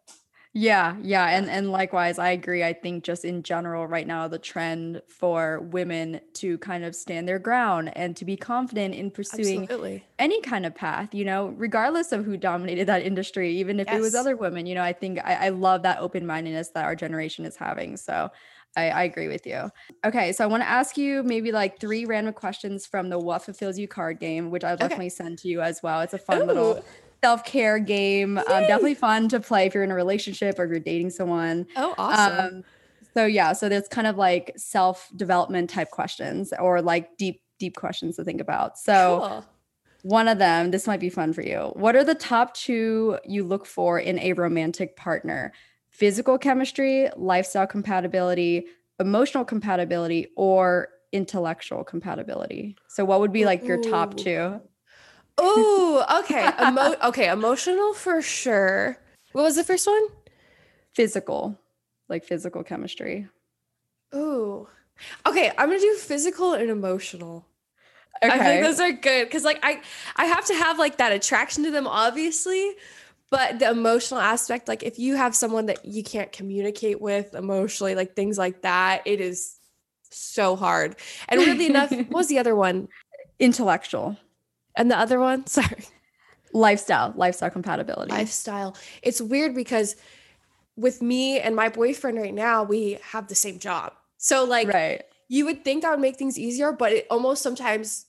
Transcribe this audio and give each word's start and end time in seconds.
Yeah, 0.53 0.97
yeah, 1.01 1.29
and 1.29 1.49
and 1.49 1.71
likewise, 1.71 2.19
I 2.19 2.31
agree. 2.31 2.65
I 2.65 2.73
think 2.73 3.05
just 3.05 3.25
in 3.25 3.45
general, 3.45 3.87
right 3.87 4.07
now, 4.07 4.27
the 4.27 4.39
trend 4.39 5.01
for 5.07 5.61
women 5.61 6.21
to 6.35 6.59
kind 6.59 6.83
of 6.85 6.97
stand 6.97 7.29
their 7.29 7.39
ground 7.39 7.97
and 7.97 8.17
to 8.17 8.25
be 8.25 8.37
confident 8.37 8.97
in 8.97 9.13
pursuing 9.13 9.63
Absolutely. 9.63 10.05
any 10.19 10.41
kind 10.41 10.67
of 10.67 10.75
path, 10.75 11.15
you 11.15 11.25
know, 11.25 11.55
regardless 11.57 12.11
of 12.11 12.25
who 12.25 12.37
dominated 12.37 12.89
that 12.89 13.05
industry, 13.05 13.57
even 13.59 13.79
if 13.79 13.87
yes. 13.87 13.99
it 13.99 14.01
was 14.01 14.17
other 14.17 14.37
women. 14.37 14.67
You 14.67 14.75
know, 14.75 14.83
I 14.83 14.93
think 14.93 15.21
I, 15.25 15.47
I 15.47 15.49
love 15.51 15.83
that 15.83 16.01
open 16.01 16.27
mindedness 16.27 16.71
that 16.71 16.85
our 16.85 16.97
generation 16.97 17.45
is 17.45 17.57
having. 17.57 17.97
So. 17.97 18.31
I, 18.77 18.91
I 18.91 19.03
agree 19.03 19.27
with 19.27 19.49
you. 19.49 19.69
Okay, 20.05 20.31
so 20.31 20.45
I 20.45 20.47
want 20.47 20.63
to 20.63 20.69
ask 20.69 20.97
you 20.97 21.25
maybe 21.25 21.51
like 21.51 21.81
three 21.81 22.05
random 22.05 22.33
questions 22.33 22.87
from 22.87 23.09
the 23.09 23.19
What 23.19 23.43
Fulfills 23.43 23.77
You 23.77 23.89
card 23.89 24.21
game, 24.21 24.49
which 24.49 24.63
I'll 24.63 24.77
definitely 24.77 25.07
okay. 25.07 25.17
send 25.17 25.39
to 25.39 25.49
you 25.49 25.61
as 25.61 25.83
well. 25.83 26.03
It's 26.03 26.15
a 26.15 26.19
fun 26.19 26.43
Ooh. 26.43 26.45
little 26.45 26.85
self 27.23 27.45
care 27.45 27.79
game. 27.79 28.39
Um, 28.39 28.45
definitely 28.47 28.95
fun 28.95 29.29
to 29.29 29.41
play 29.41 29.67
if 29.67 29.75
you're 29.75 29.85
in 29.85 29.91
a 29.91 29.95
relationship 29.95 30.59
or 30.59 30.65
if 30.65 30.71
you're 30.71 30.81
dating 30.81 31.11
someone. 31.11 31.67
Oh, 31.77 31.95
awesome. 31.99 32.57
Um, 32.57 32.65
so 33.15 33.27
yeah, 33.27 33.53
so 33.53 33.69
there's 33.69 33.89
kind 33.89 34.07
of 34.07 34.17
like 34.17 34.53
self 34.57 35.11
development 35.17 35.71
type 35.71 35.91
questions 35.91 36.53
or 36.59 36.81
like 36.83 37.17
deep 37.17 37.43
deep 37.59 37.77
questions 37.77 38.17
to 38.17 38.25
think 38.25 38.41
about. 38.41 38.79
So. 38.79 39.21
Cool. 39.23 39.45
One 40.03 40.29
of 40.29 40.39
them, 40.39 40.71
this 40.71 40.87
might 40.87 40.99
be 40.99 41.11
fun 41.11 41.35
for 41.35 41.43
you. 41.43 41.73
What 41.75 41.95
are 41.95 42.03
the 42.03 42.15
top 42.15 42.55
two 42.55 43.19
you 43.27 43.45
look 43.45 43.67
for 43.67 43.99
in 44.01 44.19
a 44.21 44.33
romantic 44.33 44.97
partner? 44.97 45.53
Physical 45.91 46.39
chemistry, 46.39 47.11
lifestyle 47.19 47.67
compatibility, 47.67 48.65
emotional 48.99 49.45
compatibility, 49.45 50.29
or 50.37 50.89
intellectual 51.13 51.85
compatibility? 51.85 52.77
So, 52.89 53.05
what 53.05 53.21
would 53.21 53.33
be 53.33 53.45
like 53.45 53.65
your 53.65 53.81
top 53.83 54.17
two? 54.17 54.61
Oh, 55.41 56.21
okay. 56.21 56.51
Emo- 56.63 56.97
okay, 57.05 57.29
emotional 57.31 57.95
for 57.95 58.23
sure. 58.23 58.99
What 59.33 59.43
was 59.43 59.57
the 59.57 59.65
first 59.65 59.87
one? 59.87 60.03
Physical, 60.95 61.59
like 62.09 62.25
physical 62.25 62.63
chemistry. 62.63 63.29
Ooh. 64.15 64.69
Okay, 65.27 65.51
I'm 65.57 65.69
gonna 65.69 65.81
do 65.81 65.95
physical 65.95 66.53
and 66.53 66.69
emotional. 66.71 67.47
Okay. 68.23 68.33
I 68.33 68.39
think 68.39 68.63
those 68.63 68.81
are 68.81 68.93
good 68.93 69.27
because 69.27 69.45
like 69.45 69.61
I 69.63 69.81
I 70.17 70.27
have 70.27 70.45
to 70.47 70.55
have 70.55 70.79
like 70.79 70.99
that 70.99 71.13
attraction 71.13 71.65
to 71.65 71.71
them, 71.71 71.87
obviously. 71.87 72.75
But 73.31 73.61
the 73.61 73.71
emotional 73.71 74.21
aspect, 74.21 74.67
like 74.67 74.83
if 74.83 74.99
you 74.99 75.15
have 75.15 75.37
someone 75.37 75.67
that 75.67 75.85
you 75.85 76.03
can't 76.03 76.33
communicate 76.33 77.01
with 77.01 77.35
emotionally, 77.35 77.95
like 77.95 78.17
things 78.17 78.37
like 78.37 78.63
that, 78.63 79.03
it 79.07 79.21
is 79.21 79.57
so 80.11 80.57
hard. 80.57 80.97
And 81.29 81.41
weirdly 81.41 81.67
enough, 81.67 81.91
what 81.93 82.11
was 82.11 82.27
the 82.27 82.41
other 82.41 82.57
one? 82.57 82.89
Intellectual. 83.39 84.17
And 84.77 84.91
the 84.91 84.99
other 84.99 85.19
one? 85.21 85.47
Sorry. 85.49 85.85
Lifestyle, 86.53 87.13
lifestyle 87.17 87.51
compatibility. 87.51 88.11
Lifestyle. 88.11 88.77
It's 89.03 89.21
weird 89.21 89.55
because 89.55 89.97
with 90.77 91.01
me 91.03 91.39
and 91.39 91.55
my 91.55 91.69
boyfriend 91.69 92.19
right 92.19 92.35
now, 92.35 92.65
we 92.65 92.99
have 93.11 93.29
the 93.29 93.35
same 93.35 93.59
job. 93.59 93.93
So 94.19 94.45
like 94.45 94.69
right. 94.69 95.03
you 95.29 95.45
would 95.45 95.65
think 95.65 95.83
that 95.83 95.91
would 95.91 96.01
make 96.01 96.17
things 96.17 96.39
easier, 96.39 96.73
but 96.73 96.93
it 96.93 97.07
almost 97.11 97.43
sometimes 97.43 98.07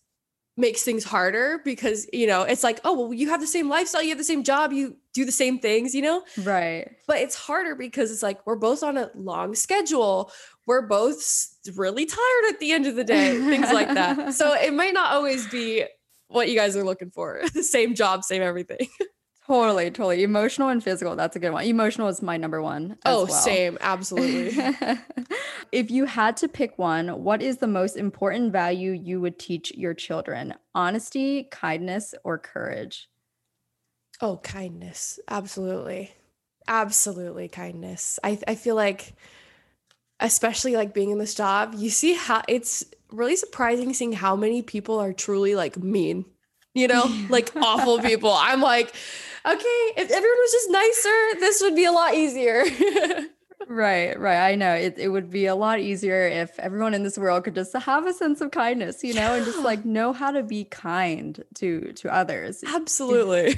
makes 0.57 0.83
things 0.83 1.03
harder 1.03 1.61
because 1.63 2.07
you 2.11 2.27
know 2.27 2.43
it's 2.43 2.63
like 2.63 2.79
oh 2.83 2.93
well 2.93 3.13
you 3.13 3.29
have 3.29 3.39
the 3.39 3.47
same 3.47 3.69
lifestyle 3.69 4.03
you 4.03 4.09
have 4.09 4.17
the 4.17 4.23
same 4.23 4.43
job 4.43 4.73
you 4.73 4.95
do 5.13 5.23
the 5.23 5.31
same 5.31 5.57
things 5.57 5.95
you 5.95 6.01
know 6.01 6.23
right 6.43 6.91
but 7.07 7.17
it's 7.17 7.35
harder 7.35 7.73
because 7.73 8.11
it's 8.11 8.21
like 8.21 8.45
we're 8.45 8.57
both 8.57 8.83
on 8.83 8.97
a 8.97 9.09
long 9.15 9.55
schedule 9.55 10.29
we're 10.67 10.81
both 10.81 11.55
really 11.75 12.05
tired 12.05 12.43
at 12.49 12.59
the 12.59 12.73
end 12.73 12.85
of 12.85 12.95
the 12.95 13.03
day 13.03 13.39
things 13.39 13.71
like 13.71 13.87
that 13.93 14.33
so 14.33 14.53
it 14.53 14.73
might 14.73 14.93
not 14.93 15.13
always 15.13 15.47
be 15.47 15.85
what 16.31 16.49
you 16.49 16.55
guys 16.55 16.75
are 16.75 16.83
looking 16.83 17.11
for 17.11 17.41
same 17.61 17.93
job 17.93 18.23
same 18.23 18.41
everything 18.41 18.87
Totally, 19.47 19.91
totally. 19.91 20.23
Emotional 20.23 20.69
and 20.69 20.81
physical. 20.81 21.15
That's 21.15 21.35
a 21.35 21.39
good 21.39 21.51
one. 21.51 21.65
Emotional 21.65 22.07
is 22.07 22.21
my 22.21 22.37
number 22.37 22.61
one. 22.61 22.97
oh, 23.05 23.25
well. 23.25 23.33
same. 23.33 23.77
Absolutely. 23.81 24.57
if 25.73 25.91
you 25.91 26.05
had 26.05 26.37
to 26.37 26.47
pick 26.47 26.77
one, 26.77 27.23
what 27.23 27.41
is 27.41 27.57
the 27.57 27.67
most 27.67 27.97
important 27.97 28.53
value 28.53 28.91
you 28.91 29.19
would 29.19 29.39
teach 29.39 29.73
your 29.75 29.93
children? 29.93 30.53
Honesty, 30.73 31.49
kindness, 31.51 32.13
or 32.23 32.37
courage? 32.37 33.09
Oh, 34.21 34.37
kindness. 34.37 35.19
Absolutely. 35.27 36.13
Absolutely 36.67 37.49
kindness. 37.49 38.19
I, 38.23 38.39
I 38.47 38.55
feel 38.55 38.75
like, 38.75 39.15
especially 40.21 40.77
like 40.77 40.93
being 40.93 41.09
in 41.09 41.17
this 41.17 41.33
job, 41.33 41.73
you 41.75 41.89
see 41.89 42.13
how 42.13 42.43
it's 42.47 42.85
really 43.11 43.35
surprising 43.35 43.93
seeing 43.93 44.13
how 44.13 44.35
many 44.35 44.61
people 44.61 44.99
are 44.99 45.13
truly 45.13 45.55
like 45.55 45.77
mean, 45.77 46.25
you 46.73 46.87
know, 46.87 47.05
like 47.29 47.51
awful 47.55 47.99
people. 47.99 48.31
I'm 48.31 48.61
like, 48.61 48.93
okay, 49.45 49.91
if 49.97 50.11
everyone 50.11 50.37
was 50.37 50.51
just 50.51 50.71
nicer, 50.71 51.39
this 51.39 51.61
would 51.61 51.75
be 51.75 51.85
a 51.85 51.91
lot 51.91 52.13
easier. 52.13 52.63
right, 53.67 54.19
right. 54.19 54.47
I 54.47 54.55
know 54.55 54.73
it, 54.73 54.97
it 54.97 55.09
would 55.09 55.29
be 55.29 55.45
a 55.45 55.55
lot 55.55 55.79
easier 55.79 56.27
if 56.27 56.57
everyone 56.59 56.93
in 56.93 57.03
this 57.03 57.17
world 57.17 57.43
could 57.43 57.55
just 57.55 57.75
have 57.75 58.05
a 58.05 58.13
sense 58.13 58.41
of 58.41 58.51
kindness, 58.51 59.03
you 59.03 59.13
know, 59.13 59.35
and 59.35 59.45
just 59.45 59.59
like 59.59 59.85
know 59.85 60.13
how 60.13 60.31
to 60.31 60.43
be 60.43 60.65
kind 60.65 61.43
to 61.55 61.93
to 61.93 62.13
others. 62.13 62.63
Absolutely. 62.65 63.57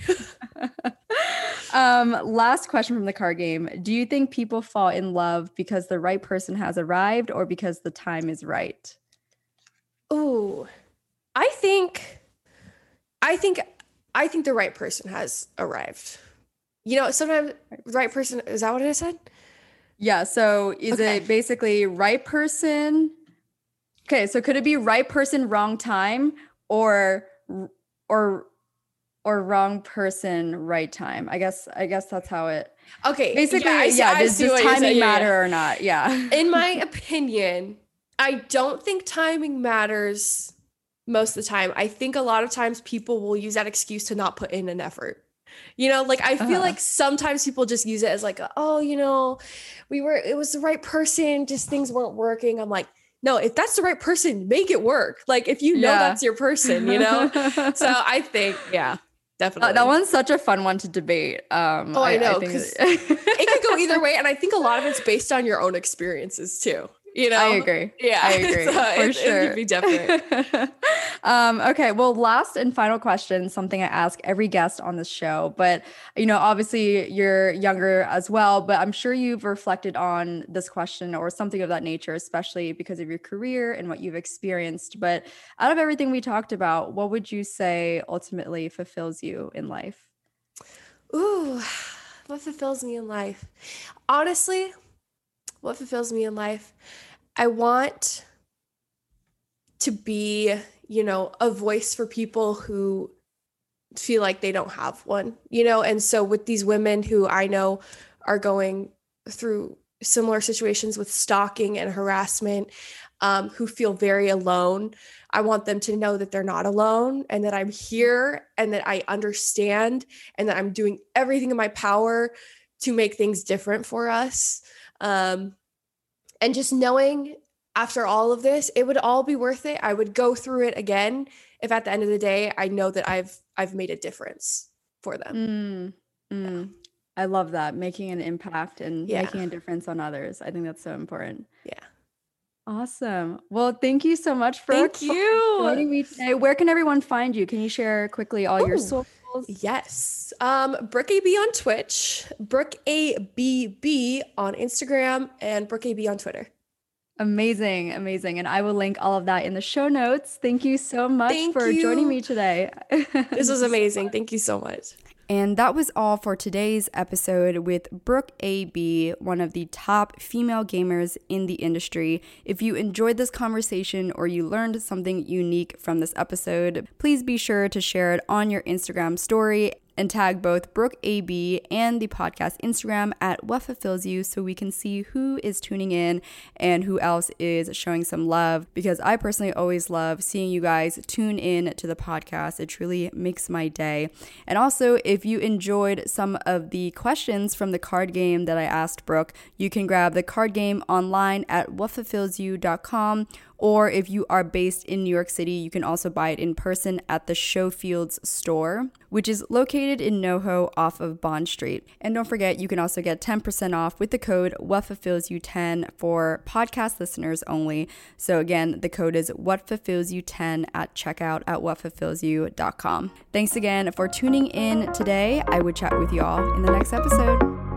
um, 1.73 2.11
last 2.23 2.69
question 2.69 2.95
from 2.95 3.05
the 3.05 3.13
card 3.13 3.37
game. 3.37 3.69
Do 3.81 3.93
you 3.93 4.05
think 4.05 4.31
people 4.31 4.61
fall 4.61 4.89
in 4.89 5.13
love 5.13 5.53
because 5.55 5.87
the 5.87 5.99
right 5.99 6.21
person 6.21 6.55
has 6.55 6.77
arrived 6.77 7.31
or 7.31 7.45
because 7.45 7.81
the 7.81 7.91
time 7.91 8.29
is 8.29 8.43
right? 8.43 8.95
Oh, 10.09 10.67
I 11.35 11.49
think 11.55 12.19
I 13.21 13.37
think 13.37 13.59
I 14.13 14.27
think 14.27 14.45
the 14.45 14.53
right 14.53 14.73
person 14.75 15.09
has 15.09 15.47
arrived. 15.57 16.17
You 16.85 16.97
know, 16.97 17.11
sometimes 17.11 17.53
right 17.85 18.11
person 18.11 18.41
is 18.41 18.61
that 18.61 18.73
what 18.73 18.81
I 18.81 18.91
said? 18.91 19.17
Yeah. 19.97 20.23
So 20.25 20.75
is 20.79 20.93
Okay. 20.95 21.17
it 21.17 21.27
basically 21.27 21.85
right 21.85 22.23
person? 22.23 23.11
Okay. 24.07 24.27
So 24.27 24.41
could 24.41 24.55
it 24.55 24.63
be 24.63 24.75
right 24.75 25.07
person, 25.07 25.47
wrong 25.49 25.77
time, 25.77 26.33
or 26.69 27.25
or 28.09 28.47
or 29.23 29.41
wrong 29.41 29.81
person, 29.81 30.55
right 30.57 30.91
time? 30.91 31.29
I 31.31 31.37
guess 31.37 31.69
I 31.73 31.85
guess 31.85 32.07
that's 32.07 32.27
how 32.27 32.47
it 32.47 32.71
Okay. 33.05 33.33
basically. 33.33 33.71
yeah, 33.71 33.77
I 33.77 33.85
Yeah. 33.85 34.11
I 34.11 34.21
does 34.23 34.37
does 34.37 34.51
timing 34.61 34.79
saying. 34.81 34.97
Yeah, 34.97 35.05
yeah. 35.05 35.19
matter 35.19 35.41
or 35.41 35.47
not? 35.47 35.81
Yeah. 35.81 36.29
In 36.31 36.51
my 36.51 36.67
opinion, 36.81 37.77
I 38.19 38.35
don't 38.49 38.81
think 38.81 39.05
timing 39.05 39.61
matters 39.61 40.53
most 41.07 41.35
of 41.35 41.43
the 41.43 41.49
time. 41.49 41.73
I 41.75 41.87
think 41.87 42.15
a 42.15 42.21
lot 42.21 42.43
of 42.43 42.51
times 42.51 42.81
people 42.81 43.21
will 43.21 43.35
use 43.35 43.55
that 43.55 43.67
excuse 43.67 44.05
to 44.05 44.15
not 44.15 44.35
put 44.35 44.51
in 44.51 44.69
an 44.69 44.79
effort. 44.79 45.23
You 45.77 45.89
know, 45.89 46.03
like 46.03 46.21
I 46.21 46.37
feel 46.37 46.47
Uh-huh. 46.53 46.59
like 46.61 46.79
sometimes 46.79 47.43
people 47.45 47.65
just 47.65 47.85
use 47.85 48.01
it 48.03 48.09
as 48.09 48.23
like, 48.23 48.39
oh, 48.57 48.79
you 48.79 48.95
know, 48.95 49.39
we 49.89 50.01
were 50.01 50.15
it 50.15 50.35
was 50.37 50.51
the 50.53 50.59
right 50.59 50.81
person, 50.81 51.45
just 51.45 51.69
things 51.69 51.91
weren't 51.91 52.15
working. 52.15 52.59
I'm 52.59 52.69
like, 52.69 52.87
no, 53.21 53.37
if 53.37 53.53
that's 53.55 53.75
the 53.75 53.81
right 53.83 53.99
person, 53.99 54.47
make 54.47 54.71
it 54.71 54.81
work. 54.81 55.21
Like 55.27 55.47
if 55.47 55.61
you 55.61 55.75
know 55.75 55.91
Yeah. 55.91 55.99
that's 55.99 56.23
your 56.23 56.35
person, 56.35 56.87
you 56.87 56.99
know. 56.99 57.29
so 57.75 57.93
I 58.05 58.21
think, 58.21 58.57
yeah, 58.71 58.97
definitely. 59.37 59.69
Uh, 59.71 59.73
that 59.73 59.85
one's 59.87 60.09
such 60.09 60.29
a 60.29 60.37
fun 60.39 60.63
one 60.63 60.77
to 60.79 60.87
debate. 60.87 61.41
Um, 61.51 61.95
Oh, 61.95 62.01
I 62.03 62.17
know, 62.17 62.39
think 62.39 62.51
'cause 62.53 62.73
it- 62.79 62.99
it 63.09 63.47
could 63.49 63.63
go 63.69 63.77
either 63.77 63.99
way, 64.01 64.15
and 64.15 64.27
I 64.27 64.33
think 64.35 64.53
a 64.53 64.57
lot 64.57 64.79
of 64.79 64.85
it's 64.85 65.01
based 65.01 65.31
on 65.31 65.45
your 65.45 65.61
own 65.61 65.75
experiences 65.75 66.59
too. 66.59 66.89
You 67.15 67.29
know, 67.29 67.37
I 67.37 67.55
agree. 67.55 67.91
Yeah, 67.99 68.21
I 68.23 68.31
agree 68.33 68.65
So 68.65 68.71
for 68.73 69.03
it- 69.03 69.09
it 69.09 69.13
sure. 69.15 69.47
could 69.47 69.55
be 69.55 69.65
different. 69.65 70.71
um, 71.23 71.61
okay, 71.61 71.91
well, 71.91 72.15
last 72.15 72.55
and 72.55 72.73
final 72.73 72.97
question, 72.97 73.49
something 73.49 73.83
I 73.83 73.85
ask 73.87 74.19
every 74.23 74.47
guest 74.47 74.81
on 74.81 74.95
this 74.95 75.07
show, 75.07 75.53
but 75.55 75.83
you 76.15 76.25
know, 76.25 76.37
obviously 76.37 77.09
you're 77.11 77.51
younger 77.51 78.01
as 78.03 78.29
well, 78.31 78.61
but 78.61 78.79
I'm 78.79 78.91
sure 78.91 79.13
you've 79.13 79.43
reflected 79.43 79.95
on 79.95 80.43
this 80.47 80.69
question 80.69 81.13
or 81.13 81.29
something 81.29 81.61
of 81.61 81.69
that 81.69 81.83
nature, 81.83 82.15
especially 82.15 82.71
because 82.71 82.99
of 82.99 83.07
your 83.09 83.19
career 83.19 83.73
and 83.73 83.87
what 83.89 83.99
you've 83.99 84.15
experienced. 84.15 84.99
But 84.99 85.25
out 85.59 85.71
of 85.71 85.77
everything 85.77 86.09
we 86.09 86.19
talked 86.21 86.51
about, 86.51 86.93
what 86.93 87.11
would 87.11 87.31
you 87.31 87.43
say 87.43 88.01
ultimately 88.09 88.69
fulfills 88.69 89.21
you 89.21 89.51
in 89.53 89.67
life? 89.67 90.07
Ooh, 91.15 91.61
what 92.25 92.41
fulfills 92.41 92.83
me 92.83 92.95
in 92.95 93.07
life? 93.07 93.45
Honestly, 94.09 94.73
what 95.63 95.77
fulfills 95.77 96.11
me 96.11 96.25
in 96.25 96.35
life? 96.35 96.73
I 97.37 97.47
want 97.47 98.25
to 99.79 99.91
be, 99.91 100.53
you 100.89 101.03
know, 101.05 101.31
a 101.39 101.49
voice 101.49 101.95
for 101.95 102.05
people 102.05 102.53
who 102.53 103.09
feel 103.95 104.21
like 104.21 104.41
they 104.41 104.51
don't 104.51 104.73
have 104.73 104.99
one, 105.05 105.37
you 105.49 105.63
know? 105.63 105.81
And 105.81 106.03
so 106.03 106.21
with 106.21 106.45
these 106.45 106.65
women 106.65 107.01
who 107.01 107.27
I 107.27 107.47
know 107.47 107.79
are 108.27 108.39
going 108.39 108.91
through 109.29 109.77
similar 110.01 110.41
situations 110.41 110.97
with 110.97 111.09
stalking 111.09 111.79
and 111.79 111.93
harassment, 111.93 112.69
um, 113.21 113.47
who 113.47 113.65
feel 113.65 113.93
very 113.93 114.27
alone, 114.27 114.93
I 115.31 115.41
want 115.41 115.63
them 115.63 115.79
to 115.81 115.95
know 115.95 116.17
that 116.17 116.31
they're 116.31 116.43
not 116.43 116.65
alone 116.65 117.23
and 117.29 117.45
that 117.45 117.53
I'm 117.53 117.71
here 117.71 118.47
and 118.57 118.73
that 118.73 118.85
I 118.85 119.03
understand 119.07 120.05
and 120.35 120.49
that 120.49 120.57
I'm 120.57 120.73
doing 120.73 120.99
everything 121.15 121.51
in 121.51 121.57
my 121.57 121.69
power 121.69 122.33
to 122.81 122.91
make 122.91 123.15
things 123.15 123.45
different 123.45 123.85
for 123.85 124.09
us. 124.09 124.61
Um, 125.03 125.55
and 126.41 126.55
just 126.55 126.73
knowing 126.73 127.35
after 127.75 128.05
all 128.07 128.31
of 128.31 128.41
this, 128.41 128.71
it 128.75 128.87
would 128.87 128.97
all 128.97 129.23
be 129.23 129.35
worth 129.35 129.65
it. 129.65 129.79
I 129.83 129.93
would 129.93 130.13
go 130.13 130.33
through 130.33 130.67
it 130.67 130.77
again 130.77 131.27
if 131.61 131.71
at 131.71 131.85
the 131.85 131.91
end 131.91 132.01
of 132.03 132.09
the 132.09 132.17
day 132.17 132.51
I 132.57 132.67
know 132.69 132.89
that 132.89 133.07
I've 133.07 133.37
I've 133.57 133.75
made 133.75 133.89
a 133.91 133.95
difference 133.95 134.69
for 135.01 135.17
them. 135.17 135.93
Mm, 136.31 136.47
mm. 136.47 136.69
I 137.15 137.25
love 137.25 137.51
that 137.51 137.75
making 137.75 138.09
an 138.11 138.21
impact 138.21 138.81
and 138.81 139.07
Yeah. 139.07 139.21
making 139.23 139.41
a 139.41 139.47
difference 139.47 139.87
on 139.87 139.99
others. 139.99 140.41
I 140.41 140.49
think 140.49 140.65
that's 140.65 140.81
so 140.81 140.93
important. 140.93 141.45
Yeah. 141.63 141.73
Awesome. 142.65 143.41
Well, 143.49 143.73
thank 143.73 144.05
you 144.05 144.15
so 144.15 144.33
much 144.33 144.61
for 144.61 144.71
Thank 144.71 145.01
you. 145.01 145.57
joining 145.59 145.91
me 145.91 146.03
today. 146.03 146.33
Where 146.33 146.55
can 146.55 146.69
everyone 146.69 147.01
find 147.01 147.35
you? 147.35 147.45
Can 147.45 147.59
you 147.59 147.67
share 147.69 148.07
quickly 148.07 148.45
all 148.45 148.65
your 148.65 148.77
Ooh. 148.77 148.79
Socials? 149.33 149.63
Yes. 149.63 150.33
Um, 150.39 150.77
Brooke 150.89 151.11
AB 151.11 151.37
on 151.37 151.51
Twitch, 151.51 152.25
Brooke 152.39 152.75
ABB 152.87 154.23
on 154.37 154.55
Instagram, 154.55 155.29
and 155.41 155.67
Brooke 155.67 155.85
AB 155.85 156.07
on 156.07 156.17
Twitter. 156.17 156.47
Amazing, 157.19 157.93
amazing. 157.93 158.39
And 158.39 158.47
I 158.47 158.61
will 158.63 158.73
link 158.73 158.97
all 158.99 159.17
of 159.17 159.25
that 159.25 159.45
in 159.45 159.53
the 159.53 159.61
show 159.61 159.87
notes. 159.87 160.39
Thank 160.41 160.65
you 160.65 160.77
so 160.77 161.07
much 161.07 161.31
Thank 161.31 161.53
for 161.53 161.71
joining 161.71 162.07
me 162.07 162.21
today. 162.21 162.71
This 162.89 163.49
was 163.49 163.61
amazing. 163.71 164.09
Thank 164.09 164.31
you 164.31 164.39
so 164.39 164.59
much. 164.59 164.95
And 165.29 165.57
that 165.57 165.73
was 165.73 165.89
all 165.95 166.17
for 166.17 166.35
today's 166.35 166.89
episode 166.93 167.59
with 167.59 167.89
Brooke 167.91 168.31
AB, 168.41 169.13
one 169.19 169.39
of 169.39 169.53
the 169.53 169.65
top 169.67 170.19
female 170.19 170.65
gamers 170.65 171.17
in 171.29 171.45
the 171.45 171.55
industry. 171.55 172.21
If 172.43 172.61
you 172.61 172.75
enjoyed 172.75 173.17
this 173.17 173.29
conversation 173.29 174.11
or 174.15 174.27
you 174.27 174.47
learned 174.47 174.81
something 174.81 175.25
unique 175.25 175.75
from 175.79 175.99
this 175.99 176.13
episode, 176.15 176.87
please 176.97 177.23
be 177.23 177.37
sure 177.37 177.69
to 177.69 177.79
share 177.79 178.13
it 178.13 178.21
on 178.27 178.51
your 178.51 178.63
Instagram 178.63 179.17
story 179.17 179.73
and 179.97 180.09
tag 180.09 180.41
both 180.41 180.73
Brooke 180.73 180.95
AB 181.03 181.61
and 181.69 182.01
the 182.01 182.07
podcast 182.07 182.59
Instagram 182.61 183.13
at 183.21 183.43
What 183.43 183.63
Fulfills 183.63 184.05
You 184.05 184.23
so 184.23 184.41
we 184.41 184.55
can 184.55 184.71
see 184.71 185.03
who 185.03 185.39
is 185.43 185.61
tuning 185.61 185.91
in 185.91 186.21
and 186.57 186.83
who 186.83 186.99
else 186.99 187.29
is 187.39 187.75
showing 187.75 188.03
some 188.03 188.27
love 188.27 188.65
because 188.73 188.99
I 189.01 189.17
personally 189.17 189.53
always 189.53 189.89
love 189.89 190.23
seeing 190.23 190.51
you 190.51 190.61
guys 190.61 190.99
tune 191.07 191.37
in 191.37 191.73
to 191.77 191.87
the 191.87 191.95
podcast. 191.95 192.59
It 192.59 192.67
truly 192.67 193.09
makes 193.13 193.49
my 193.49 193.67
day. 193.67 194.09
And 194.47 194.57
also, 194.57 194.97
if 195.05 195.25
you 195.25 195.39
enjoyed 195.39 196.03
some 196.07 196.37
of 196.45 196.71
the 196.71 196.91
questions 196.91 197.55
from 197.55 197.71
the 197.71 197.79
card 197.79 198.13
game 198.13 198.45
that 198.45 198.57
I 198.57 198.63
asked 198.63 199.05
Brooke, 199.05 199.33
you 199.57 199.69
can 199.69 199.87
grab 199.87 200.13
the 200.13 200.23
card 200.23 200.53
game 200.53 200.83
online 200.87 201.45
at 201.47 201.69
whatfulfillsyou.com 201.69 203.27
or 203.63 203.89
if 203.89 204.09
you 204.09 204.25
are 204.29 204.43
based 204.43 204.83
in 204.83 205.05
New 205.05 205.09
York 205.09 205.29
City, 205.29 205.53
you 205.53 205.69
can 205.69 205.85
also 205.85 206.09
buy 206.09 206.31
it 206.31 206.39
in 206.39 206.53
person 206.53 206.99
at 207.07 207.27
the 207.27 207.33
Showfields 207.33 208.19
store, 208.25 208.89
which 209.07 209.29
is 209.29 209.45
located 209.49 210.01
in 210.01 210.19
NoHo 210.19 210.69
off 210.75 210.99
of 210.99 211.21
Bond 211.21 211.47
Street. 211.47 211.87
And 212.01 212.13
don't 212.13 212.27
forget, 212.27 212.59
you 212.59 212.67
can 212.67 212.77
also 212.77 213.01
get 213.01 213.21
10% 213.21 213.73
off 213.73 214.01
with 214.01 214.11
the 214.11 214.17
code 214.17 214.53
WhatFulfillsYou10 214.59 215.91
for 215.95 216.41
podcast 216.45 216.99
listeners 216.99 217.41
only. 217.43 217.87
So 218.17 218.39
again, 218.39 218.81
the 218.81 218.89
code 218.89 219.15
is 219.15 219.31
WhatFulfillsYou10 219.31 220.65
at 220.73 220.93
checkout 220.93 221.43
at 221.47 221.59
WhatFulfillsYou.com. 221.59 223.11
Thanks 223.31 223.55
again 223.55 223.93
for 223.93 224.09
tuning 224.09 224.47
in 224.47 224.91
today. 224.91 225.41
I 225.47 225.61
would 225.61 225.77
chat 225.77 225.97
with 225.97 226.11
you 226.11 226.21
all 226.21 226.53
in 226.55 226.63
the 226.63 226.71
next 226.73 226.91
episode. 226.91 227.72